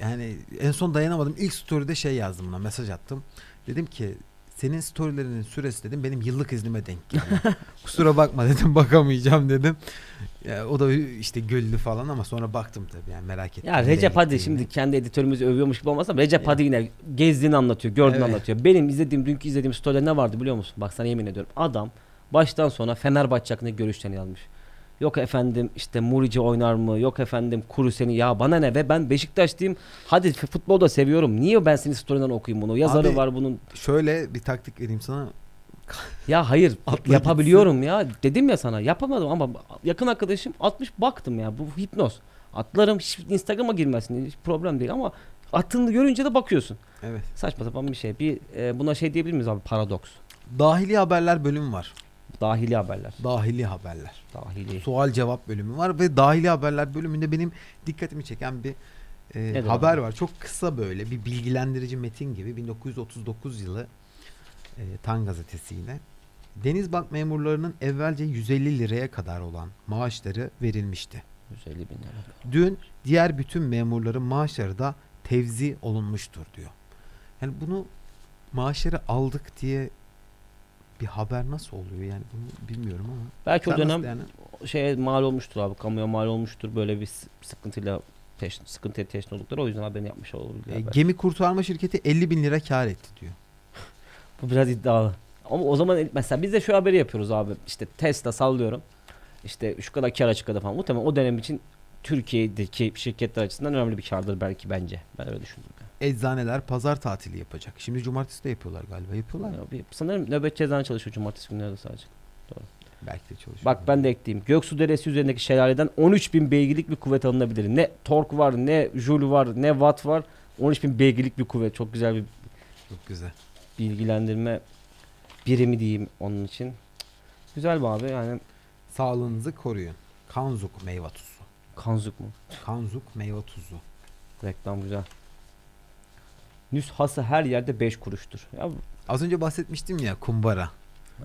yani 0.00 0.36
en 0.60 0.70
son 0.72 0.94
dayanamadım. 0.94 1.34
İlk 1.38 1.54
story'de 1.54 1.94
şey 1.94 2.14
yazdım 2.14 2.46
buna 2.46 2.58
mesaj 2.58 2.90
attım. 2.90 3.22
Dedim 3.66 3.86
ki 3.86 4.14
senin 4.60 4.80
storylerinin 4.80 5.42
süresi 5.42 5.84
dedim 5.84 6.04
benim 6.04 6.22
yıllık 6.22 6.52
iznime 6.52 6.86
denk 6.86 7.08
geliyor. 7.08 7.40
Kusura 7.84 8.16
bakma 8.16 8.48
dedim 8.48 8.74
bakamayacağım 8.74 9.48
dedim. 9.48 9.76
Ya, 10.44 10.66
o 10.66 10.80
da 10.80 10.92
işte 10.92 11.40
güldü 11.40 11.76
falan 11.76 12.08
ama 12.08 12.24
sonra 12.24 12.54
baktım 12.54 12.86
tabii 12.92 13.10
yani 13.10 13.26
merak 13.26 13.58
ettim. 13.58 13.72
Ya 13.72 13.86
Recep 13.86 14.16
Hadi 14.16 14.40
şimdi 14.40 14.68
kendi 14.68 14.96
editörümüzü 14.96 15.46
övüyormuş 15.46 15.80
gibi 15.80 15.88
olmasa 15.88 16.16
da 16.16 16.22
Recep. 16.22 16.46
Hadi 16.46 16.62
yine 16.62 16.88
gezdiğini 17.14 17.56
anlatıyor, 17.56 17.94
gördüğünü 17.94 18.16
Evet. 18.16 18.28
anlatıyor. 18.28 18.64
Benim 18.64 18.88
izlediğim, 18.88 19.26
dünkü 19.26 19.48
izlediğim 19.48 19.74
story'de 19.74 20.04
ne 20.04 20.16
vardı 20.16 20.40
biliyor 20.40 20.56
musun? 20.56 20.74
Bak 20.76 20.92
sana 20.92 21.06
yemin 21.06 21.26
ediyorum. 21.26 21.52
Adam 21.56 21.90
baştan 22.32 22.68
sona 22.68 22.94
Fenerbahçe 22.94 23.54
hakkında 23.54 23.70
görüşlerini 23.70 24.16
yazmış. 24.16 24.40
Yok 25.00 25.18
efendim 25.18 25.70
işte 25.76 26.00
Murici 26.00 26.40
oynar 26.40 26.74
mı? 26.74 26.98
Yok 26.98 27.20
efendim 27.20 27.62
Kuru 27.68 27.92
seni. 27.92 28.16
Ya 28.16 28.38
bana 28.38 28.56
ne 28.56 28.74
be 28.74 28.88
ben 28.88 29.10
Beşiktaşlıyım. 29.10 29.76
Hadi 30.06 30.32
futbol 30.32 30.80
da 30.80 30.88
seviyorum. 30.88 31.40
Niye 31.40 31.64
ben 31.66 31.76
senin 31.76 31.94
story'den 31.94 32.30
okuyayım 32.30 32.62
bunu? 32.62 32.78
Yazarı 32.78 33.08
Abi, 33.08 33.16
var 33.16 33.34
bunun. 33.34 33.58
Şöyle 33.74 34.34
bir 34.34 34.40
taktik 34.40 34.80
vereyim 34.80 35.00
sana. 35.00 35.28
Ya 36.28 36.50
hayır 36.50 36.76
Atla 36.86 37.12
yapabiliyorum 37.12 37.82
ya. 37.82 38.06
Dedim 38.22 38.48
ya 38.48 38.56
sana 38.56 38.80
yapamadım 38.80 39.28
ama 39.28 39.48
yakın 39.84 40.06
arkadaşım 40.06 40.54
60 40.60 40.92
baktım 40.98 41.38
ya 41.38 41.52
bu 41.58 41.80
hipnoz. 41.82 42.20
Atlarım 42.54 42.98
hiç 42.98 43.18
Instagram'a 43.18 43.72
girmesin 43.72 44.26
hiç 44.26 44.34
problem 44.44 44.80
değil 44.80 44.92
ama 44.92 45.12
attığını 45.52 45.92
görünce 45.92 46.24
de 46.24 46.34
bakıyorsun. 46.34 46.78
Evet. 47.02 47.22
Saçma 47.34 47.64
sapan 47.64 47.88
bir 47.88 47.94
şey. 47.94 48.18
Bir 48.18 48.38
e, 48.56 48.78
buna 48.78 48.94
şey 48.94 49.14
diyebilir 49.14 49.32
miyiz 49.32 49.48
abi 49.48 49.60
paradoks. 49.60 50.10
Dahili 50.58 50.96
haberler 50.96 51.44
bölümü 51.44 51.72
var. 51.72 51.92
Dahili 52.40 52.76
haberler. 52.76 53.14
Dahili 53.24 53.64
haberler. 53.64 54.22
Dahili. 54.34 54.80
sual 54.80 55.12
cevap 55.12 55.48
bölümü 55.48 55.76
var 55.76 55.98
ve 55.98 56.16
dahili 56.16 56.48
haberler 56.48 56.94
bölümünde 56.94 57.32
benim 57.32 57.52
dikkatimi 57.86 58.24
çeken 58.24 58.64
bir 58.64 58.74
e, 59.34 59.60
haber 59.60 59.98
var. 59.98 60.12
Çok 60.12 60.40
kısa 60.40 60.78
böyle 60.78 61.10
bir 61.10 61.24
bilgilendirici 61.24 61.96
metin 61.96 62.34
gibi 62.34 62.56
1939 62.56 63.60
yılı 63.60 63.86
e, 64.78 64.82
Tan 65.02 65.24
gazetesi 65.24 65.74
yine. 65.74 66.00
Denizbank 66.56 67.12
memurlarının 67.12 67.74
evvelce 67.80 68.24
150 68.24 68.78
liraya 68.78 69.10
kadar 69.10 69.40
olan 69.40 69.68
maaşları 69.86 70.50
verilmişti. 70.62 71.22
150 71.50 71.76
bin 71.78 71.82
lira. 71.82 72.52
Dün 72.52 72.78
diğer 73.04 73.38
bütün 73.38 73.62
memurların 73.62 74.22
maaşları 74.22 74.78
da 74.78 74.94
tevzi 75.24 75.76
olunmuştur 75.82 76.46
diyor. 76.56 76.70
Yani 77.42 77.52
bunu 77.60 77.86
maaşları 78.52 79.00
aldık 79.08 79.60
diye 79.60 79.90
bir 81.00 81.06
haber 81.06 81.50
nasıl 81.50 81.76
oluyor 81.76 82.02
yani 82.12 82.22
bunu 82.32 82.68
bilmiyorum 82.68 83.06
ama. 83.08 83.22
Belki 83.46 83.64
Sen 83.64 83.72
o 83.72 83.78
dönem 83.78 84.04
yani? 84.04 84.20
şeye 84.64 84.94
mal 84.96 85.22
olmuştur 85.22 85.60
abi. 85.60 85.74
Kamuya 85.74 86.06
mal 86.06 86.26
olmuştur. 86.26 86.76
Böyle 86.76 87.00
bir 87.00 87.08
sıkıntıyla 87.42 88.00
teş, 88.38 88.60
sıkıntıya 88.64 89.06
teşne 89.06 89.36
oldukları. 89.36 89.62
O 89.62 89.66
yüzden 89.66 89.82
haberini 89.82 90.08
yapmış 90.08 90.34
olabilirler. 90.34 90.76
E, 90.76 90.80
gemi 90.80 91.16
kurtarma 91.16 91.62
şirketi 91.62 92.00
50 92.04 92.30
bin 92.30 92.42
lira 92.42 92.60
kar 92.60 92.86
etti 92.86 93.08
diyor. 93.20 93.32
Bu 94.42 94.50
biraz 94.50 94.70
iddialı. 94.70 95.12
Ama 95.50 95.64
o 95.64 95.76
zaman 95.76 96.08
mesela 96.12 96.42
biz 96.42 96.52
de 96.52 96.60
şu 96.60 96.74
haberi 96.74 96.96
yapıyoruz 96.96 97.30
abi. 97.30 97.52
İşte 97.66 97.86
Tesla 97.86 98.32
sallıyorum. 98.32 98.82
İşte 99.44 99.76
şu 99.80 99.92
kadar 99.92 100.14
kar 100.14 100.28
açıkladı 100.28 100.60
falan. 100.60 100.76
Muhtemelen 100.76 101.06
o 101.06 101.16
dönem 101.16 101.38
için 101.38 101.60
Türkiye'deki 102.02 102.92
şirketler 102.94 103.42
açısından 103.42 103.74
önemli 103.74 103.98
bir 103.98 104.02
kardır 104.02 104.40
belki 104.40 104.70
bence. 104.70 105.00
Ben 105.18 105.28
öyle 105.28 105.40
düşündüm. 105.42 105.70
Yani. 105.80 106.10
Eczaneler 106.10 106.60
pazar 106.60 107.00
tatili 107.00 107.38
yapacak. 107.38 107.74
Şimdi 107.78 108.02
cumartesi 108.02 108.44
de 108.44 108.48
yapıyorlar 108.50 108.82
galiba. 108.90 109.14
Yapıyorlar 109.14 109.50
mı? 109.50 109.56
Ya 109.56 109.70
bir- 109.70 109.84
Sanırım 109.90 110.30
nöbet 110.30 110.56
cezanı 110.56 110.84
çalışıyor 110.84 111.14
cumartesi 111.14 111.48
günleri 111.48 111.72
de 111.72 111.76
sadece. 111.76 112.04
Belki 113.06 113.30
de 113.30 113.34
çalışıyor. 113.34 113.64
Bak 113.64 113.88
ben 113.88 114.04
de 114.04 114.08
ekleyeyim. 114.10 114.44
Göksu 114.46 114.78
Deresi 114.78 115.10
üzerindeki 115.10 115.42
şelaleden 115.42 115.90
13 115.96 116.34
bin 116.34 116.50
beygirlik 116.50 116.90
bir 116.90 116.96
kuvvet 116.96 117.24
alınabilir. 117.24 117.68
Ne 117.68 117.90
tork 118.04 118.32
var, 118.32 118.56
ne 118.56 118.88
joule 118.94 119.26
var, 119.26 119.62
ne 119.62 119.68
watt 119.70 120.06
var. 120.06 120.22
13 120.58 120.82
bin 120.84 120.98
beygirlik 120.98 121.38
bir 121.38 121.44
kuvvet. 121.44 121.74
Çok 121.74 121.92
güzel 121.92 122.14
bir 122.14 122.24
Çok 122.88 123.06
güzel. 123.06 123.30
bilgilendirme 123.78 124.60
birimi 125.46 125.78
diyeyim 125.78 126.08
onun 126.20 126.44
için. 126.44 126.72
Güzel 127.54 127.80
bir 127.80 127.84
abi 127.86 128.10
yani 128.10 128.40
Sağlığınızı 128.90 129.52
koruyun. 129.54 129.94
Kanzuk 130.28 130.84
meyve 130.84 131.08
tuzu. 131.08 131.39
Kanzuk 131.84 132.20
mu? 132.20 132.26
Kanzuk 132.66 133.16
meyve 133.16 133.42
tuzu. 133.42 133.76
Reklam 134.44 134.80
güzel. 134.82 135.04
Nüshası 136.72 137.22
her 137.22 137.44
yerde 137.44 137.80
5 137.80 137.96
kuruştur. 137.96 138.48
Ya 138.58 138.68
Az 139.08 139.22
önce 139.22 139.40
bahsetmiştim 139.40 139.98
ya 139.98 140.14
kumbara. 140.20 140.70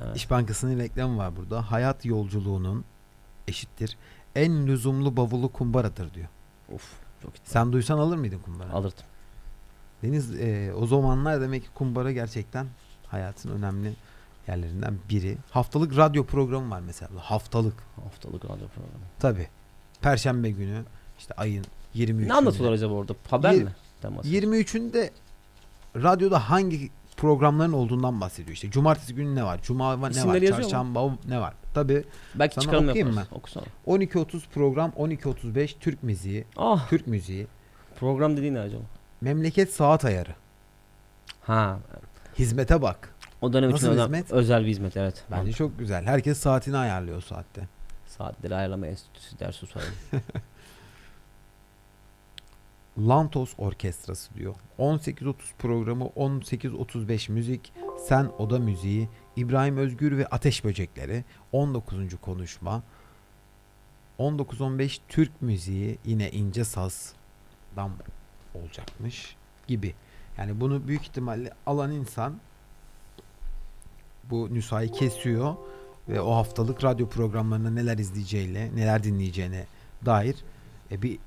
evet. 0.05 0.15
İş 0.17 0.31
Bankası'nın 0.31 0.79
reklamı 0.79 1.17
var 1.17 1.35
burada. 1.35 1.71
Hayat 1.71 2.05
yolculuğunun 2.05 2.85
eşittir. 3.47 3.97
En 4.35 4.67
lüzumlu 4.67 5.17
bavulu 5.17 5.51
kumbaradır 5.51 6.13
diyor. 6.13 6.27
Of 6.73 6.93
çok 7.21 7.31
iddialı. 7.31 7.47
Sen 7.49 7.71
duysan 7.73 7.97
alır 7.97 8.17
mıydın 8.17 8.39
kumbara? 8.39 8.71
Alırdım. 8.71 9.03
Deniz 10.03 10.35
e, 10.39 10.73
o 10.73 10.85
zamanlar 10.87 11.41
demek 11.41 11.63
ki 11.63 11.69
kumbara 11.75 12.11
gerçekten 12.11 12.67
hayatın 13.07 13.49
önemli 13.49 13.93
yerlerinden 14.47 14.97
biri. 15.09 15.37
Haftalık 15.51 15.97
radyo 15.97 16.25
programı 16.25 16.69
var 16.71 16.79
mesela. 16.79 17.11
Haftalık. 17.17 17.83
Haftalık 18.03 18.45
radyo 18.45 18.67
programı. 18.67 19.05
Tabi. 19.19 19.47
Perşembe 20.09 20.49
günü 20.51 20.83
işte 21.19 21.33
ayın 21.37 21.65
23'ünde. 21.95 22.27
Ne 22.27 22.33
anlatıyorlar 22.33 22.73
acaba 22.73 22.93
orada? 22.93 23.13
Haber 23.29 23.51
Yir- 23.53 23.63
mi? 23.63 23.71
Teması. 24.01 24.29
23'ünde 24.29 25.09
radyoda 25.95 26.49
hangi 26.49 26.89
programların 27.17 27.73
olduğundan 27.73 28.21
bahsediyor. 28.21 28.53
İşte 28.53 28.71
cumartesi 28.71 29.15
günü 29.15 29.35
ne 29.35 29.43
var? 29.43 29.59
Cuma 29.63 29.95
ne 29.95 30.01
var? 30.01 30.09
Yazıyor 30.11 30.57
mu? 30.57 30.61
Çarşamba 30.61 31.17
ne 31.27 31.39
var? 31.41 31.53
Tabi 31.73 32.03
Belki 32.35 32.55
Sana 32.55 32.77
okuyayım 32.77 33.07
yaparız. 33.07 33.27
Okusana. 33.31 33.63
12.30 33.87 34.41
program 34.53 34.91
12.35 34.97 35.75
Türk 35.79 36.03
müziği. 36.03 36.45
Ah 36.57 36.89
Türk 36.89 37.07
müziği. 37.07 37.47
program 37.99 38.37
dediğin 38.37 38.53
ne 38.55 38.59
acaba? 38.59 38.81
Memleket 39.21 39.73
saat 39.73 40.05
ayarı. 40.05 40.35
Ha 41.41 41.79
Hizmete 42.39 42.81
bak. 42.81 43.13
o 43.41 43.53
dönem 43.53 43.69
için 43.69 43.75
Nasıl 43.75 43.87
özel, 43.89 44.03
hizmet? 44.03 44.31
özel 44.31 44.61
bir 44.63 44.67
hizmet 44.69 44.97
evet. 44.97 45.23
Bence 45.31 45.51
çok 45.51 45.79
güzel. 45.79 46.05
Herkes 46.05 46.37
saatini 46.37 46.77
ayarlıyor 46.77 47.21
saatte. 47.21 47.67
Saatleri 48.17 48.55
ayarlama 48.55 48.87
enstitüsü 48.87 49.39
dersi 49.39 49.65
sorayım. 49.65 49.93
Lantos 52.99 53.53
Orkestrası 53.57 54.33
diyor. 54.33 54.55
18.30 54.79 55.33
programı 55.59 56.03
18.35 56.05 57.31
müzik, 57.31 57.73
Sen 58.07 58.31
Oda 58.37 58.59
Müziği, 58.59 59.09
İbrahim 59.35 59.77
Özgür 59.77 60.17
ve 60.17 60.27
Ateş 60.27 60.63
Böcekleri, 60.63 61.23
19. 61.51 61.97
konuşma, 62.21 62.83
19.15 64.19 64.99
Türk 65.07 65.41
müziği 65.41 65.97
yine 66.05 66.31
ince 66.31 66.63
sazdan 66.63 67.91
olacakmış 68.53 69.35
gibi. 69.67 69.95
Yani 70.37 70.61
bunu 70.61 70.87
büyük 70.87 71.01
ihtimalle 71.01 71.53
alan 71.65 71.91
insan 71.91 72.39
bu 74.23 74.53
nüshayı 74.53 74.91
kesiyor 74.91 75.55
ve 76.09 76.21
o 76.21 76.35
haftalık 76.35 76.83
radyo 76.83 77.09
programlarında 77.09 77.69
neler 77.69 77.97
izleyeceğiyle, 77.97 78.75
neler 78.75 79.03
dinleyeceğine 79.03 79.65
dair 80.05 80.35
e, 80.91 81.01
bir 81.01 81.19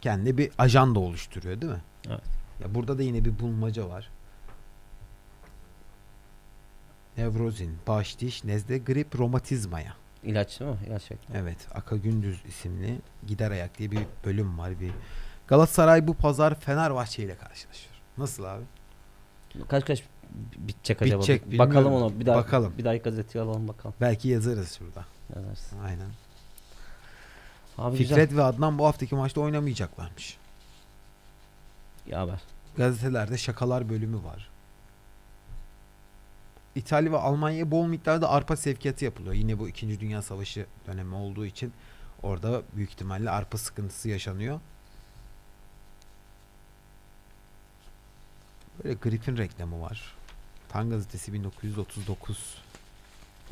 kendi 0.00 0.38
bir 0.38 0.50
ajanda 0.58 1.00
oluşturuyor 1.00 1.60
değil 1.60 1.72
mi? 1.72 1.82
Evet. 2.08 2.20
Ya 2.60 2.74
burada 2.74 2.98
da 2.98 3.02
yine 3.02 3.24
bir 3.24 3.38
bulmaca 3.38 3.88
var. 3.88 4.10
Nevrozin, 7.16 7.78
baş 7.86 8.18
diş, 8.18 8.44
nezle, 8.44 8.78
grip, 8.78 9.18
romatizmaya. 9.18 9.94
İlaç 10.24 10.60
değil 10.60 10.70
mi? 10.70 10.76
İlaç 10.86 11.10
reklamı. 11.10 11.38
Evet, 11.42 11.58
Aka 11.74 11.96
Gündüz 11.96 12.44
isimli 12.48 12.98
Gider 13.26 13.50
Ayak 13.50 13.78
diye 13.78 13.90
bir 13.90 14.00
bölüm 14.24 14.58
var. 14.58 14.80
Bir 14.80 14.92
Galatasaray 15.48 16.06
bu 16.06 16.14
pazar 16.14 16.60
Fenerbahçe 16.60 17.22
ile 17.22 17.36
karşılaşıyor. 17.36 17.94
Nasıl 18.18 18.44
abi? 18.44 18.64
Kaç 19.68 19.84
kaç 19.84 20.02
bitecek 20.58 21.02
acaba? 21.02 21.22
Bitecek, 21.22 21.58
bakalım 21.58 21.92
ona. 21.92 22.20
Bir 22.20 22.26
daha 22.26 22.36
Bakalım. 22.36 22.72
Bir 22.78 22.84
daha 22.84 22.96
gazete 22.96 23.40
alalım 23.40 23.68
bakalım. 23.68 23.94
Belki 24.00 24.28
yazarız 24.28 24.78
şurada. 24.78 25.04
Dersin? 25.34 25.78
Aynen. 25.78 26.10
Abi 27.78 27.98
güzel. 27.98 28.16
Fikret 28.16 28.36
ve 28.36 28.42
Adnan 28.42 28.78
bu 28.78 28.86
haftaki 28.86 29.14
maçta 29.14 29.40
oynamayacaklarmış. 29.40 30.38
İyi 32.06 32.14
haber. 32.14 32.40
Gazetelerde 32.76 33.38
şakalar 33.38 33.88
bölümü 33.88 34.24
var. 34.24 34.50
İtalya 36.74 37.12
ve 37.12 37.18
Almanya'ya 37.18 37.70
bol 37.70 37.86
miktarda 37.86 38.30
arpa 38.30 38.56
sevkiyatı 38.56 39.04
yapılıyor. 39.04 39.34
Yine 39.34 39.58
bu 39.58 39.68
2. 39.68 40.00
Dünya 40.00 40.22
Savaşı 40.22 40.66
dönemi 40.86 41.14
olduğu 41.14 41.46
için 41.46 41.72
orada 42.22 42.62
büyük 42.76 42.90
ihtimalle 42.90 43.30
arpa 43.30 43.58
sıkıntısı 43.58 44.08
yaşanıyor. 44.08 44.60
Böyle 48.84 48.94
Grip'in 48.94 49.36
reklamı 49.36 49.80
var. 49.80 50.14
Tan 50.72 50.90
gazetesi 50.90 51.32
1939. 51.32 52.54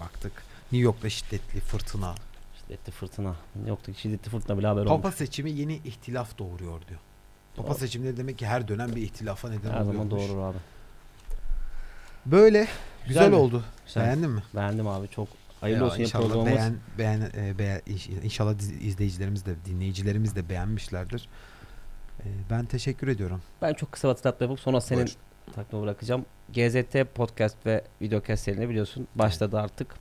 Baktık. 0.00 0.32
New 0.72 0.84
York'ta 0.84 1.10
şiddetli 1.10 1.60
fırtına. 1.60 2.14
Şiddetli 2.60 2.92
fırtına. 2.92 3.34
Yoktu 3.66 3.92
şiddetli 3.96 4.30
fırtına 4.30 4.58
bile 4.58 4.66
haber 4.66 4.84
Papa 4.84 4.94
olmuş. 5.08 5.14
seçimi 5.18 5.50
yeni 5.50 5.74
ihtilaf 5.76 6.38
doğuruyor 6.38 6.80
diyor. 6.88 7.00
Papa 7.56 7.68
Doğru. 7.68 7.78
seçimleri 7.78 8.16
demek 8.16 8.38
ki 8.38 8.46
her 8.46 8.68
dönem 8.68 8.96
bir 8.96 9.02
ihtilafa 9.02 9.48
neden 9.50 9.70
Her 9.70 9.82
zaman 9.82 10.10
doğru 10.10 10.42
abi. 10.42 10.58
Böyle 12.26 12.68
güzel 13.08 13.28
mi? 13.28 13.34
oldu. 13.34 13.64
Güzel. 13.86 14.04
Beğendin 14.04 14.30
mi? 14.30 14.42
Beğendim 14.54 14.88
abi 14.88 15.08
çok. 15.08 15.28
Hayırlı 15.60 15.80
Ya 15.84 15.86
olsun 15.90 16.00
inşallah 16.00 16.24
programımız. 16.28 16.52
beğen, 16.58 16.76
beğen, 16.98 17.20
e, 17.20 17.58
beğen- 17.58 17.80
inş- 17.86 18.24
inşallah 18.24 18.54
izleyicilerimiz 18.80 19.46
de 19.46 19.54
dinleyicilerimiz 19.66 20.36
de 20.36 20.48
beğenmişlerdir. 20.48 21.28
E, 22.20 22.24
ben 22.50 22.64
teşekkür 22.66 23.08
ediyorum. 23.08 23.42
Ben 23.62 23.74
çok 23.74 23.92
kısa 23.92 24.08
hatırlatma 24.08 24.44
yapıp 24.44 24.60
sonra 24.60 24.80
senin 24.80 24.98
Buyur. 25.06 25.16
Takma 25.54 25.82
bırakacağım. 25.82 26.26
GZT 26.52 27.14
podcast 27.14 27.66
ve 27.66 27.84
videocast 28.02 28.44
serini 28.44 28.68
biliyorsun 28.68 29.08
başladı 29.14 29.58
artık. 29.58 29.94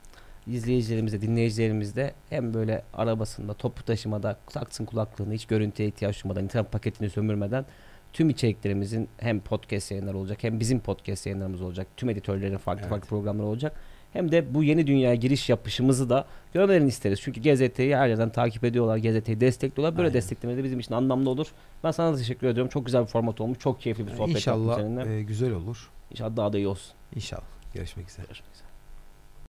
İzleyicilerimiz 0.48 1.14
de 1.14 1.22
dinleyicilerimiz 1.22 1.96
de 1.96 2.14
hem 2.30 2.54
böyle 2.54 2.84
arabasında 2.94 3.54
toplu 3.54 3.84
taşımada 3.84 4.38
taksın 4.48 4.86
kulaklığını 4.86 5.34
hiç 5.34 5.46
görüntüye 5.46 5.90
ihtiyaç 5.90 6.24
duymadan 6.24 6.44
internet 6.44 6.72
paketini 6.72 7.10
sömürmeden 7.10 7.66
tüm 8.14 8.30
içeriklerimizin 8.30 9.10
hem 9.18 9.40
podcast 9.40 9.92
yayınları 9.92 10.18
olacak 10.18 10.44
hem 10.44 10.60
bizim 10.60 10.80
podcast 10.80 11.26
yayınlarımız 11.26 11.62
olacak. 11.62 11.88
Tüm 11.98 12.10
editörlerin 12.10 12.58
farklı 12.58 12.82
Evet. 12.82 12.90
farklı 12.90 13.08
programları 13.08 13.48
olacak. 13.48 13.80
Hem 14.14 14.32
de 14.32 14.54
bu 14.54 14.64
yeni 14.64 14.88
dünyaya 14.88 15.16
giriş 15.16 15.50
yapışımızı 15.50 16.10
da 16.10 16.26
görmelerini 16.54 16.88
isteriz. 16.88 17.20
Çünkü 17.22 17.42
GZT'yi 17.42 17.96
her 17.96 18.08
yerden 18.08 18.30
takip 18.30 18.64
ediyorlar. 18.64 18.98
GZT'yi 18.98 19.42
destekliyorlar. 19.42 19.98
Böyle 19.98 20.14
desteklemeleri 20.14 20.64
bizim 20.64 20.80
için 20.80 20.94
anlamlı 20.94 21.30
olur. 21.30 21.48
Ben 21.84 21.92
sana 21.92 22.14
da 22.14 22.18
teşekkür 22.18 22.48
ediyorum. 22.48 22.70
Çok 22.70 22.86
güzel 22.86 23.02
bir 23.02 23.08
format 23.08 23.42
olmuş. 23.42 23.60
Çok 23.60 23.82
keyifli 23.82 24.08
bir 24.08 24.12
sohbet 24.12 24.20
yaptım 24.20 24.36
İnşallah 24.38 24.78
seninle. 24.78 25.16
e, 25.16 25.24
güzel 25.24 25.52
olur. 25.52 25.90
İnşallah 26.12 26.38
daha 26.38 26.54
da 26.54 26.58
iyi 26.58 26.68
olsun. 26.68 26.94
İnşallah. 27.16 27.44
Görüşmek 27.74 28.10
üzere. 28.10 28.26
Görüşmek 28.26 28.54
üzere. 28.56 28.67